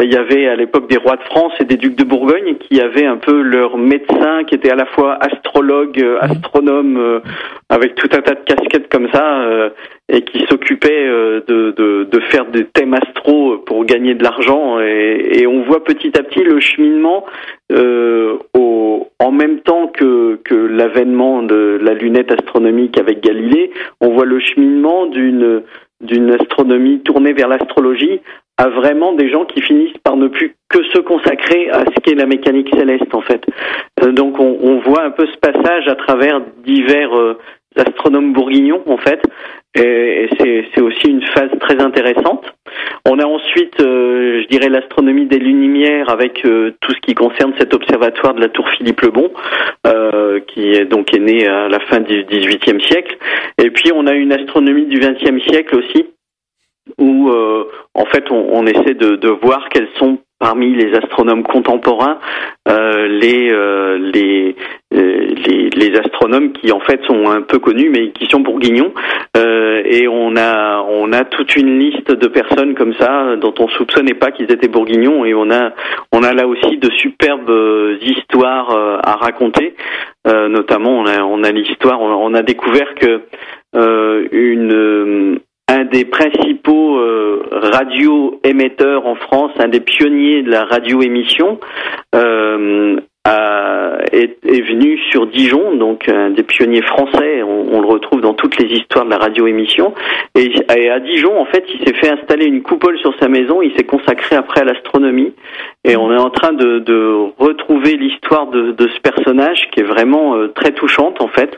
il 0.00 0.12
y 0.12 0.16
avait 0.16 0.46
à 0.48 0.56
l'époque 0.56 0.88
des 0.88 0.96
rois 0.96 1.16
de 1.16 1.22
France 1.24 1.52
et 1.60 1.64
des 1.64 1.76
ducs 1.76 1.96
de 1.96 2.04
Bourgogne 2.04 2.56
qui 2.56 2.80
avaient 2.80 3.04
un 3.04 3.16
peu 3.16 3.42
leur 3.42 3.76
médecin 3.76 4.44
qui 4.44 4.54
était 4.54 4.70
à 4.70 4.74
la 4.74 4.86
fois 4.86 5.18
astrologue, 5.20 6.00
euh, 6.00 6.18
astronome, 6.20 6.96
euh, 6.96 7.20
avec 7.68 7.94
tout 7.94 8.08
un 8.12 8.20
tas 8.20 8.34
de 8.34 8.44
casquettes 8.44 8.88
comme 8.88 9.08
ça, 9.12 9.70
et 10.08 10.22
qui 10.22 10.44
s'occupait 10.48 11.06
de, 11.06 11.70
de, 11.70 12.04
de, 12.04 12.20
faire 12.30 12.44
des 12.46 12.66
thèmes 12.66 12.92
astro 12.92 13.58
pour 13.58 13.86
gagner 13.86 14.14
de 14.14 14.22
l'argent. 14.22 14.78
Et, 14.80 15.40
et, 15.40 15.46
on 15.46 15.62
voit 15.62 15.82
petit 15.82 16.12
à 16.18 16.22
petit 16.22 16.42
le 16.44 16.60
cheminement 16.60 17.24
au, 17.72 19.08
en 19.18 19.32
même 19.32 19.60
temps 19.60 19.86
que, 19.88 20.38
que 20.44 20.54
l'avènement 20.54 21.42
de 21.42 21.78
la 21.80 21.94
lunette 21.94 22.32
astronomique 22.32 22.98
avec 22.98 23.22
Galilée, 23.22 23.70
on 24.00 24.10
voit 24.10 24.26
le 24.26 24.40
cheminement 24.40 25.06
d'une 25.06 25.62
d'une 26.02 26.32
astronomie 26.32 27.00
tournée 27.00 27.32
vers 27.32 27.48
l'astrologie 27.48 28.20
à 28.58 28.68
vraiment 28.68 29.12
des 29.12 29.30
gens 29.30 29.44
qui 29.44 29.60
finissent 29.62 29.96
par 30.04 30.16
ne 30.16 30.28
plus 30.28 30.54
que 30.68 30.82
se 30.84 30.98
consacrer 30.98 31.70
à 31.70 31.80
ce 31.80 32.00
qu'est 32.02 32.14
la 32.14 32.26
mécanique 32.26 32.68
céleste 32.74 33.14
en 33.14 33.22
fait. 33.22 33.44
Euh, 34.02 34.12
donc 34.12 34.38
on, 34.38 34.78
voit 34.80 35.04
un 35.04 35.10
peu 35.10 35.26
ce 35.26 35.38
passage 35.38 35.88
à 35.88 35.94
travers 35.94 36.40
divers 36.64 37.16
euh, 37.16 37.38
astronomes 37.76 38.32
bourguignons 38.32 38.82
en 38.86 38.98
fait, 38.98 39.20
et, 39.74 40.28
c'est 40.74 40.80
aussi 40.80 41.08
une 41.08 41.22
phase 41.22 41.50
très 41.60 41.80
intéressante. 41.82 42.44
On 43.08 43.18
a 43.18 43.26
ensuite, 43.26 43.80
euh, 43.80 44.42
je 44.42 44.48
dirais, 44.48 44.68
l'astronomie 44.68 45.26
des 45.26 45.38
lumières 45.38 46.08
avec 46.08 46.42
tout 46.42 46.92
ce 46.92 47.00
qui 47.00 47.14
concerne 47.14 47.52
cet 47.58 47.74
observatoire 47.74 48.34
de 48.34 48.40
la 48.40 48.48
tour 48.48 48.68
Philippe 48.70 49.00
le 49.02 49.10
Bon, 49.10 49.30
qui 50.48 50.72
est 50.72 50.84
donc 50.84 51.12
né 51.12 51.46
à 51.46 51.68
la 51.68 51.80
fin 51.80 52.00
du 52.00 52.24
XVIIIe 52.24 52.80
siècle. 52.80 53.16
Et 53.58 53.70
puis 53.70 53.90
on 53.94 54.06
a 54.06 54.12
une 54.12 54.32
astronomie 54.32 54.86
du 54.86 54.98
XXe 54.98 55.42
siècle 55.44 55.76
aussi, 55.76 56.06
où 56.98 57.30
euh, 57.30 57.64
en 57.94 58.04
fait 58.06 58.30
on, 58.30 58.66
essaie 58.66 58.94
de, 58.94 59.16
de, 59.16 59.28
voir 59.28 59.68
quels 59.68 59.88
sont 59.98 60.18
parmi 60.42 60.74
les 60.74 60.92
astronomes 60.96 61.44
contemporains 61.44 62.18
euh, 62.68 63.06
les, 63.06 63.48
euh, 63.52 63.96
les, 64.12 64.56
euh, 64.92 65.34
les, 65.46 65.70
les 65.70 65.98
astronomes 66.00 66.52
qui 66.52 66.72
en 66.72 66.80
fait 66.80 67.00
sont 67.06 67.30
un 67.30 67.42
peu 67.42 67.60
connus 67.60 67.90
mais 67.90 68.10
qui 68.10 68.26
sont 68.26 68.40
bourguignons 68.40 68.92
et 69.36 70.08
on 70.08 70.36
a 70.36 70.82
on 70.82 71.12
a 71.12 71.24
toute 71.24 71.54
une 71.54 71.78
liste 71.78 72.10
de 72.10 72.26
personnes 72.26 72.74
comme 72.74 72.94
ça 72.94 73.36
dont 73.36 73.54
on 73.60 73.68
soupçonnait 73.68 74.14
pas 74.14 74.32
qu'ils 74.32 74.50
étaient 74.50 74.68
bourguignons 74.68 75.24
et 75.24 75.34
on 75.34 75.50
a 75.50 75.72
on 76.10 76.22
a 76.24 76.32
là 76.32 76.46
aussi 76.46 76.76
de 76.78 76.90
superbes 76.90 77.98
histoires 78.00 78.70
à 79.04 79.16
raconter. 79.16 79.74
Notamment 80.26 80.90
on 81.00 81.06
a 81.06 81.22
on 81.22 81.42
a 81.44 81.50
l'histoire 81.50 82.00
on, 82.00 82.12
on, 82.12 82.34
a 82.34 82.42
découvert 82.42 82.94
que 82.94 83.22
une 84.32 85.40
un 85.68 85.84
des 85.84 86.04
principaux 86.04 86.98
euh, 86.98 87.42
radio-émetteurs 87.50 89.06
en 89.06 89.14
France, 89.14 89.52
un 89.58 89.68
des 89.68 89.80
pionniers 89.80 90.42
de 90.42 90.50
la 90.50 90.64
radio-émission, 90.64 91.58
euh, 92.14 92.98
est, 94.12 94.36
venu 94.44 94.98
sur 95.10 95.26
Dijon, 95.26 95.76
donc 95.76 96.08
un 96.08 96.30
des 96.30 96.42
pionniers 96.42 96.82
français. 96.82 97.42
On, 97.42 97.80
le 97.80 97.86
retrouve 97.86 98.20
dans 98.20 98.34
toutes 98.34 98.58
les 98.58 98.68
histoires 98.76 99.04
de 99.04 99.10
la 99.10 99.18
radio-émission. 99.18 99.94
Et, 100.34 100.50
à 100.90 101.00
Dijon, 101.00 101.38
en 101.38 101.44
fait, 101.46 101.64
il 101.72 101.86
s'est 101.86 101.94
fait 101.94 102.10
installer 102.10 102.46
une 102.46 102.62
coupole 102.62 102.98
sur 102.98 103.14
sa 103.20 103.28
maison. 103.28 103.62
Il 103.62 103.72
s'est 103.76 103.84
consacré 103.84 104.36
après 104.36 104.60
à 104.60 104.64
l'astronomie. 104.64 105.32
Et 105.84 105.96
on 105.96 106.12
est 106.12 106.18
en 106.18 106.30
train 106.30 106.52
de, 106.52 106.82
retrouver 107.38 107.96
l'histoire 107.96 108.48
de, 108.48 108.74
ce 108.78 109.00
personnage 109.00 109.68
qui 109.72 109.80
est 109.80 109.84
vraiment 109.84 110.36
euh, 110.36 110.48
très 110.48 110.72
touchante, 110.72 111.20
en 111.20 111.28
fait. 111.28 111.56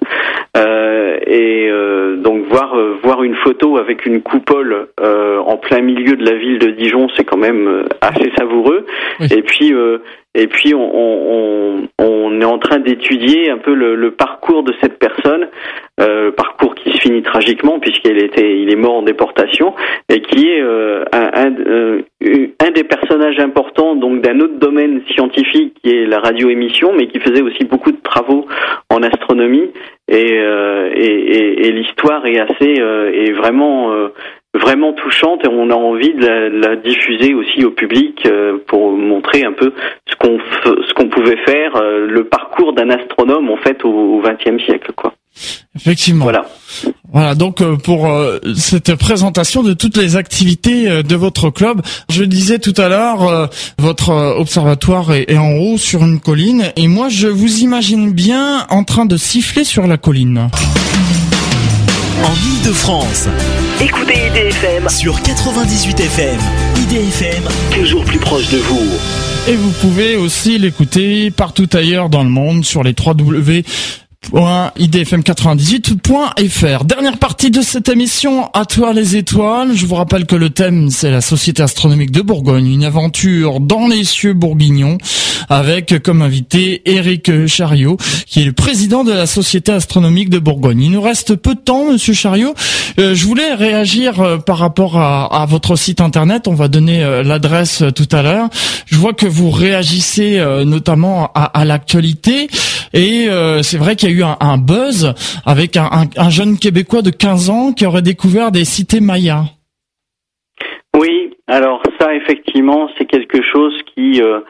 Et 1.27 1.69
euh, 3.25 3.27
une 3.27 3.35
photo 3.37 3.79
avec 3.79 4.07
une 4.07 4.23
coupole 4.23 4.89
en 4.99 5.57
plein 5.57 5.81
milieu 5.81 6.17
de 6.17 6.25
la 6.25 6.37
ville 6.37 6.59
de 6.59 6.71
Dijon, 6.71 7.09
c'est 7.17 7.25
quand 7.25 7.37
même 7.37 7.87
assez 8.01 8.31
savoureux. 8.37 8.87
Et 9.21 9.43
puis 9.43 9.73
et 10.35 10.47
puis 10.47 10.75
on, 10.75 10.91
on, 10.95 11.89
on 11.99 12.41
est 12.41 12.45
en 12.45 12.59
train 12.59 12.79
d'étudier 12.79 13.51
un 13.51 13.59
peu 13.59 13.75
le, 13.75 13.95
le, 13.95 14.11
parcours 14.11 14.63
de 14.63 14.75
cette 14.81 14.99
personne, 14.99 15.49
euh, 16.01 16.33
parcours 16.33 16.75
qui 16.75 16.93
se 16.93 16.99
finit 16.99 17.23
tragiquement 17.23 17.79
puisqu'il 17.79 18.23
était, 18.23 18.59
il 18.59 18.71
est 18.71 18.77
mort 18.77 18.97
en 18.97 19.03
déportation 19.03 19.75
et 20.09 20.21
qui 20.21 20.49
est 20.49 20.61
euh, 20.61 21.05
un, 21.13 21.31
un, 21.35 21.55
euh, 21.67 22.03
un, 22.61 22.71
des 22.71 22.85
personnages 22.85 23.39
importants 23.39 23.95
donc 23.95 24.21
d'un 24.23 24.41
autre 24.41 24.59
domaine 24.59 25.03
scientifique 25.13 25.77
qui 25.83 25.91
est 25.91 26.07
la 26.07 26.19
radioémission, 26.21 26.93
mais 26.93 27.07
qui 27.07 27.21
faisait 27.21 27.43
aussi 27.43 27.65
beaucoup 27.65 27.93
de 27.93 28.01
travaux 28.03 28.47
en 28.91 29.03
astronomie. 29.03 29.71
Et, 30.09 30.39
euh, 30.39 30.91
et, 30.95 31.67
et, 31.67 31.73
l'histoire 31.73 32.27
est 32.27 32.39
assez 32.39 32.79
euh, 32.79 33.11
est 33.11 33.33
vraiment 33.33 33.93
euh, 33.93 34.09
vraiment 34.53 34.93
touchante 34.93 35.45
et 35.45 35.49
on 35.49 35.71
a 35.71 35.75
envie 35.75 36.13
de 36.13 36.27
la, 36.27 36.49
la 36.51 36.77
diffuser 36.77 37.33
aussi 37.33 37.65
au 37.65 37.71
public 37.71 38.29
pour 38.67 38.93
montrer 38.93 39.45
un 39.45 39.53
peu 39.53 39.73
ce 40.15 40.19
qu'on 40.19 40.39
ce 40.65 40.95
qu'on 40.95 41.09
pouvait 41.09 41.39
faire, 41.45 41.73
le 41.83 42.25
parcours 42.25 42.73
d'un 42.73 42.91
astronome 42.91 43.51
en 43.51 43.57
fait 43.57 43.85
au 43.85 44.23
XXe 44.23 44.63
siècle 44.65 44.93
quoi. 44.97 45.15
Effectivement. 45.77 46.25
Voilà. 46.25 46.47
Voilà, 47.13 47.35
donc 47.35 47.61
euh, 47.61 47.77
pour 47.77 48.07
euh, 48.07 48.39
cette 48.57 48.95
présentation 48.97 49.63
de 49.63 49.73
toutes 49.73 49.97
les 49.97 50.17
activités 50.17 50.89
euh, 50.89 51.03
de 51.03 51.17
votre 51.17 51.51
club, 51.51 51.83
je 52.09 52.25
disais 52.25 52.59
tout 52.59 52.75
à 52.77 52.89
l'heure, 52.89 53.51
votre 53.79 54.11
observatoire 54.11 55.13
est, 55.13 55.37
en 55.37 55.53
haut 55.53 55.79
sur 55.79 56.03
une 56.03 56.21
colline, 56.21 56.73
et 56.77 56.89
moi 56.89 57.09
je 57.09 57.29
vous 57.29 57.59
imagine 57.59 58.13
bien 58.13 58.67
en 58.69 58.85
train 58.85 59.07
de 59.07 59.17
siffler 59.17 59.65
sur 59.65 59.87
la 59.87 59.97
colline. 59.97 60.49
En 62.25 62.33
Ile-de-France, 62.33 63.29
écoutez 63.81 64.15
IDFM 64.29 64.89
sur 64.89 65.21
98 65.23 66.01
FM. 66.01 66.39
IDFM, 66.83 67.45
toujours 67.79 68.05
plus 68.05 68.19
proche 68.19 68.49
de 68.51 68.59
vous. 68.59 69.34
Et 69.47 69.57
vous 69.57 69.73
pouvez 69.73 70.17
aussi 70.17 70.59
l'écouter 70.59 71.31
partout 71.31 71.69
ailleurs 71.75 72.09
dans 72.09 72.25
le 72.25 72.31
monde 72.31 72.65
sur 72.65 72.83
les 72.83 72.95
3W 72.95 73.63
idfm98.fr. 74.33 76.85
Dernière 76.85 77.19
partie 77.19 77.51
de 77.51 77.63
cette 77.63 77.89
émission, 77.89 78.51
à 78.53 78.65
toi 78.65 78.93
les 78.93 79.17
étoiles. 79.17 79.75
Je 79.75 79.87
vous 79.87 79.95
rappelle 79.95 80.27
que 80.27 80.37
le 80.37 80.51
thème, 80.51 80.91
c'est 80.91 81.11
la 81.11 81.21
Société 81.21 81.63
astronomique 81.63 82.11
de 82.11 82.23
Bourgogne, 82.23 82.67
une 82.67 82.85
aventure 82.85 83.61
dans 83.61 83.87
les 83.87 84.05
cieux 84.05 84.35
bourguignons, 84.35 84.99
avec 85.49 86.03
comme 86.03 86.23
invité 86.23 86.83
Eric 86.85 87.47
Chariot, 87.47 87.97
qui 88.27 88.43
est 88.43 88.45
le 88.45 88.53
président 88.53 89.05
de 89.05 89.13
la 89.13 89.27
Société 89.27 89.73
astronomique 89.73 90.31
de 90.31 90.39
Bourgogne. 90.39 90.83
Il 90.83 90.93
nous 90.93 91.03
reste 91.03 91.37
peu 91.37 91.55
de 91.55 91.61
temps, 91.61 91.93
monsieur 91.93 92.15
Chariot. 92.15 92.55
Euh, 92.99 93.15
je 93.15 93.27
voulais 93.27 93.55
réagir 93.55 94.21
euh, 94.21 94.39
par 94.39 94.59
rapport 94.59 94.99
à, 94.99 95.47
votre 95.49 95.77
site 95.77 96.01
internet. 96.01 96.49
On 96.49 96.55
va 96.55 96.69
donner 96.69 97.03
euh, 97.03 97.23
l'adresse 97.23 97.83
tout 97.95 98.09
à 98.13 98.23
l'heure. 98.23 98.49
Je 98.87 98.97
vois 98.97 99.13
que 99.13 99.27
vous 99.27 99.51
réagissez 99.51 100.43
notamment 100.65 101.31
à, 101.35 101.45
à 101.45 101.65
l'actualité. 101.65 102.49
Et 102.93 103.29
c'est 103.63 103.79
vrai 103.79 103.97
qu'il 103.97 104.09
y 104.09 104.13
a 104.13 104.14
un, 104.23 104.59
buzz 104.59 105.15
avec 105.47 105.77
un, 105.77 106.31
jeune 106.31 106.59
Québécois 106.59 107.03
de 107.03 107.11
15 107.11 107.51
ans 107.51 107.73
qui 107.73 107.87
aurait 107.87 108.03
découvert 108.03 108.51
des 108.51 108.65
cités 108.65 109.01
mayas. 109.01 109.45
Oui, 110.97 111.35
alors 111.49 111.83
ça 112.01 112.15
effectivement 112.15 112.89
c'est 112.97 113.07
quelque 113.07 113.43
chose 113.53 113.75
qui 113.95 114.23
euh, 114.23 114.41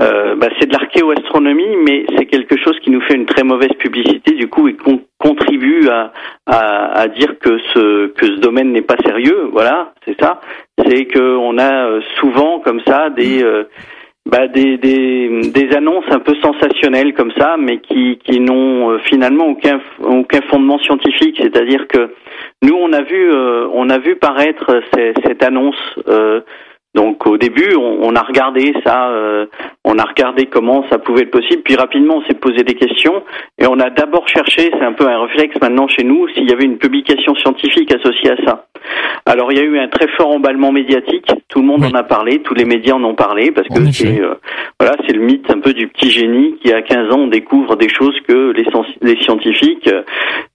euh, 0.00 0.34
bah, 0.34 0.48
c'est 0.58 0.66
de 0.66 0.72
l'archéoastronomie, 0.72 1.76
mais 1.84 2.06
c'est 2.16 2.24
quelque 2.24 2.56
chose 2.56 2.78
qui 2.80 2.90
nous 2.90 3.02
fait 3.02 3.14
une 3.14 3.26
très 3.26 3.42
mauvaise 3.42 3.72
publicité 3.78 4.32
du 4.32 4.48
coup 4.48 4.66
et 4.68 4.74
qu'on 4.74 5.00
contribue 5.18 5.88
à, 5.90 6.12
à, 6.46 7.08
dire 7.08 7.38
que 7.38 7.58
ce 7.74 8.06
que 8.06 8.26
ce 8.26 8.40
domaine 8.40 8.72
n'est 8.72 8.82
pas 8.82 8.96
sérieux. 9.04 9.50
Voilà, 9.52 9.92
c'est 10.06 10.18
ça. 10.18 10.40
C'est 10.78 11.06
qu'on 11.06 11.58
a 11.58 11.86
euh, 11.86 12.00
souvent 12.18 12.60
comme 12.60 12.80
ça 12.86 13.10
des 13.10 13.44
bah, 14.26 14.48
des, 14.48 14.76
des, 14.76 15.50
des, 15.50 15.74
annonces 15.74 16.04
un 16.10 16.20
peu 16.20 16.34
sensationnelles 16.36 17.14
comme 17.14 17.32
ça, 17.38 17.56
mais 17.58 17.78
qui, 17.80 18.18
qui 18.24 18.40
n'ont 18.40 18.90
euh, 18.90 18.98
finalement 18.98 19.46
aucun, 19.46 19.80
aucun 20.02 20.40
fondement 20.42 20.78
scientifique. 20.78 21.38
C'est-à-dire 21.40 21.88
que 21.88 22.14
nous, 22.62 22.74
on 22.74 22.92
a 22.92 23.02
vu, 23.02 23.32
euh, 23.32 23.66
on 23.72 23.88
a 23.88 23.98
vu 23.98 24.16
paraître 24.16 24.82
cette 24.94 25.42
annonce 25.42 25.76
euh, 26.08 26.40
donc 26.94 27.24
au 27.26 27.36
début, 27.36 27.76
on, 27.76 28.16
a 28.16 28.22
regardé 28.22 28.74
ça, 28.84 29.10
euh, 29.10 29.46
on 29.90 29.98
a 29.98 30.04
regardé 30.04 30.46
comment 30.46 30.84
ça 30.88 30.98
pouvait 30.98 31.22
être 31.22 31.30
possible, 31.30 31.62
puis 31.62 31.74
rapidement 31.74 32.18
on 32.18 32.22
s'est 32.22 32.38
posé 32.38 32.62
des 32.62 32.74
questions. 32.74 33.22
Et 33.58 33.66
on 33.66 33.78
a 33.80 33.90
d'abord 33.90 34.28
cherché, 34.28 34.70
c'est 34.72 34.84
un 34.84 34.92
peu 34.92 35.06
un 35.08 35.26
réflexe 35.26 35.56
maintenant 35.60 35.88
chez 35.88 36.04
nous, 36.04 36.28
s'il 36.28 36.48
y 36.48 36.52
avait 36.52 36.64
une 36.64 36.78
publication 36.78 37.34
scientifique 37.34 37.92
associée 37.92 38.30
à 38.30 38.36
ça. 38.46 38.66
Alors 39.26 39.52
il 39.52 39.58
y 39.58 39.60
a 39.60 39.64
eu 39.64 39.78
un 39.78 39.88
très 39.88 40.08
fort 40.16 40.30
emballement 40.30 40.72
médiatique, 40.72 41.30
tout 41.48 41.60
le 41.60 41.66
monde 41.66 41.84
en 41.84 41.94
a 41.94 42.02
parlé, 42.02 42.40
tous 42.40 42.54
les 42.54 42.64
médias 42.64 42.94
en 42.94 43.04
ont 43.04 43.14
parlé 43.14 43.50
parce 43.50 43.68
que 43.68 43.90
c'est 43.92 44.20
euh, 44.20 44.34
voilà, 44.78 44.96
c'est 45.06 45.12
le 45.12 45.20
mythe 45.20 45.50
un 45.50 45.60
peu 45.60 45.72
du 45.72 45.88
petit 45.88 46.10
génie 46.10 46.56
qui 46.62 46.72
à 46.72 46.82
15 46.82 47.12
ans 47.12 47.26
découvre 47.26 47.76
des 47.76 47.88
choses 47.88 48.18
que 48.26 48.52
les, 48.52 48.64
les 49.02 49.20
scientifiques, 49.22 49.88
euh, 49.88 50.02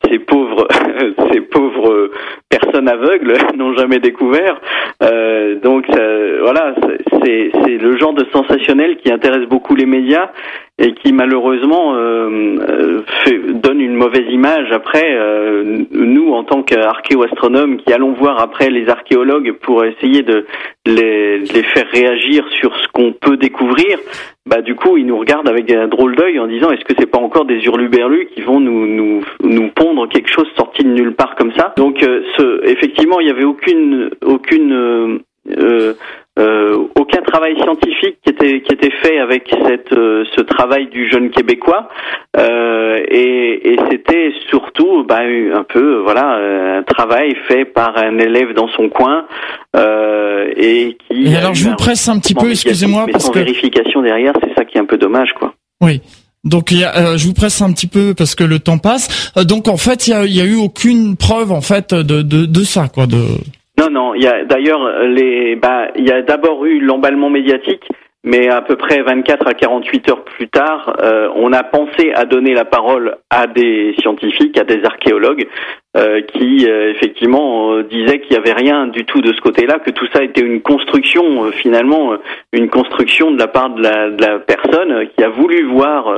ces 0.10 0.20
pauvres 0.20 0.68
ces 1.32 1.42
pauvres 1.42 2.10
personnes 2.50 2.90
aveugles 2.90 3.38
n'ont 3.56 3.76
jamais 3.76 4.00
découvert. 4.00 4.60
donc 5.02 5.86
euh, 5.96 6.40
voilà, 6.42 6.76
c'est 7.24 7.78
le 7.78 7.98
genre 7.98 8.14
de 8.14 8.26
sensationnel 8.32 8.98
qui 8.98 9.12
intéresse 9.26 9.48
beaucoup 9.48 9.76
les 9.76 9.86
médias 9.86 10.30
et 10.78 10.94
qui 10.94 11.14
malheureusement 11.14 11.96
euh, 11.96 12.58
euh, 13.28 13.54
donne 13.54 13.80
une 13.80 13.96
mauvaise 13.96 14.26
image. 14.30 14.72
Après, 14.72 15.18
nous, 15.92 16.34
en 16.34 16.44
tant 16.44 16.64
qu'archéo-astronomes, 16.64 17.78
qui 17.78 17.94
allons 17.94 18.12
voir 18.12 18.42
après 18.42 18.70
les 18.70 18.90
archéologues 18.90 19.54
pour 19.62 19.86
essayer 19.86 20.22
de 20.22 20.46
les, 20.86 21.46
faire 21.46 21.88
réagir 21.92 22.46
sur 22.60 22.76
ce 22.78 22.88
qu'on 22.90 23.14
peut 23.14 23.38
découvrir, 23.38 23.98
bah 24.46 24.62
du 24.62 24.76
coup 24.76 24.98
ils 24.98 25.06
nous 25.06 25.18
regardent 25.18 25.50
avec 25.50 25.72
un 25.72 25.88
drôle 25.88 26.16
d'œil 26.16 26.40
en 26.40 26.46
disant 26.46 26.70
est-ce 26.72 26.86
que 26.86 26.94
c'est 27.00 27.10
pas 27.10 27.18
encore 27.18 27.46
des 27.46 27.66
hurluberlus 27.66 28.28
qui 28.36 28.42
vont 28.42 28.60
nous 28.60 29.70
pondre 29.76 30.08
quelque 30.08 30.30
chose 30.30 30.48
sorti 30.56 30.84
de 30.84 30.90
nulle 30.90 31.16
part 31.16 31.36
comme 31.36 31.54
ça? 31.54 31.74
Donc 31.78 31.98
ce, 32.02 32.66
effectivement 32.66 33.20
il 33.20 33.28
y 33.28 33.32
avait 33.32 33.46
aucune 33.46 34.12
aucune 34.24 35.22
euh, 36.38 36.66
euh, 36.76 36.88
aucun 36.96 37.22
travail 37.22 37.56
scientifique 37.62 38.18
qui 38.24 38.30
était 38.30 38.62
qui 38.62 38.74
était 38.74 38.92
fait 39.02 39.20
avec 39.20 39.44
cette 39.68 39.92
euh, 39.94 40.24
ce 40.36 40.42
travail 40.42 40.88
du 40.88 41.10
jeune 41.10 41.30
québécois. 41.30 41.90
Euh, 42.38 43.04
et, 43.10 43.74
et 43.74 43.80
c'était 43.90 44.34
surtout 44.50 45.04
bah, 45.04 45.20
un 45.22 45.64
peu 45.64 46.02
voilà 46.04 46.78
un 46.78 46.84
travail 46.84 47.36
fait 47.48 47.66
par 47.66 47.98
un 47.98 48.18
élève 48.20 48.54
dans 48.54 48.68
son 48.70 48.90
coin 48.90 49.26
euh, 49.76 50.52
et 50.56 50.98
qui 51.08 51.32
et 51.32 51.38
alors 51.38 51.54
je 51.54 51.70
vous 51.70 51.76
presse 51.76 52.08
un 52.10 52.20
petit 52.20 52.36
peu 52.36 52.50
excusez-moi 52.50 53.06
parce 53.12 53.30
que 53.30 53.40
vérification 53.40 54.02
derrière 54.02 54.34
c'est 54.42 54.54
ça 54.56 54.66
qui 54.66 54.78
est 54.78 54.82
un 54.82 54.86
peu 54.86 54.98
dommage 54.98 55.34
quoi. 55.34 55.54
Oui. 55.82 56.02
Donc 56.44 56.72
il 56.72 56.80
y 56.80 56.84
a, 56.84 57.18
je 57.18 57.26
vous 57.26 57.34
presse 57.34 57.60
un 57.64 57.74
petit 57.74 57.88
peu 57.88 58.14
parce 58.16 58.36
que 58.36 58.44
le 58.44 58.60
temps 58.60 58.78
passe. 58.78 59.34
donc 59.46 59.68
en 59.68 59.78
fait 59.78 60.08
il 60.08 60.12
y 60.12 60.14
a, 60.14 60.26
il 60.26 60.36
y 60.36 60.42
a 60.42 60.46
eu 60.46 60.56
aucune 60.56 61.16
preuve 61.18 61.52
en 61.52 61.62
fait 61.62 61.94
de, 61.94 62.22
de, 62.22 62.46
de 62.46 62.64
ça 62.64 62.88
quoi 62.88 63.08
de 63.08 63.24
non, 63.78 63.90
non. 63.90 64.14
Il 64.14 64.24
y 64.24 64.28
a 64.28 64.46
d'ailleurs 64.46 65.04
les. 65.04 65.56
Bah, 65.56 65.90
il 65.96 66.08
y 66.08 66.12
a 66.12 66.22
d'abord 66.22 66.66
eu 66.66 66.80
l'emballement 66.80 67.30
médiatique, 67.30 67.88
mais 68.26 68.50
à 68.50 68.62
peu 68.62 68.76
près 68.76 69.04
24 69.04 69.48
à 69.48 69.54
48 69.54 70.10
heures 70.10 70.24
plus 70.24 70.50
tard, 70.50 70.98
euh, 71.04 71.30
on 71.36 71.54
a 71.54 71.62
pensé 71.62 72.12
à 72.14 72.26
donner 72.26 72.54
la 72.54 72.66
parole 72.66 73.18
à 73.30 73.46
des 73.46 73.96
scientifiques, 74.00 74.58
à 74.58 74.64
des 74.64 74.84
archéologues, 74.84 75.48
euh, 75.96 76.22
qui 76.22 76.66
euh, 76.68 76.90
effectivement 76.90 77.82
disaient 77.82 78.20
qu'il 78.22 78.32
n'y 78.32 78.38
avait 78.38 78.54
rien 78.54 78.88
du 78.88 79.06
tout 79.06 79.22
de 79.22 79.32
ce 79.32 79.42
côté-là, 79.42 79.78
que 79.78 79.92
tout 79.92 80.08
ça 80.12 80.24
était 80.24 80.42
une 80.42 80.62
construction, 80.62 81.52
finalement, 81.52 82.14
une 82.52 82.68
construction 82.68 83.30
de 83.30 83.38
la 83.38 83.48
part 83.48 83.70
de 83.70 83.84
la, 83.84 84.10
de 84.10 84.22
la 84.22 84.40
personne 84.40 85.08
qui 85.16 85.24
a 85.24 85.30
voulu 85.30 85.64
voir 85.64 86.12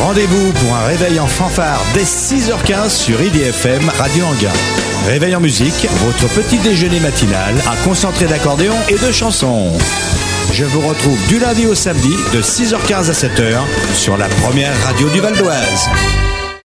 Rendez-vous 0.00 0.52
pour 0.54 0.74
un 0.74 0.86
réveil 0.86 1.20
en 1.20 1.26
fanfare 1.26 1.84
dès 1.92 2.04
6h15 2.04 2.88
sur 2.88 3.22
IDFM 3.22 3.86
Radio 3.90 4.24
Anguin. 4.24 4.52
Réveil 5.06 5.36
en 5.36 5.40
musique, 5.40 5.86
votre 5.96 6.26
petit 6.34 6.58
déjeuner 6.58 7.00
matinal, 7.00 7.54
un 7.70 7.84
concentré 7.84 8.26
d'accordéon 8.26 8.74
et 8.88 8.96
de 8.96 9.12
chansons. 9.12 9.76
Je 10.52 10.64
vous 10.64 10.80
retrouve 10.80 11.18
du 11.28 11.38
lundi 11.38 11.66
au 11.66 11.74
samedi 11.74 12.14
de 12.32 12.40
6h15 12.40 13.10
à 13.10 13.12
7h 13.12 13.60
sur 13.94 14.16
la 14.16 14.28
première 14.28 14.72
radio 14.84 15.08
du 15.10 15.20
Val 15.20 15.36
d'Oise. 15.36 15.88